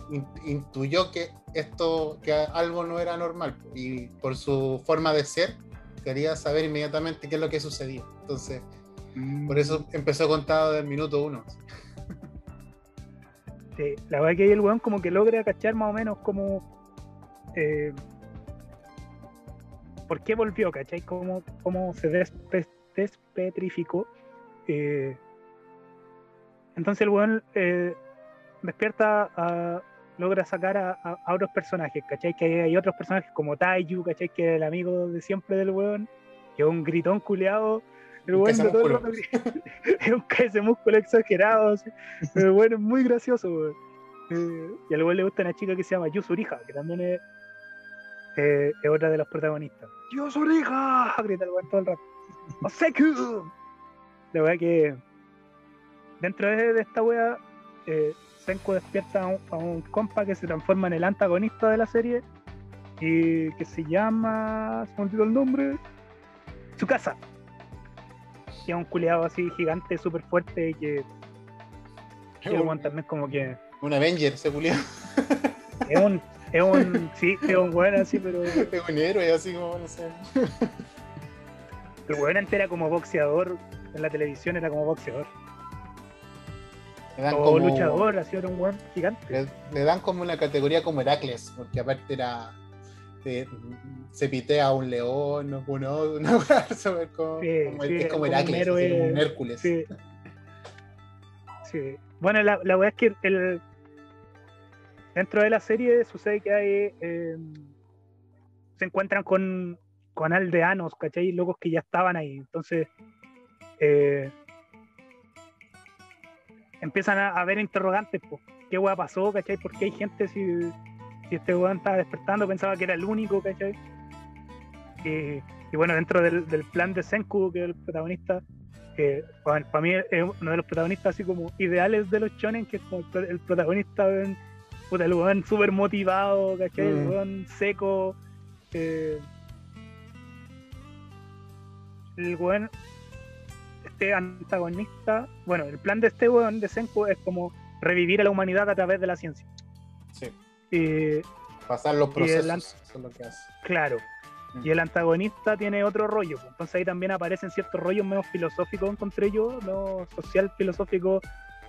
[0.46, 3.56] intuyó que esto, que algo no era normal.
[3.74, 5.56] Y por su forma de ser,
[6.06, 8.04] quería saber inmediatamente qué es lo que sucedía.
[8.20, 8.62] Entonces,
[9.48, 9.96] por eso mm.
[9.96, 11.42] empezó contado del minuto uno.
[13.76, 16.62] Sí, la verdad que ahí el weón como que logra cachar más o menos como
[17.56, 17.92] eh,
[20.06, 21.00] por qué volvió, ¿cachai?
[21.00, 22.08] Cómo, cómo se
[22.94, 24.06] despetrificó.
[24.68, 25.16] Eh,
[26.76, 27.96] entonces el weón eh,
[28.62, 29.82] despierta a,
[30.18, 32.34] logra sacar a, otros personajes, ¿cachai?
[32.34, 34.28] Que hay, otros personajes como Taiyu, ¿cachai?
[34.28, 36.08] Que es el amigo de siempre del weón,
[36.56, 37.82] que es un gritón culeado.
[38.26, 39.18] El weón de todo el
[40.00, 41.74] es un ese músculo exagerado,
[42.34, 43.74] pero bueno, es muy gracioso, weón.
[44.30, 47.20] Eh, y al weón le gusta una chica que se llama Yusurija, que también es,
[48.36, 49.88] eh, es otra de los protagonistas.
[50.12, 51.14] ¡Yusurija!
[51.22, 52.02] Grita el weón todo el rato.
[52.62, 53.50] ¡Oseku!
[54.32, 54.96] La weá que
[56.20, 57.38] dentro de, esta weá
[57.86, 58.12] eh,
[58.46, 62.22] Senko despierta a un, compa que se transforma en el antagonista de la serie
[63.00, 65.76] y que se llama, se me olvidó el nombre,
[66.76, 67.16] su casa.
[68.64, 71.04] Que es un culeado así gigante, súper fuerte y que,
[72.40, 73.56] que un, también como que...
[73.82, 74.80] Un Avenger ese culeado.
[75.90, 76.20] Es un,
[76.52, 78.42] es un, sí, es un weón así, pero...
[78.42, 80.08] Es un héroe así como, no sé.
[82.08, 83.56] El weón antes era como boxeador,
[83.94, 85.26] en la televisión era como boxeador.
[87.18, 89.46] Le como, luchador, así era un weón gigante.
[89.72, 92.52] Le, dan como una categoría como Heracles, porque aparte era.
[94.10, 96.38] se pitea a un león, uno, una
[97.16, 99.60] como, es como Heracles, un, un Hércules.
[99.60, 99.84] Sí.
[102.20, 103.60] Bueno, la, la weá es que el,
[105.14, 106.94] dentro de la serie sucede que hay.
[107.00, 107.54] Em,
[108.78, 109.78] se encuentran con,
[110.12, 111.32] con aldeanos, ¿cachai?
[111.32, 112.36] Locos que ya estaban ahí.
[112.36, 112.88] Entonces.
[113.80, 114.30] Eh,
[116.80, 118.40] empiezan a haber interrogantes, pues,
[118.70, 119.56] ¿qué hueá pasó, cachai?
[119.56, 120.62] ¿Por qué hay gente si,
[121.28, 122.46] si este weón estaba despertando?
[122.46, 123.74] Pensaba que era el único, ¿cachai?
[125.04, 128.42] Y, bueno, dentro del, plan de Senku, que es el protagonista,
[128.96, 132.78] que para mí es uno de los protagonistas así como ideales de los shonen, que
[132.78, 134.06] es como el, protagonista,
[134.88, 136.86] puta, el weón súper motivado, ¿cachai?
[136.86, 137.08] El mm.
[137.08, 138.16] weón seco.
[138.72, 139.18] Eh,
[142.16, 142.70] el weón
[143.86, 148.30] este antagonista, bueno, el plan de este weón de Senku es como revivir a la
[148.30, 149.46] humanidad a través de la ciencia.
[150.12, 151.22] Sí.
[151.66, 153.38] Pasar los procesos, eso es lo que hace.
[153.64, 153.98] Claro.
[154.54, 154.66] Mm.
[154.66, 156.36] Y el antagonista tiene otro rollo.
[156.36, 156.48] Pues.
[156.48, 161.20] Entonces ahí también aparecen ciertos rollos menos filosóficos, encontré yo, no social filosófico,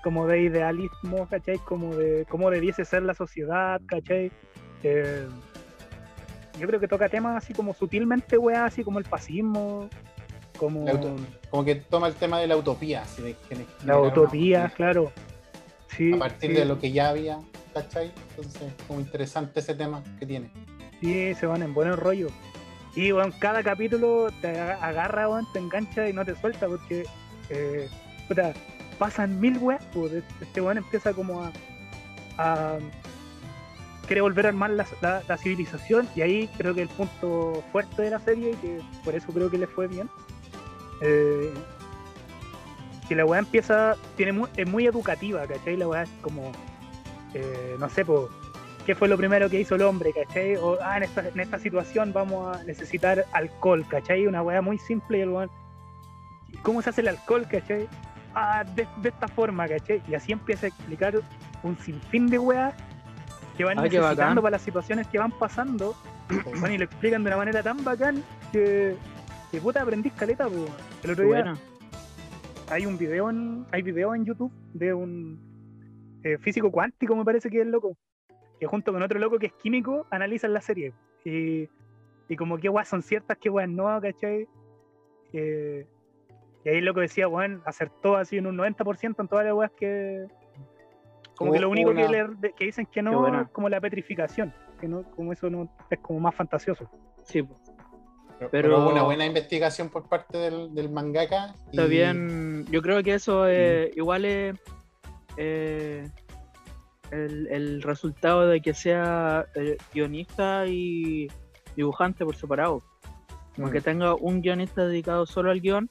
[0.03, 1.57] como de idealismo, ¿cachai?
[1.59, 4.31] Como de cómo debiese ser la sociedad, ¿cachai?
[4.83, 5.27] Eh,
[6.59, 9.89] yo creo que toca temas así como sutilmente, weá, así como el fascismo,
[10.57, 10.85] como...
[11.49, 13.03] como que toma el tema de la utopía.
[13.85, 15.11] la utopía, claro.
[15.95, 17.39] Sí, a partir de lo que ya había,
[17.73, 18.11] ¿cachai?
[18.31, 20.51] Entonces, como interesante ese tema que tiene.
[21.01, 22.27] Sí, se van en buen rollo.
[22.95, 27.05] Y bueno, cada capítulo te agarra, bueno, te engancha y no te suelta porque
[27.49, 27.87] eh,
[28.97, 29.85] pasan mil weas.
[29.93, 31.51] Pues, este weón empieza como a,
[32.37, 32.79] a
[34.07, 38.19] quiere volver a armar la, civilización y ahí creo que el punto fuerte de la
[38.19, 40.09] serie y que por eso creo que le fue bien
[41.01, 41.53] eh,
[43.07, 45.77] que la weá empieza, tiene es muy educativa, ¿cachai?
[45.77, 46.51] La weá es como,
[47.33, 48.29] eh, no sé, pues,
[48.85, 50.55] ¿qué fue lo primero que hizo el hombre, ¿cachai?
[50.55, 54.27] O, ah, en esta, en esta situación vamos a necesitar alcohol, ¿cachai?
[54.27, 55.49] Una weá muy simple y el weón,
[56.63, 57.87] ¿cómo se hace el alcohol, ¿cachai?
[58.35, 60.01] Ah, de, esta forma, ¿cachai?
[60.07, 61.15] Y así empieza a explicar
[61.63, 62.73] un sinfín de weas
[63.55, 65.95] que van ah, necesitando para las situaciones que van pasando.
[66.71, 68.21] y lo explican de una manera tan bacán
[68.51, 68.97] que
[69.51, 70.69] que puta aprendí caleta, pues.
[71.03, 71.55] El otro día
[72.69, 75.39] hay un video en, hay video en YouTube de un
[76.23, 77.97] eh, físico cuántico, me parece que es loco,
[78.59, 80.93] que junto con otro loco que es químico analizan la serie.
[81.23, 81.69] Y,
[82.29, 84.47] y como que guas son ciertas, que guas no, ¿cachai?
[85.33, 85.87] Eh,
[86.65, 89.71] y ahí lo que decía, weón, acertó así en un 90% en todas las weas
[89.71, 90.27] que.
[91.35, 94.87] Como que lo único que, le, que dicen que no es como la petrificación, que
[94.87, 96.89] no, como eso no es como más fantasioso.
[97.23, 97.66] Sí, pues.
[98.51, 101.55] Pero, una buena investigación por parte del, mangaka.
[101.71, 104.55] Está bien, yo creo que eso eh, igual es
[105.37, 106.07] eh,
[107.11, 111.27] el, resultado de que sea eh, guionista y
[111.75, 112.83] dibujante por separado.
[113.55, 113.83] Como que mm.
[113.83, 115.89] tenga un guionista dedicado solo al guion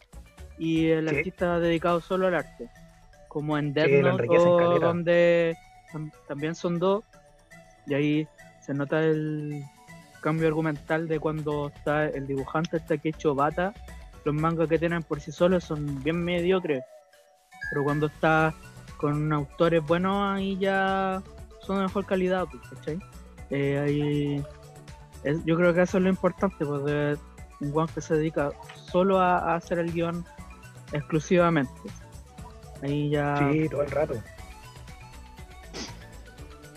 [0.59, 2.71] y el artista dedicado solo al arte.
[3.29, 4.27] Como en Death Note,
[4.81, 5.57] donde
[6.29, 7.05] también son dos,
[7.87, 8.29] y ahí
[8.61, 9.63] se nota el,
[10.27, 13.73] cambio argumental de cuando está el dibujante está que hecho bata,
[14.25, 16.83] los mangas que tienen por sí solos son bien mediocres.
[17.71, 18.53] Pero cuando está
[18.97, 21.23] con autores buenos ahí ya
[21.65, 22.99] son de mejor calidad, pues,
[23.51, 24.45] eh, ahí
[25.45, 27.17] yo creo que eso es lo importante, porque
[27.61, 28.51] un guan que se dedica
[28.91, 30.25] solo a, hacer el guion
[30.91, 31.73] exclusivamente.
[32.83, 33.49] Ahí ya.
[33.53, 34.15] Sí, todo el rato.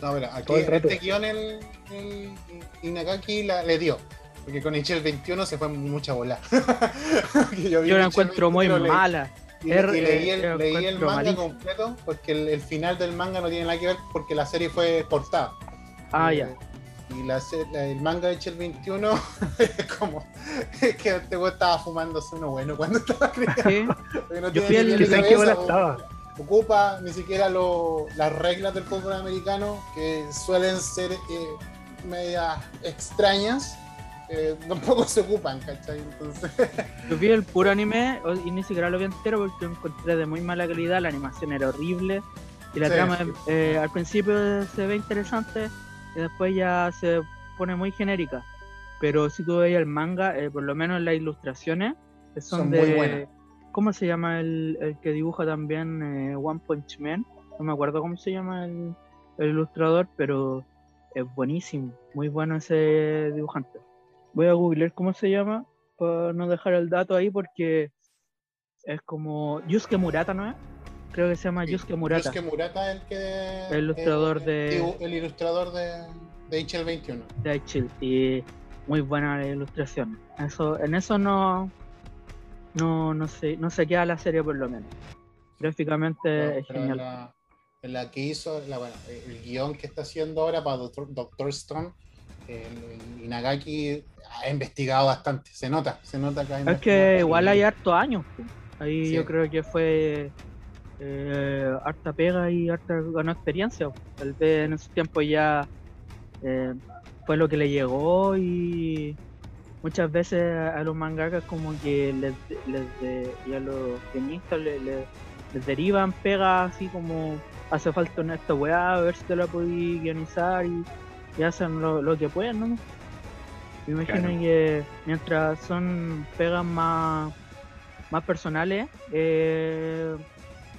[0.04, 1.60] No, mira, aquí este guion el,
[1.92, 2.32] el
[2.82, 3.98] Inagaki la, le dio.
[4.44, 6.40] Porque con el 21 se fue mucha bola.
[7.58, 9.32] yo, la encuentro muy mala.
[9.62, 13.78] Y, leí el, leí el manga completo porque el, final del manga no tiene nada
[13.78, 15.52] que ver porque la serie fue cortada.
[16.14, 16.56] Ah, ya.
[17.10, 17.42] Y la,
[17.74, 19.22] el manga de el 21
[19.60, 20.26] es como
[20.82, 23.98] es que este güey estaba fumándose uno bueno cuando estaba creando.
[24.42, 25.98] No yo fui el que estaba
[26.40, 31.18] ocupa ni siquiera las reglas del fútbol americano, que suelen ser eh,
[32.06, 33.78] medias extrañas,
[34.30, 36.00] eh, tampoco se ocupan, ¿cachai?
[36.00, 36.52] Entonces...
[37.10, 40.26] Yo vi el puro anime y ni siquiera lo vi entero porque lo encontré de
[40.26, 42.22] muy mala calidad, la animación era horrible
[42.74, 43.18] y la trama
[43.48, 45.70] eh, al principio se ve interesante
[46.16, 47.22] y después ya se
[47.58, 48.44] pone muy genérica.
[49.02, 51.96] Pero si tú veías el manga, por lo menos las ilustraciones,
[52.38, 53.30] son, de, muy buenas
[53.72, 57.26] ¿Cómo se llama el, que dibuja también eh, One Punch Man?
[57.60, 58.96] No me acuerdo cómo se llama el,
[59.38, 60.66] ilustrador, pero
[61.20, 63.80] es buenísimo, muy bueno ese dibujante.
[64.34, 65.66] Voy a googlear cómo se llama
[65.98, 67.92] para no dejar el dato ahí porque
[68.84, 70.56] es como Yusuke Murata, ¿no es?
[71.12, 72.32] Creo que se llama Yusuke Murata.
[72.32, 76.06] Yusuke Murata el que el ilustrador de el ilustrador de
[76.50, 77.24] de 21.
[77.44, 78.44] De HL y
[78.88, 80.20] muy buena la ilustración.
[80.38, 81.70] Eso en eso no
[82.74, 84.90] no, no sé, no se queda la serie por lo menos.
[85.60, 86.98] Gráficamente es genial.
[86.98, 87.36] la
[87.82, 91.92] que hizo la, bueno, el guion que está haciendo ahora para Doctor, Stone.
[92.48, 94.04] El, Inagaki
[94.42, 98.26] ha investigado bastante, se nota, se nota que Es que igual hay harto años.
[98.80, 100.32] Ahí yo creo que fue
[101.00, 103.90] eh, harta pega y harta ganó experiencia.
[104.16, 105.68] Tal vez en ese tiempo ya
[106.42, 106.74] eh,
[107.26, 109.16] fue lo que le llegó y
[109.84, 112.34] muchas veces a los mangakas como que les,
[113.48, 115.06] y a los guionistas les,
[115.54, 117.40] derivan pegas así como
[117.72, 120.84] hace falta en esta weá, a ver si te la podéis guionizar y,
[121.44, 122.68] hacen lo, que pueden, ¿no?
[123.88, 127.34] Me imagino que mientras son pegas más,
[128.12, 130.16] más personales, eh,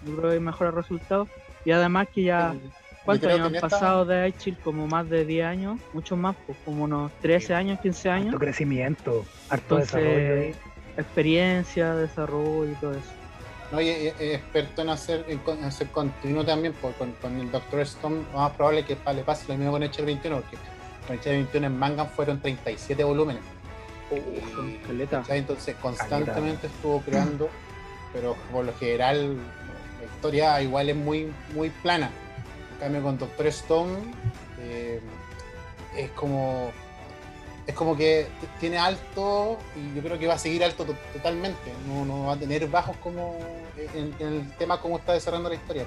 [0.04, 1.28] yo creo que hay mejores resultados.
[1.64, 2.54] Y además que ya,
[3.06, 4.58] ¿cuántos años han pasado de Aichil?
[4.58, 8.26] Como más de 10 años, mucho más, pues como unos 13 años, 15 años.
[8.26, 10.54] Harto crecimiento, harto desarrollo.
[10.98, 13.19] Experiencia, desarrollo y todo eso.
[13.72, 17.80] No, y es experto en hacer, en hacer continuo también, pues, con, con, el Doctor
[17.80, 20.56] Stone, lo más probable que le pase lo mismo con Eche 21, porque
[21.06, 23.42] con Eche 21 en manga fueron 37 volúmenes.
[25.36, 27.48] entonces constantemente estuvo creando,
[28.12, 32.10] pero por lo general la historia igual es muy, muy plana.
[32.72, 33.98] En cambio con Doctor Stone
[34.58, 35.00] eh,
[35.96, 36.72] es como
[37.66, 38.26] es como que
[38.58, 41.72] tiene alto y yo creo que va a seguir alto totalmente.
[41.86, 43.38] No, va a tener bajos como
[43.76, 45.86] en, el tema como está desarrollando la historia.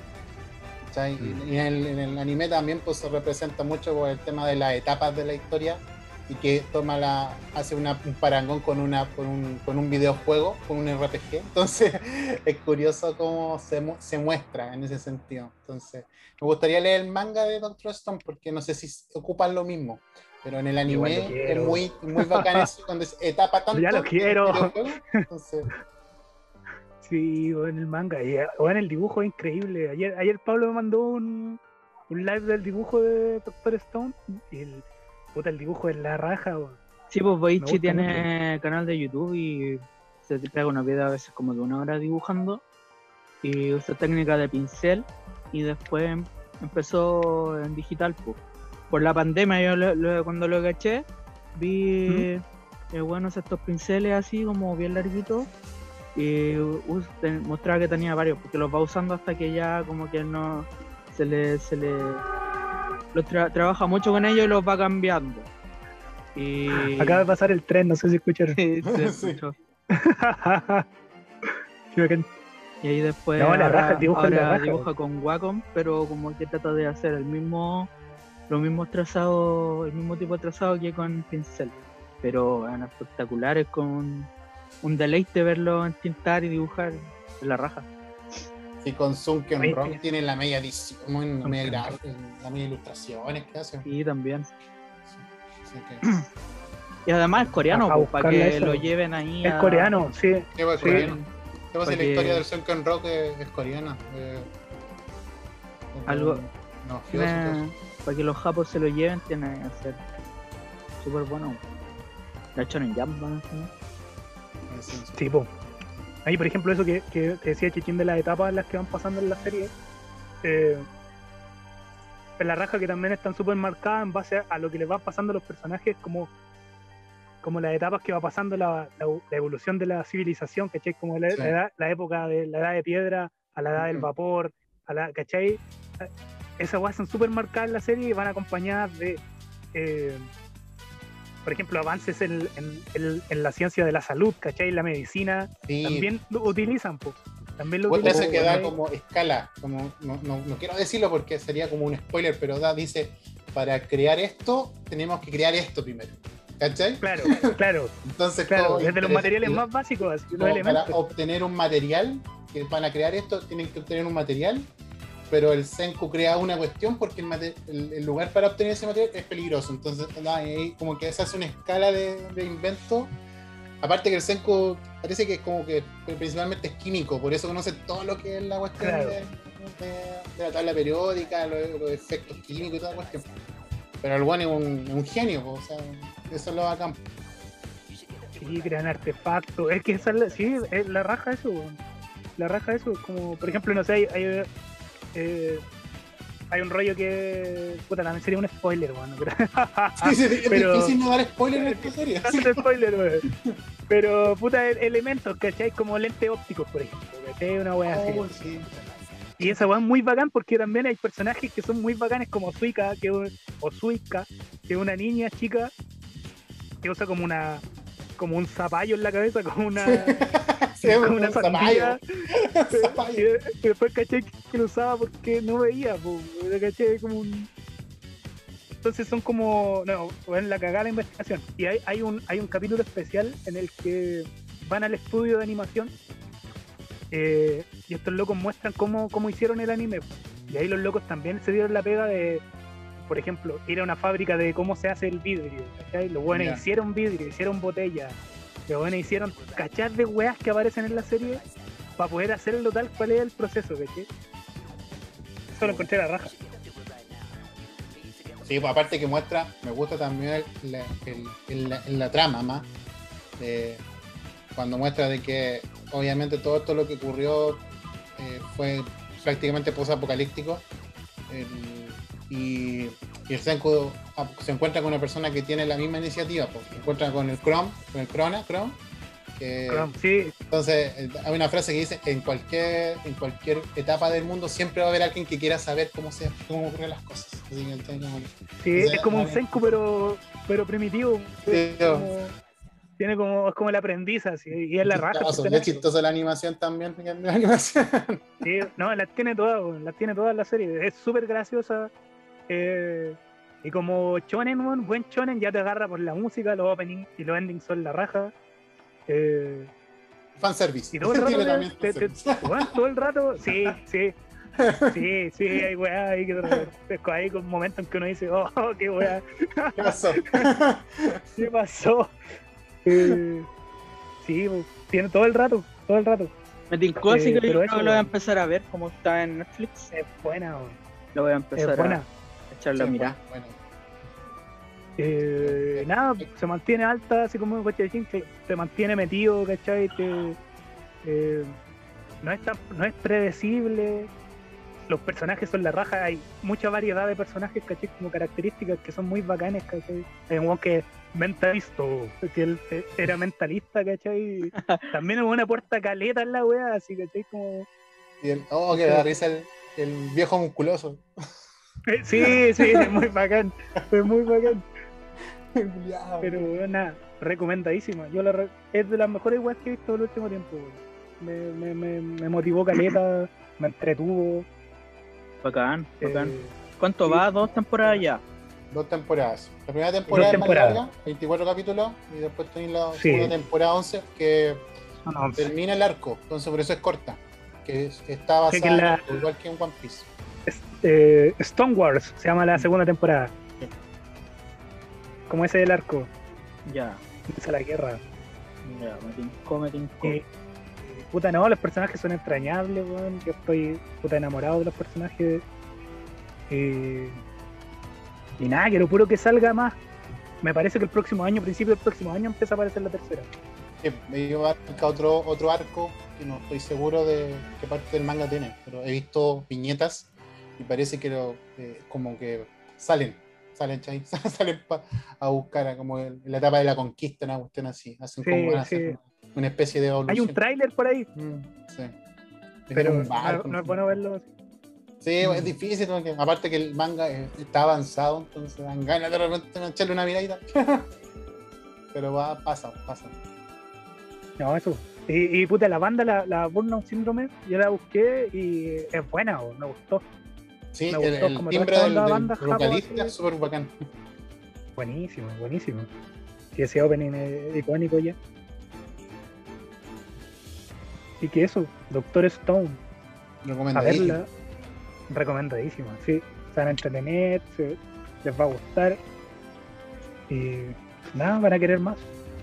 [0.95, 1.51] Mm.
[1.51, 5.25] Y, en, el, anime también pues se representa mucho el tema de las etapas de
[5.25, 5.77] la historia
[6.29, 10.55] y que toma la hace una, un parangón con una con un, con un videojuego
[10.67, 11.93] con un RPG entonces
[12.45, 16.05] es curioso cómo se, se muestra en ese sentido entonces
[16.39, 19.99] me gustaría leer el manga de Doctor Stone porque no sé si ocupan lo mismo
[20.43, 24.03] pero en el anime es muy, muy bacán eso cuando es etapa tanto ya lo
[24.03, 24.71] quiero
[25.13, 25.65] entonces
[27.01, 28.17] sí o en el manga
[28.57, 31.59] o en el dibujo es increíble ayer ayer Pablo me mandó un,
[32.09, 34.13] un live del dibujo de Doctor Stone
[34.51, 34.83] y el
[35.33, 36.55] Puta, el dibujo es la raja,
[37.09, 39.79] Sí, pues Boichi tiene canal de YouTube y
[40.21, 42.61] se pega una vida a veces como de una hora dibujando
[43.43, 45.03] y usa técnica de pincel
[45.51, 46.23] y después em,
[46.61, 48.15] empezó en digital.
[48.25, 48.37] Pues.
[48.93, 51.03] Por la pandemia yo cuando lo caché
[51.59, 52.39] vi
[52.93, 55.47] eh, buenos estos pinceles así como bien larguitos
[56.15, 56.53] y
[57.47, 60.63] mostraba que tenía varios porque los va usando hasta que ya como que no
[61.17, 61.91] se le, se le
[63.23, 65.41] trabaja mucho con ellos y los va cambiando.
[66.35, 66.69] Y...
[67.01, 68.53] Acaba de pasar el tren, no sé si escucharon.
[68.55, 69.55] Sí, se escuchó.
[72.83, 73.43] y ahí después
[73.99, 77.89] dibuja, con Wacom, pero como que trata de hacer el mismo
[78.49, 81.71] los mismos trazados, el mismo tipo de trazado que con pincel.
[82.21, 84.25] Pero eran espectaculares con
[84.81, 86.93] un deleite verlo tintar y dibujar
[87.41, 87.83] en la raja.
[88.85, 91.89] Y con Sunken Rock tiene la media edición, la media
[92.41, 93.81] la media ilustraciones que hace.
[93.83, 94.45] Sí, también.
[97.05, 99.45] Y además es coreano, pues, para que lo lleven ahí.
[99.45, 100.35] Es coreano, sí.
[100.55, 101.17] ¿Qué pasa, coreano?
[101.71, 101.95] ¿Qué pasa?
[101.95, 103.97] La historia del Sunken Rock es, coreana.
[104.15, 104.39] Eh,
[106.05, 106.39] Algo.
[106.87, 107.01] No,
[108.03, 109.95] para que los japos se lo lleven, tiene que ser
[111.03, 111.55] súper bueno.
[112.55, 113.41] La en Jump, ¿no?
[115.17, 115.47] Sí, pues.
[116.25, 117.01] Ahí, por ejemplo, eso que,
[117.43, 119.67] decía Chichín de las etapas en las que van pasando en la serie,
[120.43, 120.77] eh,
[122.39, 124.99] en la raja que también están súper marcadas en base a, lo que les va
[124.99, 126.29] pasando a los personajes, como,
[127.41, 128.87] como las etapas que va pasando la,
[129.31, 130.93] evolución de la civilización, ¿cachai?
[130.93, 134.51] Como la, la, época de la edad de piedra, a la edad del vapor,
[134.85, 135.59] a la, ¿cachai?
[136.59, 139.19] Esas cosas son súper marcadas en la serie y van acompañadas de.
[139.73, 140.17] Eh,
[141.43, 142.49] por ejemplo, avances en,
[143.29, 144.71] la ciencia de la salud, ¿cachai?
[144.71, 147.15] La medicina, también lo utilizan, pues.
[147.57, 148.31] También lo utilizan.
[148.31, 152.73] que da como escala, como, no, quiero decirlo porque sería como un spoiler, pero da,
[152.73, 153.09] dice,
[153.53, 156.09] para crear esto, tenemos que crear esto primero.
[156.59, 156.95] ¿Cachai?
[156.95, 157.23] Claro,
[157.57, 157.89] claro.
[158.05, 162.21] Entonces, claro, desde los materiales más básicos, así, para obtener un material,
[162.53, 164.61] que van a crear esto, tienen que obtener un material
[165.33, 167.21] pero el Senku crea una cuestión porque
[167.67, 169.73] el, lugar para obtener ese material es peligroso.
[169.73, 173.07] Entonces, ahí como que se hace una escala de, invento.
[173.81, 177.71] Aparte que el Senku parece que es como que principalmente es químico, por eso conoce
[177.71, 179.23] todo lo que es la cuestión de,
[180.37, 183.23] la tabla periódica, los, efectos químicos y toda la cuestión.
[184.03, 184.49] Pero el bueno es
[184.91, 185.77] un, genio, o sea,
[186.31, 186.93] eso es lo bacán.
[188.39, 189.71] Sí, crean artefactos.
[189.71, 191.51] Es que esa, sí, es la raja eso.
[192.37, 194.43] La raja eso, como por ejemplo, no sé, hay
[195.15, 195.59] eh,
[196.49, 197.77] hay un rollo que.
[197.89, 199.15] Puta, también sería un spoiler, bueno.
[199.17, 199.31] Pero,
[200.11, 202.21] es pero, difícil no dar spoiler en esta serie.
[202.59, 203.21] spoiler,
[203.87, 205.71] Pero, puta, elementos, ¿cachai?
[205.71, 207.57] Como lentes ópticos, por ejemplo, ¿cachai?
[207.57, 208.11] Una wea así.
[208.17, 208.27] Oh,
[209.39, 212.51] Y esa weá es muy bacán porque también hay personajes que son muy bacanes como
[212.51, 214.25] Suika, que, o Suika,
[214.67, 215.71] que es una niña chica
[216.83, 217.59] que usa como una
[218.23, 219.83] como un zapallo en la cabeza, como una,
[220.81, 221.99] como una zapallo.
[223.17, 226.21] Y, después caché que lo usaba porque no veía, pues,
[226.61, 227.49] caché como un
[228.71, 231.41] entonces son como, no, en la cagada de investigación.
[231.57, 234.23] Y hay, hay, un, hay un capítulo especial en el que
[234.69, 235.89] van al estudio de animación
[237.11, 239.99] eh, y estos locos muestran cómo, cómo hicieron el anime.
[240.49, 242.39] Y ahí los locos también se dieron la pega de,
[243.07, 245.63] por ejemplo, ir a una fábrica de cómo se hace el vidrio.
[246.09, 248.09] Los buenos hicieron vidrio, hicieron botella.
[248.67, 251.39] Los buenos hicieron cachar de weas que aparecen en la serie
[251.97, 254.07] para poder hacerlo tal cual es el proceso, ¿cachai?
[255.55, 256.29] Eso lo encontré a la raja.
[258.43, 260.43] Sí, pues aparte que muestra, me gusta también
[261.47, 262.61] el, la, trama más,
[264.53, 265.61] cuando muestra de que
[265.91, 267.57] obviamente todo esto lo que ocurrió
[268.19, 268.83] eh, fue
[269.23, 270.59] prácticamente post-apocalíptico
[272.33, 272.89] y,
[273.29, 273.91] el Senku
[274.41, 277.39] se encuentra con una persona que tiene la misma iniciativa, pues, se encuentra con el
[277.39, 278.71] Chrome, con el Crona, Chrome,
[279.39, 284.81] entonces, eh, hay una frase que dice, en cualquier, en cualquier etapa del mundo siempre
[284.81, 287.41] va a haber alguien que quiera saber cómo se cómo ocurren las cosas.
[288.63, 291.19] sí, es como un Senku, pero, pero primitivo.
[292.97, 295.19] tiene como, es como el aprendiz, así, y es la raja.
[295.29, 296.95] Es chistosa la animación también.
[297.21, 297.87] La animación.
[298.43, 300.87] Sí, no, las tiene todas, las tiene todas la serie.
[300.87, 301.89] Es súper graciosa.
[302.49, 303.15] Eh,
[303.63, 307.37] y como Chonen, buen Chonen, ya te agarra por la música, los openings y los
[307.37, 308.31] endings son la raja.
[309.07, 309.65] Eh,
[310.39, 310.95] Fanservice.
[310.97, 314.13] Y todo el rato, todo el rato, sí, sí.
[314.93, 318.89] Sí, sí, hay weá ahí que hay un momento en que uno dice, oh, qué
[318.89, 319.21] weá.
[319.75, 320.11] ¿Qué pasó?
[321.35, 322.07] ¿Qué pasó?
[322.85, 323.41] Eh,
[324.27, 324.47] sí,
[324.91, 326.29] tiene todo el rato, todo el rato.
[326.69, 329.39] Me tincó así eh, que yo lo voy a empezar a ver como está en
[329.39, 329.91] Netflix.
[329.91, 330.57] Es buena,
[331.15, 332.03] Lo voy a empezar a
[334.97, 339.89] Eh, nada, se mantiene alta, así como un coche de se mantiene metido, ¿cachai?
[341.05, 341.43] Eh,
[342.21, 342.39] no, es
[342.77, 344.05] no es predecible,
[344.89, 347.89] los personajes son la raja, hay mucha variedad de personajes, ¿cachai?
[347.97, 350.05] Como características que son muy bacanes, ¿cachai?
[350.29, 350.85] Hay un que es
[351.15, 351.83] mentalista,
[352.33, 354.51] que él eh, era mentalista, ¿cachai?
[354.91, 357.25] También hubo una puerta caleta en la wea, así, ¿cachai?
[357.31, 357.65] Como...
[358.21, 359.43] Y el, oh, que da risa el,
[359.77, 360.97] el viejo musculoso.
[362.03, 363.51] Sí, sí, es muy bacán,
[363.91, 364.63] es muy bacán.
[366.21, 368.07] Pero nada, recomendadísima.
[368.09, 370.57] Yo la es de las mejores weas que he visto en el último tiempo.
[371.21, 373.29] Me, me, me, me motivó caleta,
[373.59, 374.43] me entretuvo.
[375.43, 376.29] Bacán, bacán.
[376.29, 376.39] Eh,
[376.79, 377.29] ¿Cuánto va?
[377.31, 378.19] ¿Dos temporadas ya?
[378.73, 379.51] Dos temporadas.
[379.67, 384.01] La primera temporada es más larga, 24 capítulos, y después tenéis la segunda temporada 11,
[384.17, 384.55] que
[385.35, 387.15] termina el arco, entonces por eso es corta.
[387.65, 390.03] Que está basada igual que en One Piece.
[390.83, 393.29] Eh, Stone Wars se llama la segunda temporada
[395.33, 396.05] como ese del arco.
[396.71, 396.95] Ya.
[397.27, 397.97] Empieza la guerra.
[398.79, 400.07] Ya, me tincó, me tincó.
[400.07, 400.23] Eh,
[401.11, 403.19] puta, no, los personajes son entrañables, weón.
[403.25, 405.41] Yo estoy puta enamorado de los personajes.
[406.51, 407.09] Eh,
[408.39, 409.73] y nada, quiero puro que salga más.
[410.43, 413.23] Me parece que el próximo año, principio del próximo año, empieza a aparecer la tercera.
[413.81, 414.43] Sí, me dio
[414.81, 415.89] otro, otro arco
[416.19, 420.11] que no estoy seguro de qué parte del manga tiene, pero he visto viñetas
[420.59, 422.45] y parece que lo, eh, como que
[422.77, 423.15] salen
[423.53, 424.59] salen, salen
[425.19, 427.97] a buscar como en la etapa de la conquista, una cuestión así.
[427.99, 428.51] Hacen como
[429.35, 430.15] una especie de evolución.
[430.15, 431.07] Hay un tráiler por ahí.
[431.15, 431.83] Mm, sí.
[432.69, 434.21] Pero no, es bueno verlo
[434.99, 439.91] Sí, es difícil, aparte que el manga está avanzado, entonces dan ganas de repente echarle
[439.93, 440.39] una miradita.
[441.93, 443.05] Pero va, pasa, pasa.
[444.39, 444.77] No, eso.
[445.09, 449.41] Y, y puta, la banda, la, la Burnout Syndrome, yo la busqué y es buena,
[449.59, 450.01] me gustó.
[450.73, 453.67] Sí, el, el timbre del, del vocalista es súper bacán.
[454.75, 455.81] Buenísimo, buenísimo.
[456.57, 458.15] Y ese opening es icónico ya.
[461.21, 462.69] Y que eso, Doctor Stone.
[463.45, 464.13] Recomendadísimo.
[464.13, 464.25] A verla,
[465.11, 466.21] recomendadísima, sí.
[466.53, 467.41] Se van a entretener,
[468.23, 468.97] les va a gustar.
[470.29, 470.57] Y
[471.13, 471.97] nada, van a querer más.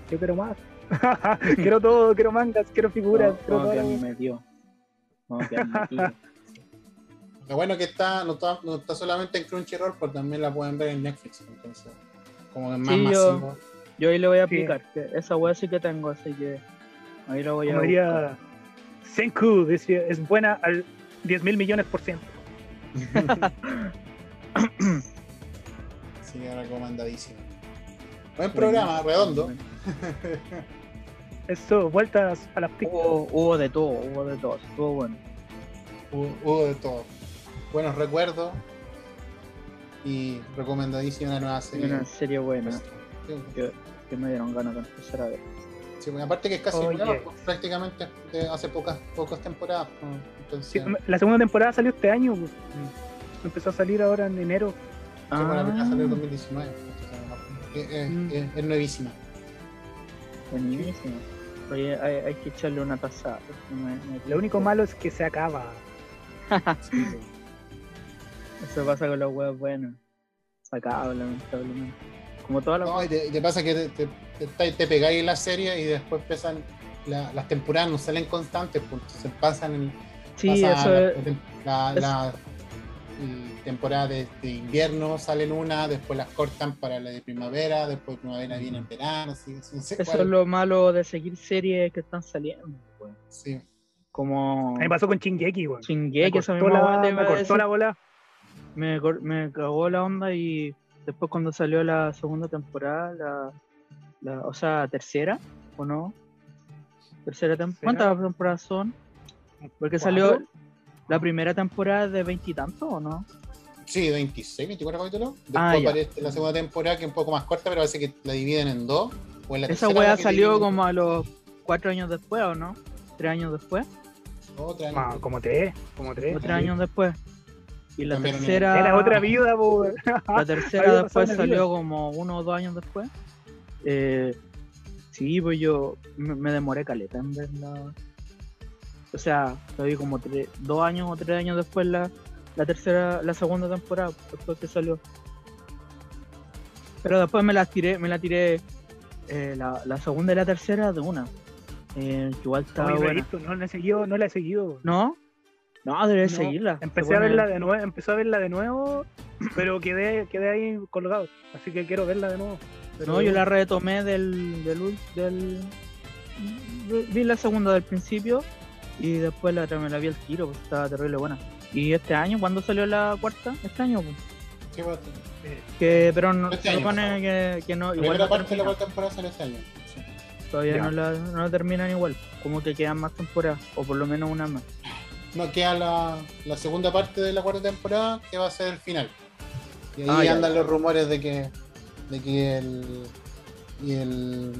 [0.09, 0.55] Yo quiero más.
[1.55, 3.71] quiero todo, quiero mangas, quiero figuras, quiero todo.
[3.71, 4.41] Que me dio.
[5.27, 5.57] No, que
[7.47, 10.77] lo bueno que está no, está, no está solamente en Crunchyroll, pero también la pueden
[10.77, 11.41] ver en Netflix.
[11.41, 11.91] Entonces,
[12.53, 13.57] como es más sí, masivo.
[13.97, 14.81] Yo, ahí le voy a aplicar.
[15.13, 16.59] Esa web sí que tengo, así que
[17.27, 17.79] ahí lo voy a.
[17.79, 18.37] Diría,
[19.03, 20.85] Senku es buena al
[21.23, 22.25] 10 mil millones por ciento.
[26.23, 27.39] sí, recomendadísimo.
[28.37, 29.51] Buen programa, redondo.
[31.47, 35.17] Eso, vueltas a las hubo, hubo de todo, hubo de todo, estuvo bueno.
[36.11, 37.03] hubo, de todo.
[37.73, 38.51] Buenos recuerdos
[40.03, 41.85] y recomendadísima una nueva serie.
[41.85, 42.71] Una serie buena.
[43.55, 45.39] Que, me dieron ganas de empezar a ver.
[45.99, 48.07] Sí, bueno, aparte que es casi pues, prácticamente
[48.51, 49.87] hace pocas, pocas temporadas.
[50.43, 50.83] Entonces...
[51.07, 52.35] la segunda temporada salió este año.
[52.35, 52.51] Pues.
[52.51, 53.45] Mm.
[53.45, 54.71] Empezó a salir ahora en enero.
[55.29, 56.71] Sí, bueno, la primera salió en 2019.
[58.09, 58.31] Mm.
[58.57, 59.11] es, nuevísima.
[60.51, 61.15] Buenísima.
[61.71, 63.39] Oye, hay, que echarle una pasada.
[64.27, 65.71] Lo único malo es que se acaba.
[68.63, 69.93] Eso pasa con los huevos buenos.
[70.61, 71.95] Se acaba, lamentablemente.
[72.45, 74.07] Como todas las No, y te, pasa que te,
[74.57, 76.63] te, te, pegáis en la serie y después empiezan
[77.05, 79.93] las temporadas no salen constantes, porque se pasan en.
[80.35, 80.89] Sí, eso
[81.65, 82.33] la, la,
[83.63, 88.79] temporada de, invierno salen una, después las cortan para la de primavera, después primavera viene
[88.79, 89.33] en verano.
[89.33, 92.67] Eso es lo malo de seguir series que están saliendo.
[92.97, 93.11] Pues.
[93.27, 93.61] Sí.
[94.11, 94.75] Como.
[94.77, 95.81] A mí pasó con Chingeki, güey.
[95.81, 97.97] Chingeki, esa misma la, me cortó la bola.
[98.75, 100.73] Me, me cagó la onda y
[101.05, 103.53] después cuando salió la segunda temporada,
[104.21, 105.39] la, o sea, tercera,
[105.77, 106.13] ¿o no?
[107.25, 107.81] Tercera temporada.
[107.81, 108.93] ¿Cuántas temporadas son?
[109.79, 110.41] Porque salió
[111.07, 113.25] la primera temporada de veintitantos, ¿o no?
[113.85, 115.33] Sí, 26, 24 capítulos.
[115.53, 118.13] Ah, después aparece la segunda temporada, que es un poco más corta, pero parece que
[118.23, 119.11] la dividen en dos.
[119.67, 121.27] Esa weá salió como a los
[121.63, 122.75] cuatro años después, ¿o no?
[123.17, 123.85] ¿Tres años después?
[124.95, 126.37] Ah, como tres, como tres.
[126.39, 127.15] tres años después.
[128.01, 128.79] Y la tercera.
[128.79, 129.55] Era otra vida,
[130.27, 133.07] La tercera después salió como uno o dos años después.
[133.85, 134.35] Eh,
[135.11, 137.93] sí, pues yo me, demoré caleta en verla.
[139.13, 140.19] O sea, lo vi como
[140.61, 142.09] dos años o tres años después la,
[142.55, 144.99] la tercera, la segunda temporada, después que salió.
[147.03, 148.61] Pero después me la tiré, me la tiré
[149.27, 151.27] eh, la, la, segunda y la tercera de una.
[151.95, 153.27] Eh, igual estaba buena.
[153.45, 154.79] no la he seguido, no la he seguido.
[154.81, 155.15] ¿No?
[155.83, 156.77] No, debe seguirla.
[156.81, 159.05] Empecé a verla de nuevo, empecé a verla de nuevo,
[159.55, 161.27] pero quedé, quedé ahí colgado.
[161.53, 162.59] Así que quiero verla de nuevo.
[163.07, 165.61] No, yo la retomé del, del, del,
[167.11, 168.43] Vi la segunda del principio
[168.99, 171.37] y después la, me la vi al tiro, pues estaba terrible buena.
[171.73, 172.39] ¿Y este año?
[172.39, 173.55] ¿Cuándo salió la cuarta?
[173.63, 174.01] ¿Este año?
[174.75, 174.83] ¿Qué
[175.79, 177.95] que, pero no, este se supone que, que, no.
[177.95, 179.57] Igual parte de la cuarta temporada sale este año.
[180.51, 182.15] Todavía no la, no la terminan igual.
[182.43, 184.63] Como que quedan más temporadas, o por lo menos una más.
[185.35, 188.79] No, queda la, la segunda parte de la cuarta temporada, que va a ser el
[188.79, 189.09] final.
[189.97, 191.49] Y ahí ah, andan los rumores de que,
[192.09, 193.03] de que el,
[193.83, 194.53] y el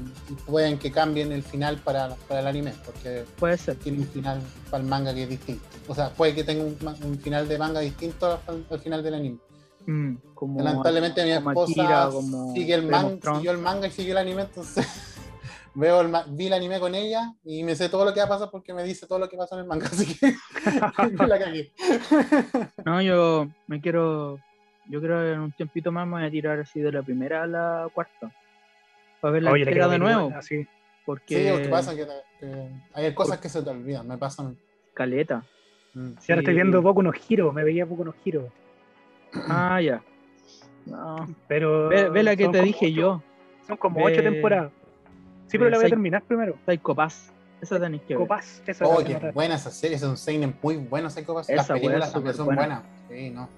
[0.46, 3.76] pueden que cambien el final para, para, el anime, porque puede ser.
[3.76, 4.40] tiene un final
[4.70, 5.64] para el manga que es distinto.
[5.88, 9.38] O sea, puede que tenga un, un final de manga distinto al, final del anime.
[9.86, 12.10] Mm, como, Lamentablemente mi esposa
[12.54, 14.86] sigue el manga, siguió el manga y siguió el anime, entonces
[15.74, 18.28] veo el, vi el anime con ella y me sé todo lo que va a
[18.28, 20.34] pasar porque me dice todo lo que pasa en el manga, así que
[21.26, 21.72] la cagué.
[22.84, 24.38] no, yo me quiero,
[24.88, 27.42] yo creo que en un tiempito más me voy a tirar así de la primera
[27.42, 28.32] a la cuarta
[29.20, 30.32] para ver la Oye, de nuevo.
[30.42, 30.66] sí.
[31.04, 31.44] Porque...
[31.44, 32.06] Sí, porque pasa que,
[32.94, 34.56] hay cosas que se te olvidan, me pasan.
[34.94, 35.44] Caleta.
[35.94, 36.12] Mm.
[36.20, 38.44] Si ahora estoy viendo poco unos giros, me veía poco unos giros.
[39.48, 40.02] Ah, ya.
[40.86, 41.34] No.
[41.48, 41.88] Pero.
[41.88, 43.22] Ve, la que te dije yo.
[43.66, 44.72] Son como ocho temporadas.
[45.52, 46.56] Sí, pero la voy a terminar primero.
[46.64, 47.30] Psycho Pass.
[47.60, 48.26] Esa tenéis que ver.
[48.26, 48.62] Pass.
[48.66, 49.96] Esa oh, qué buena esa serie.
[49.96, 51.50] Es un seinen muy bueno, Psycho Pass.
[51.50, 52.82] Las películas también son buenas.
[53.10, 53.50] Sí, no.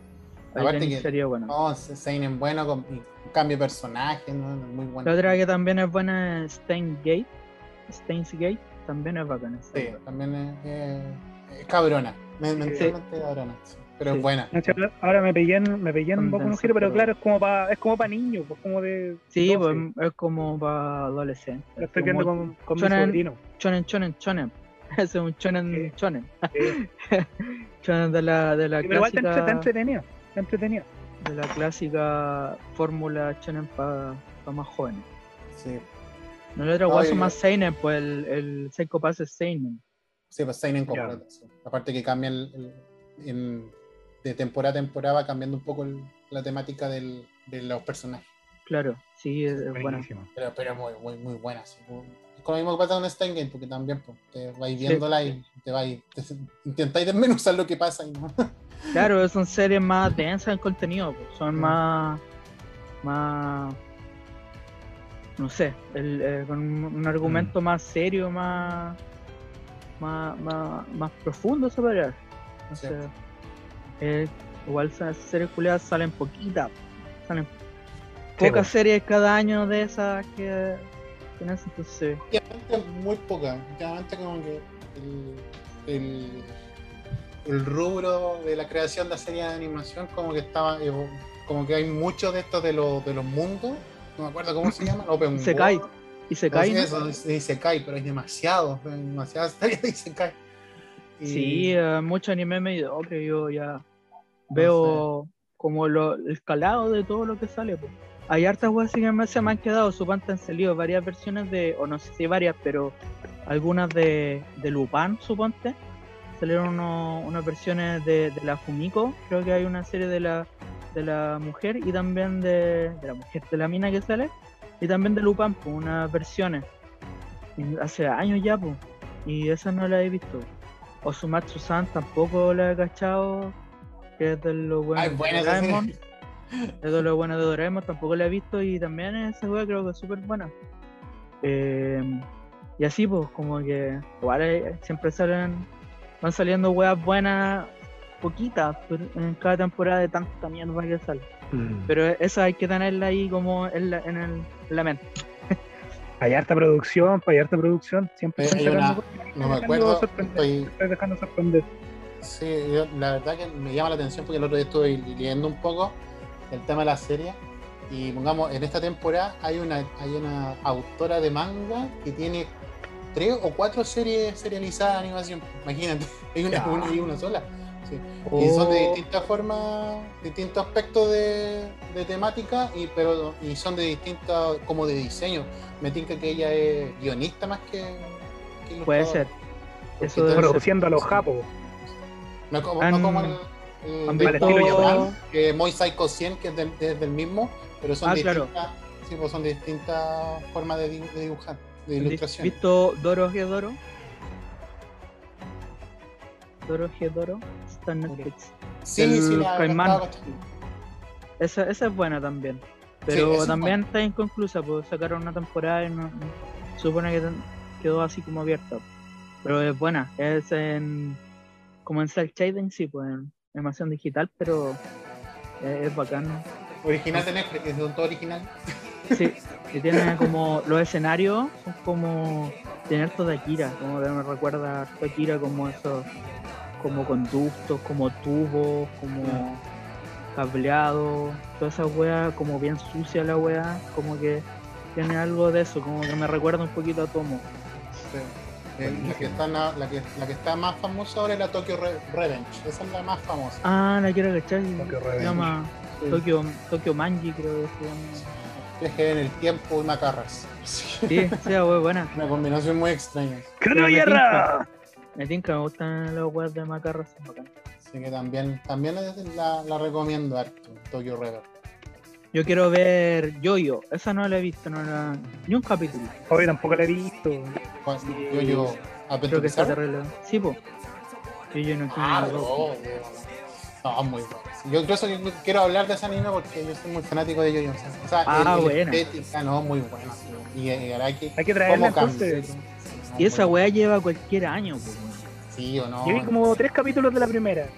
[0.57, 1.01] Aparte que.
[1.01, 1.47] Sería bueno.
[1.47, 2.85] No, seinen bueno con
[3.33, 4.57] cambio de personaje, ¿no?
[4.57, 5.09] Muy bueno.
[5.09, 7.27] La otra que también es buena es Steins Gate.
[7.93, 8.59] Steins Gate
[8.89, 9.59] también es bacana.
[9.73, 10.35] Sí, también
[10.65, 12.13] es, es cabrona.
[12.41, 13.55] Mentalmente cabrona.
[13.63, 14.49] Sí pero es buena.
[15.01, 17.79] Ahora me pillan, me pillan un poco un giro, pero claro, es como para es
[17.79, 21.67] como para niños, pues como de Sí, pues es como para adolescentes.
[21.77, 23.35] Lo estoy viendo con, con chonen, mi sobrino.
[23.59, 24.53] Chonen, chonen, chonen.
[24.99, 26.27] es un chonen, chonen.
[27.83, 29.21] chonen de la de la clásica.
[29.21, 30.85] Igual está entretenido, está entretenido.
[31.29, 34.15] De la clásica fórmula chonen para
[34.45, 35.03] pa más jóvenes.
[35.57, 35.79] Sí.
[36.57, 39.81] No, el otro no, más seinen, pues el, el Psycho Pass es seinen.
[40.29, 41.25] Sí, pues seinen completo.
[41.65, 42.73] Aparte que cambia el,
[43.25, 43.65] el
[44.25, 45.87] de temporada a temporada va cambiando un poco
[46.31, 48.27] la temática del, de los personajes.
[48.65, 50.01] Claro, sí, es, buena.
[50.35, 51.61] Pero, pero muy, muy, muy buena.
[51.61, 51.79] Es
[52.43, 55.45] con lo mismo que pasa con Stein Game, porque también pues, te vais viéndola y
[55.63, 56.01] te vais.
[56.65, 58.33] intentáis desmenuzar lo que pasa y no.
[58.93, 62.21] Claro, son series más densas en contenido, pues, son más.
[63.03, 63.75] más.
[65.39, 67.65] no sé, el, eh, con un argumento mm.
[67.65, 68.97] más serio, más.
[70.01, 72.15] más, más, más profundo, se podría
[72.71, 73.09] decir.
[74.01, 74.27] Eh,
[74.67, 76.71] igual esas series culiadas salen poquitas.
[77.27, 77.47] Salen
[78.39, 78.69] pocas pues.
[78.69, 80.77] series cada año de esas que,
[81.41, 82.19] nacen, entonces.
[83.03, 83.59] muy pocas.
[83.73, 84.61] Últimamente como que
[84.97, 86.45] el, el,
[87.47, 90.93] el rubro de la creación de series de animación, como que estaba, eh,
[91.47, 93.73] como que hay muchos de estos de, los de los mundos,
[94.17, 95.81] no me acuerdo cómo se llama, Open se cae.
[96.31, 96.71] Y se cae.
[96.73, 100.33] Eso, y se cae, pero hay demasiados, demasiadas series y se cae.
[101.21, 103.81] Sí, uh, mucho anime que yo ya
[104.51, 107.77] veo como lo, el escalado de todo lo que sale.
[107.77, 107.91] Pues.
[108.29, 111.87] Hay hartas weas que se me han quedado, suponte han salido varias versiones de, o
[111.87, 112.93] no sé si varias, pero
[113.47, 115.75] algunas de, de Lupin, suponte.
[116.41, 120.47] Salieron unas versiones de, de, la Fumiko, creo que hay una serie de la,
[120.95, 124.31] de la mujer y también de, de la mujer, de la mina que sale,
[124.81, 126.65] y también de Lupin, pues, unas versiones.
[127.81, 128.77] hace años ya, pues,
[129.27, 130.41] y esa no la he visto.
[131.05, 133.53] Osumatsu-san tampoco la he cachado,
[134.19, 135.93] que es de lo bueno de Doraemon.
[136.83, 139.85] Es de lo bueno de Doraemon, tampoco la he visto y también esa wea creo
[139.85, 140.49] que es súper buena.
[141.43, 142.21] Eh,
[142.79, 145.67] y así pues, como que igual eh, siempre salen,
[146.21, 147.67] van saliendo weas buenas,
[148.21, 148.77] poquitas
[149.15, 151.21] en cada temporada de tanta mierda que sale.
[151.53, 151.87] Mm.
[151.87, 154.31] Pero esa hay que tenerla ahí como en la, en el,
[154.71, 155.07] en la mente.
[156.21, 158.97] hay harta producción, hay harta producción, siempre hay una,
[159.37, 161.65] no me acuerdo, estoy, dejando sorprender.
[162.21, 162.65] Sí,
[162.99, 165.93] la verdad que me llama la atención porque el otro día estuve leyendo un poco
[166.51, 167.35] el tema de la serie
[167.91, 172.47] y pongamos, en esta temporada hay una, hay una autora de manga que tiene
[173.13, 177.43] tres o cuatro series serializadas de animación, imagínate, hay una, una, y una sola.
[178.41, 178.95] Y son de oh.
[178.95, 181.69] distintas formas, distintos aspectos de,
[182.07, 185.45] temática, y, pero, y son de distintas, como de diseño.
[185.81, 187.85] Me tinca que ella es guionista más que.
[188.85, 189.27] Puede ser.
[190.01, 191.37] Eso produciendo a los japos.
[192.51, 197.51] No, como, no como el, el, estilo que Moy Psycho 100, que es del, mismo,
[197.81, 198.69] pero son, ah, distintas,
[199.09, 201.57] sí, pues son distintas formas de, dibujar,
[201.87, 202.45] de ilustración.
[202.45, 203.73] ¿Visto Doro Doro?
[206.69, 208.53] Doro Doro está en Netflix.
[208.83, 210.09] Sí, sí, la,
[211.41, 212.61] esa, esa es buena también.
[213.07, 216.11] Pero también está inconclusa, pues sacaron una temporada y no,
[216.79, 217.21] supone que
[217.85, 218.79] quedó así como abierta.
[219.43, 221.15] Pero es buena, es en
[221.85, 224.75] como en cel shading, sí, pues en animación digital, pero
[225.63, 226.25] es, bacán.
[226.83, 228.41] Original de Netflix, es un todo original.
[229.15, 229.35] Sí,
[229.75, 232.51] y tiene como los escenarios son como
[232.89, 236.07] tener toda Akira, como que me recuerda a Akira como esos
[236.83, 239.59] como conductos, como tubos, como
[240.35, 244.43] cableados, toda esa wea como bien sucia la wea, como que
[244.95, 247.39] tiene algo de eso, como que me recuerda un poquito a Tomo.
[248.79, 251.79] Eh, la, que está, la, que, la que está más famosa ahora es la Tokyo
[252.13, 253.59] Revenge, esa es la más famosa.
[253.63, 255.65] Ah, la quiero cachar, se llama
[256.11, 258.01] Tokyo, Tokyo Manji creo que se llama.
[258.81, 260.47] Viaje en el tiempo y macarras.
[260.65, 260.99] Sí,
[261.45, 262.09] sí, muy buena.
[262.17, 263.39] Una combinación muy extraña.
[263.61, 264.67] ¡Cronoyerra!
[265.15, 267.05] Me tinca, me gustan los webs de Macarra,
[267.79, 268.97] Así que también, también
[269.37, 271.54] la, la recomiendo harto, Tokyo River.
[272.35, 275.17] Yo quiero ver Yo-Yo, esa no la he visto, no la...
[275.47, 276.03] ni un capítulo.
[276.29, 277.31] Hoy tampoco la he visto.
[278.33, 278.75] Yo-Yo,
[279.21, 280.01] Creo que está terrible.
[280.29, 280.57] Sí, po.
[281.55, 282.75] Yo-Yo no ah, no,
[283.85, 284.39] no, muy bueno.
[284.69, 285.07] Yo incluso
[285.45, 287.71] quiero hablar de ese anime porque yo soy muy fanático de Yo-Yo.
[288.05, 290.13] O sea, ah, el, estética, no, muy bueno.
[290.57, 292.57] Y, y Araki, Hay que traerla entonces.
[293.17, 294.97] Y esa weá lleva cualquier año, pues.
[295.55, 296.05] Sí o no.
[296.05, 297.69] Yo vi como tres capítulos de la primera.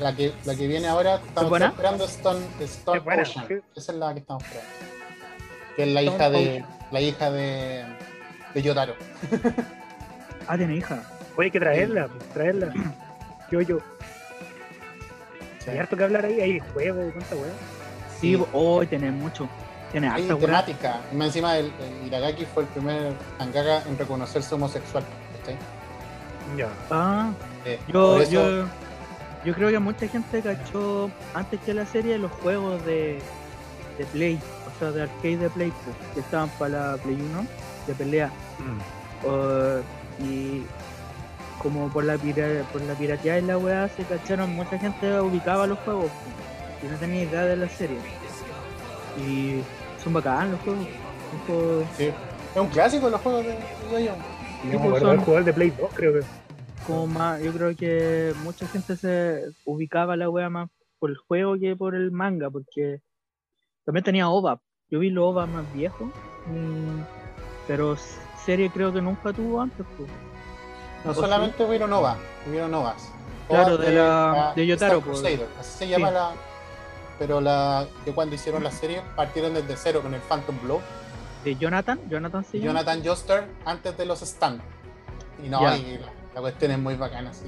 [0.00, 3.62] La que, la que viene ahora, estamos esperando Stone, Stone Ocean.
[3.76, 4.70] Esa es la que estamos esperando.
[5.76, 6.64] Que es la hija de.
[6.90, 7.84] La hija de.
[8.54, 8.94] de Yotaro.
[10.48, 11.02] ah, tiene hija.
[11.36, 12.26] Oye, hay que traerla, sí.
[12.32, 12.72] traerla.
[13.50, 13.78] Yo, yo.
[15.66, 17.50] Hay harto que hablar ahí, hay juegos, cuánta weá.
[18.20, 19.48] Sí, hoy oh, tiene mucho.
[19.90, 21.00] Tiene harta temática.
[21.12, 25.02] Encima, el, el, Iragaki fue el primer mangaka en reconocerse homosexual.
[25.44, 25.54] ¿sí?
[26.56, 26.68] Ya.
[26.90, 27.32] Ah,
[27.64, 28.66] eh, yo, yo,
[29.44, 33.18] yo creo que mucha gente cachó antes que la serie los juegos de,
[33.98, 37.46] de Play, o sea, de arcade de Play, pues, que estaban para la Play 1
[37.86, 38.30] de pelea.
[38.58, 40.24] Mm.
[40.24, 40.62] y
[41.62, 45.78] como por la, por la pirateada y la weá se cacharon, mucha gente ubicaba los
[45.80, 46.10] juegos
[46.80, 47.98] pues, y no tenía idea de la serie.
[49.18, 49.60] Y
[50.02, 50.86] son bacán los juegos.
[51.96, 52.12] Sí.
[52.54, 55.20] Es un clásico los juegos de, de pues, son...
[55.20, 56.20] jugar de Play 2, creo que.
[56.86, 61.56] Como más, yo creo que mucha gente se ubicaba la wea más por el juego
[61.58, 63.00] que por el manga, porque
[63.84, 64.60] también tenía OVA.
[64.90, 66.08] Yo vi los OVA más viejos,
[66.46, 67.00] mm,
[67.66, 67.96] pero
[68.44, 69.86] serie creo que nunca tuvo antes.
[69.96, 70.08] Pues.
[71.04, 72.16] No solamente hubieron OVA,
[72.48, 73.12] hubieron OVAs.
[73.48, 75.00] Claro, de, la, de Yotaro.
[75.00, 75.24] Pues.
[75.58, 76.32] así se llama la.
[77.18, 80.80] Pero la que cuando hicieron la serie partieron desde cero con el Phantom Blow.
[81.44, 82.60] De Jonathan, Jonathan sí.
[82.60, 84.60] Jonathan Joster antes de los Stand.
[85.44, 85.98] Y no, y
[86.34, 87.46] la, cuestión es muy bacana, sí.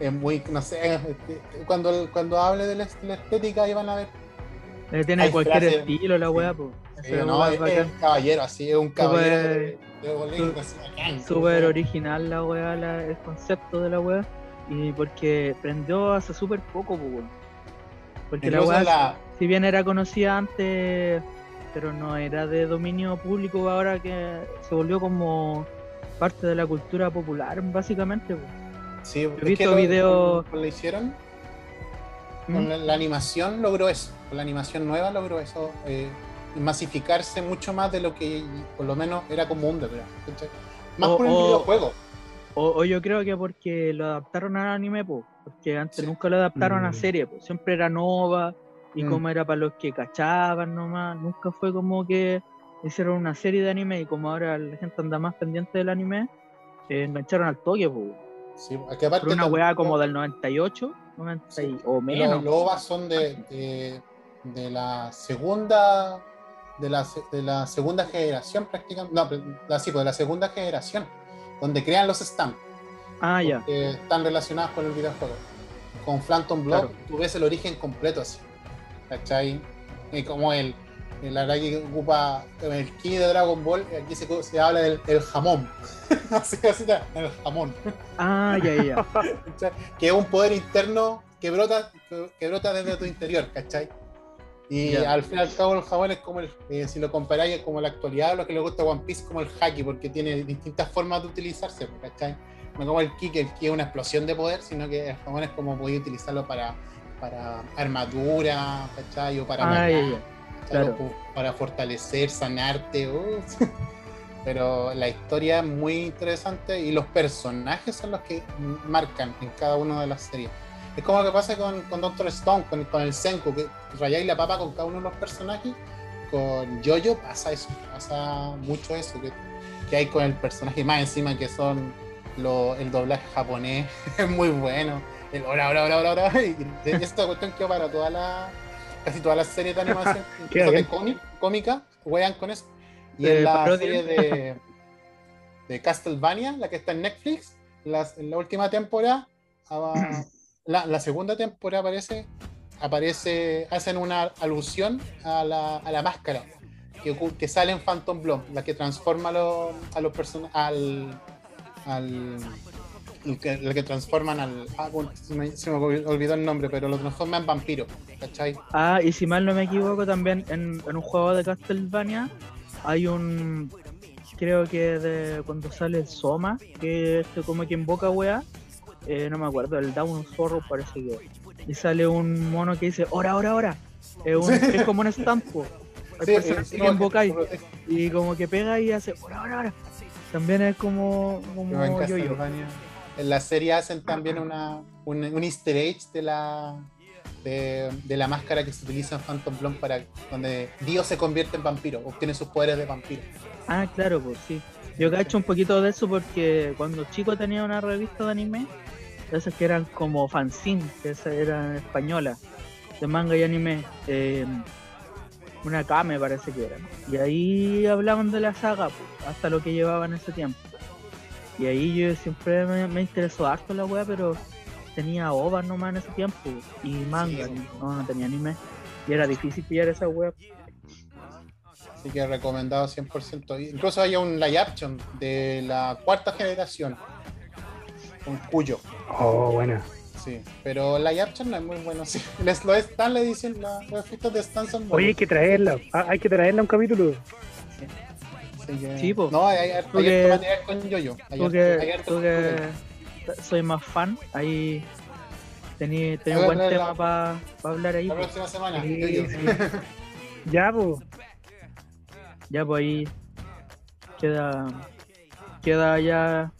[0.00, 4.08] es muy, no sé, este, cuando, cuando hable de la, estética ahí van a ver.
[4.92, 6.70] Eh, tiene cualquier estilo la weá, pues.
[7.26, 9.78] no, es, un caballero, así, es un caballero
[11.26, 14.24] Súper original la weá, el concepto de la weá.
[14.68, 17.24] Y porque prendió hace súper poco, pues,
[18.30, 21.22] Porque la weá, si bien era conocida antes,
[21.72, 25.66] pero no era de dominio público, ahora que se volvió como
[26.18, 28.34] parte de la cultura popular, básicamente.
[28.34, 28.48] Pues.
[29.02, 30.46] Sí, he visto videos.
[30.52, 31.14] Lo, hicieron.
[32.46, 32.86] Con ¿Mm?
[32.86, 34.12] la, animación logró eso.
[34.28, 35.70] Con la animación nueva logró eso.
[35.86, 36.08] Eh,
[36.56, 38.44] masificarse mucho más de lo que
[38.76, 40.06] por lo menos era común de verdad.
[40.98, 41.92] Más por el videojuego.
[42.56, 46.84] O, yo creo que porque lo adaptaron al anime, pues, porque antes nunca lo adaptaron
[46.84, 46.94] a mm.
[46.94, 48.54] serie, pues, siempre era nova
[48.94, 49.10] y mm.
[49.10, 52.42] como era para los que cachaban nomás, nunca fue como que
[52.84, 56.28] hicieron una serie de anime y como ahora la gente anda más pendiente del anime,
[56.88, 58.12] eh, engancharon al toque, pues.
[58.56, 60.92] Sí, que aparte una weá como del 98,
[61.84, 62.44] o menos.
[62.44, 64.00] Los OVA son de,
[64.44, 66.22] de, la segunda
[66.78, 69.28] de la, de la segunda generación prácticamente, no,
[69.68, 71.04] la, sí, pues de la segunda generación,
[71.60, 72.56] donde crean los stamps.
[73.20, 73.64] Ah, ya.
[73.66, 75.34] Están relacionados con el videojuego.
[76.04, 78.38] Con Phantom Block tú ves el origen completo así.
[79.08, 79.60] ¿Cachai?
[80.12, 80.74] Y como el,
[81.22, 85.68] el Araki ocupa el ki de Dragon Ball, aquí se, se habla del jamón.
[86.30, 86.84] así, así,
[87.14, 87.74] el jamón.
[88.18, 89.06] Ah, ya, ya.
[89.98, 91.90] que es un poder interno que brota,
[92.38, 93.88] que brota desde tu interior, ¿cachai?
[94.70, 97.60] Y al fin y al cabo el jamón es como el, eh, si lo comparáis
[97.60, 100.42] como la actualidad, lo que le gusta a One Piece como el haki, porque tiene
[100.42, 102.34] distintas formas de utilizarse, ¿cachai?
[102.78, 105.16] No como el ki, que el ki es una explosión de poder, sino que el
[105.16, 106.74] jamón es como podéis utilizarlo para,
[107.20, 109.38] para armadura, ¿cachai?
[109.38, 110.18] O para, ah,
[111.34, 113.08] para fortalecer, sanarte.
[114.44, 118.42] Pero la historia es muy interesante y los personajes son los que
[118.86, 120.50] marcan en cada una de las series.
[120.96, 123.66] Es como lo que pasa con, con Doctor Stone, con, con el Senku, que
[123.98, 125.72] rayáis la papa con cada uno de los personajes.
[126.30, 129.32] Con Jojo pasa eso, pasa mucho eso, que,
[129.88, 131.92] que hay con el personaje más encima que son
[132.36, 133.86] el doblaje japonés,
[134.18, 135.00] es muy bueno.
[135.32, 138.50] El ora, ora, ora, ora, Y esta cuestión que para toda la,
[139.04, 140.86] casi todas las series de animación, de
[141.38, 142.66] cómica, juegan con eso.
[143.18, 144.56] Y en la serie de,
[145.68, 147.54] de Castlevania, la que está en Netflix,
[147.84, 149.28] en la última temporada,
[149.70, 150.24] ah,
[150.64, 152.26] la, segunda temporada aparece,
[152.80, 156.44] aparece, hacen una alusión a la, a la máscara
[157.02, 161.20] que, que, sale en Phantom Bloom, la que transforma a los, a los personajes al,
[161.86, 162.38] al
[163.40, 164.66] que, la que transforman al.
[164.78, 165.50] Ah, se, me,
[166.06, 167.86] olvidó el nombre, pero lo transforman en vampiro,
[168.20, 168.56] ¿cachai?
[168.72, 172.28] Ah, y si mal no me equivoco, también en, en un juego de Castlevania
[172.84, 173.70] hay un.
[174.36, 178.42] Creo que de cuando sale el Soma, que es como que invoca weá,
[179.06, 181.18] eh, no me acuerdo, el Down Zorro parece que.
[181.66, 183.76] Y sale un mono que dice, ora, ora, ora.
[184.24, 185.64] Es, un, es como un estampo.
[186.26, 187.34] El sí, que invocáis.
[187.88, 189.72] Y como que pega y hace, ora, ora, ora.
[190.30, 192.36] También es como, como yo, yo.
[193.16, 196.76] En la serie hacen también una, un, un easter egg de la,
[197.44, 201.62] de, la máscara que se utiliza en Phantom Bloom para donde Dios se convierte en
[201.62, 203.22] vampiro, obtiene sus poderes de vampiro.
[203.68, 204.60] Ah, claro, pues sí.
[204.98, 208.66] Yo hecho un poquito de eso porque cuando chico tenía una revista de anime
[209.32, 212.40] esas que eran como fanzine, que esas eran españolas,
[213.00, 213.84] de manga y anime.
[214.06, 214.46] Eh,
[215.64, 216.76] una K parece que era.
[217.10, 220.58] Y ahí hablaban de la saga, pues, hasta lo que llevaban ese tiempo.
[221.58, 224.36] Y ahí yo siempre me, interesó harto la wea, pero
[224.94, 226.50] tenía ovas nomás en ese tiempo
[226.82, 227.48] y manga,
[227.80, 228.56] no, no tenía anime.
[229.06, 230.34] Y era difícil pillar esa web.
[231.94, 233.72] Así que recomendado 100%.
[233.72, 236.96] Incluso hay un live action de la cuarta generación
[238.24, 238.80] con Cuyo.
[239.08, 239.82] Oh, buena.
[240.24, 242.04] Sí, pero la action no es muy bueno.
[242.06, 242.20] Sí.
[242.42, 245.78] Les, lo están la edición, los efectos de Stan son Oye, hay que traerla.
[245.92, 247.14] Ah, hay que traerla un capítulo.
[247.78, 247.86] Sí,
[249.14, 249.32] pues.
[249.32, 251.16] No, hay, hay, porque, material con yo-yo.
[251.38, 252.56] Porque, porque
[253.42, 254.84] soy más fan, ahí
[255.78, 258.06] tenía, tenía buen tema para pa hablar ahí.
[258.06, 258.82] La próxima semana.
[258.82, 259.38] Sí, sí.
[260.50, 260.98] ya, pues.
[262.50, 263.08] Ya, pues ahí
[264.20, 264.66] queda,
[265.62, 266.52] queda ya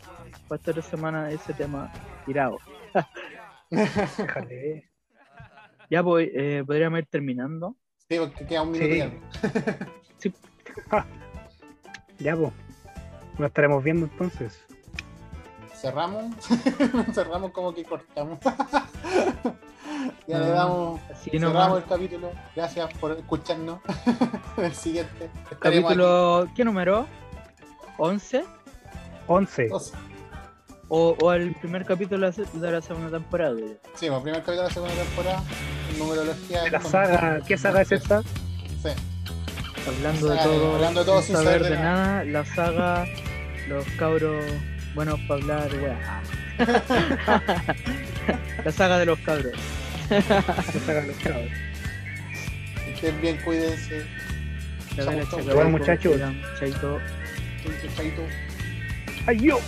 [0.48, 1.92] para esta semana ese tema
[2.26, 2.58] tirado.
[5.90, 7.76] ya pues, eh, podríamos ir terminando.
[8.08, 9.16] Sí, porque queda un minuto.
[10.18, 10.32] Sí.
[10.90, 11.06] ya,
[12.18, 12.52] pues.
[13.38, 14.60] Nos estaremos viendo entonces.
[15.74, 16.34] Cerramos.
[17.14, 18.38] Cerramos como que cortamos.
[20.26, 21.00] ya le damos.
[21.22, 22.30] cerramos el capítulo.
[22.54, 23.80] Gracias por escucharnos.
[24.56, 25.30] el siguiente.
[25.60, 26.48] Capítulo.
[26.54, 27.06] ¿Qué número?
[27.98, 28.44] ¿11?
[29.26, 29.70] 11.
[30.88, 33.56] O, o el primer capítulo de la segunda temporada.
[33.94, 35.42] Sí, el primer capítulo de la segunda temporada,
[35.98, 36.70] numerología.
[36.70, 38.22] La saga, ¿qué saga es esta?
[38.22, 38.90] Sí.
[39.86, 42.24] Hablando de todo, hablando de todo sin saber de nada.
[42.24, 43.06] la saga,
[43.68, 44.44] los cabros
[44.94, 46.22] buenos para hablar, weá.
[48.64, 49.52] la saga de los cabros.
[50.08, 51.50] la saga de los cabros.
[52.94, 54.06] Estén bien, cuídense.
[55.54, 56.16] Bueno, muchachos.
[56.58, 57.00] Chaito.
[57.96, 58.22] Chaito.
[59.26, 59.60] Adiós.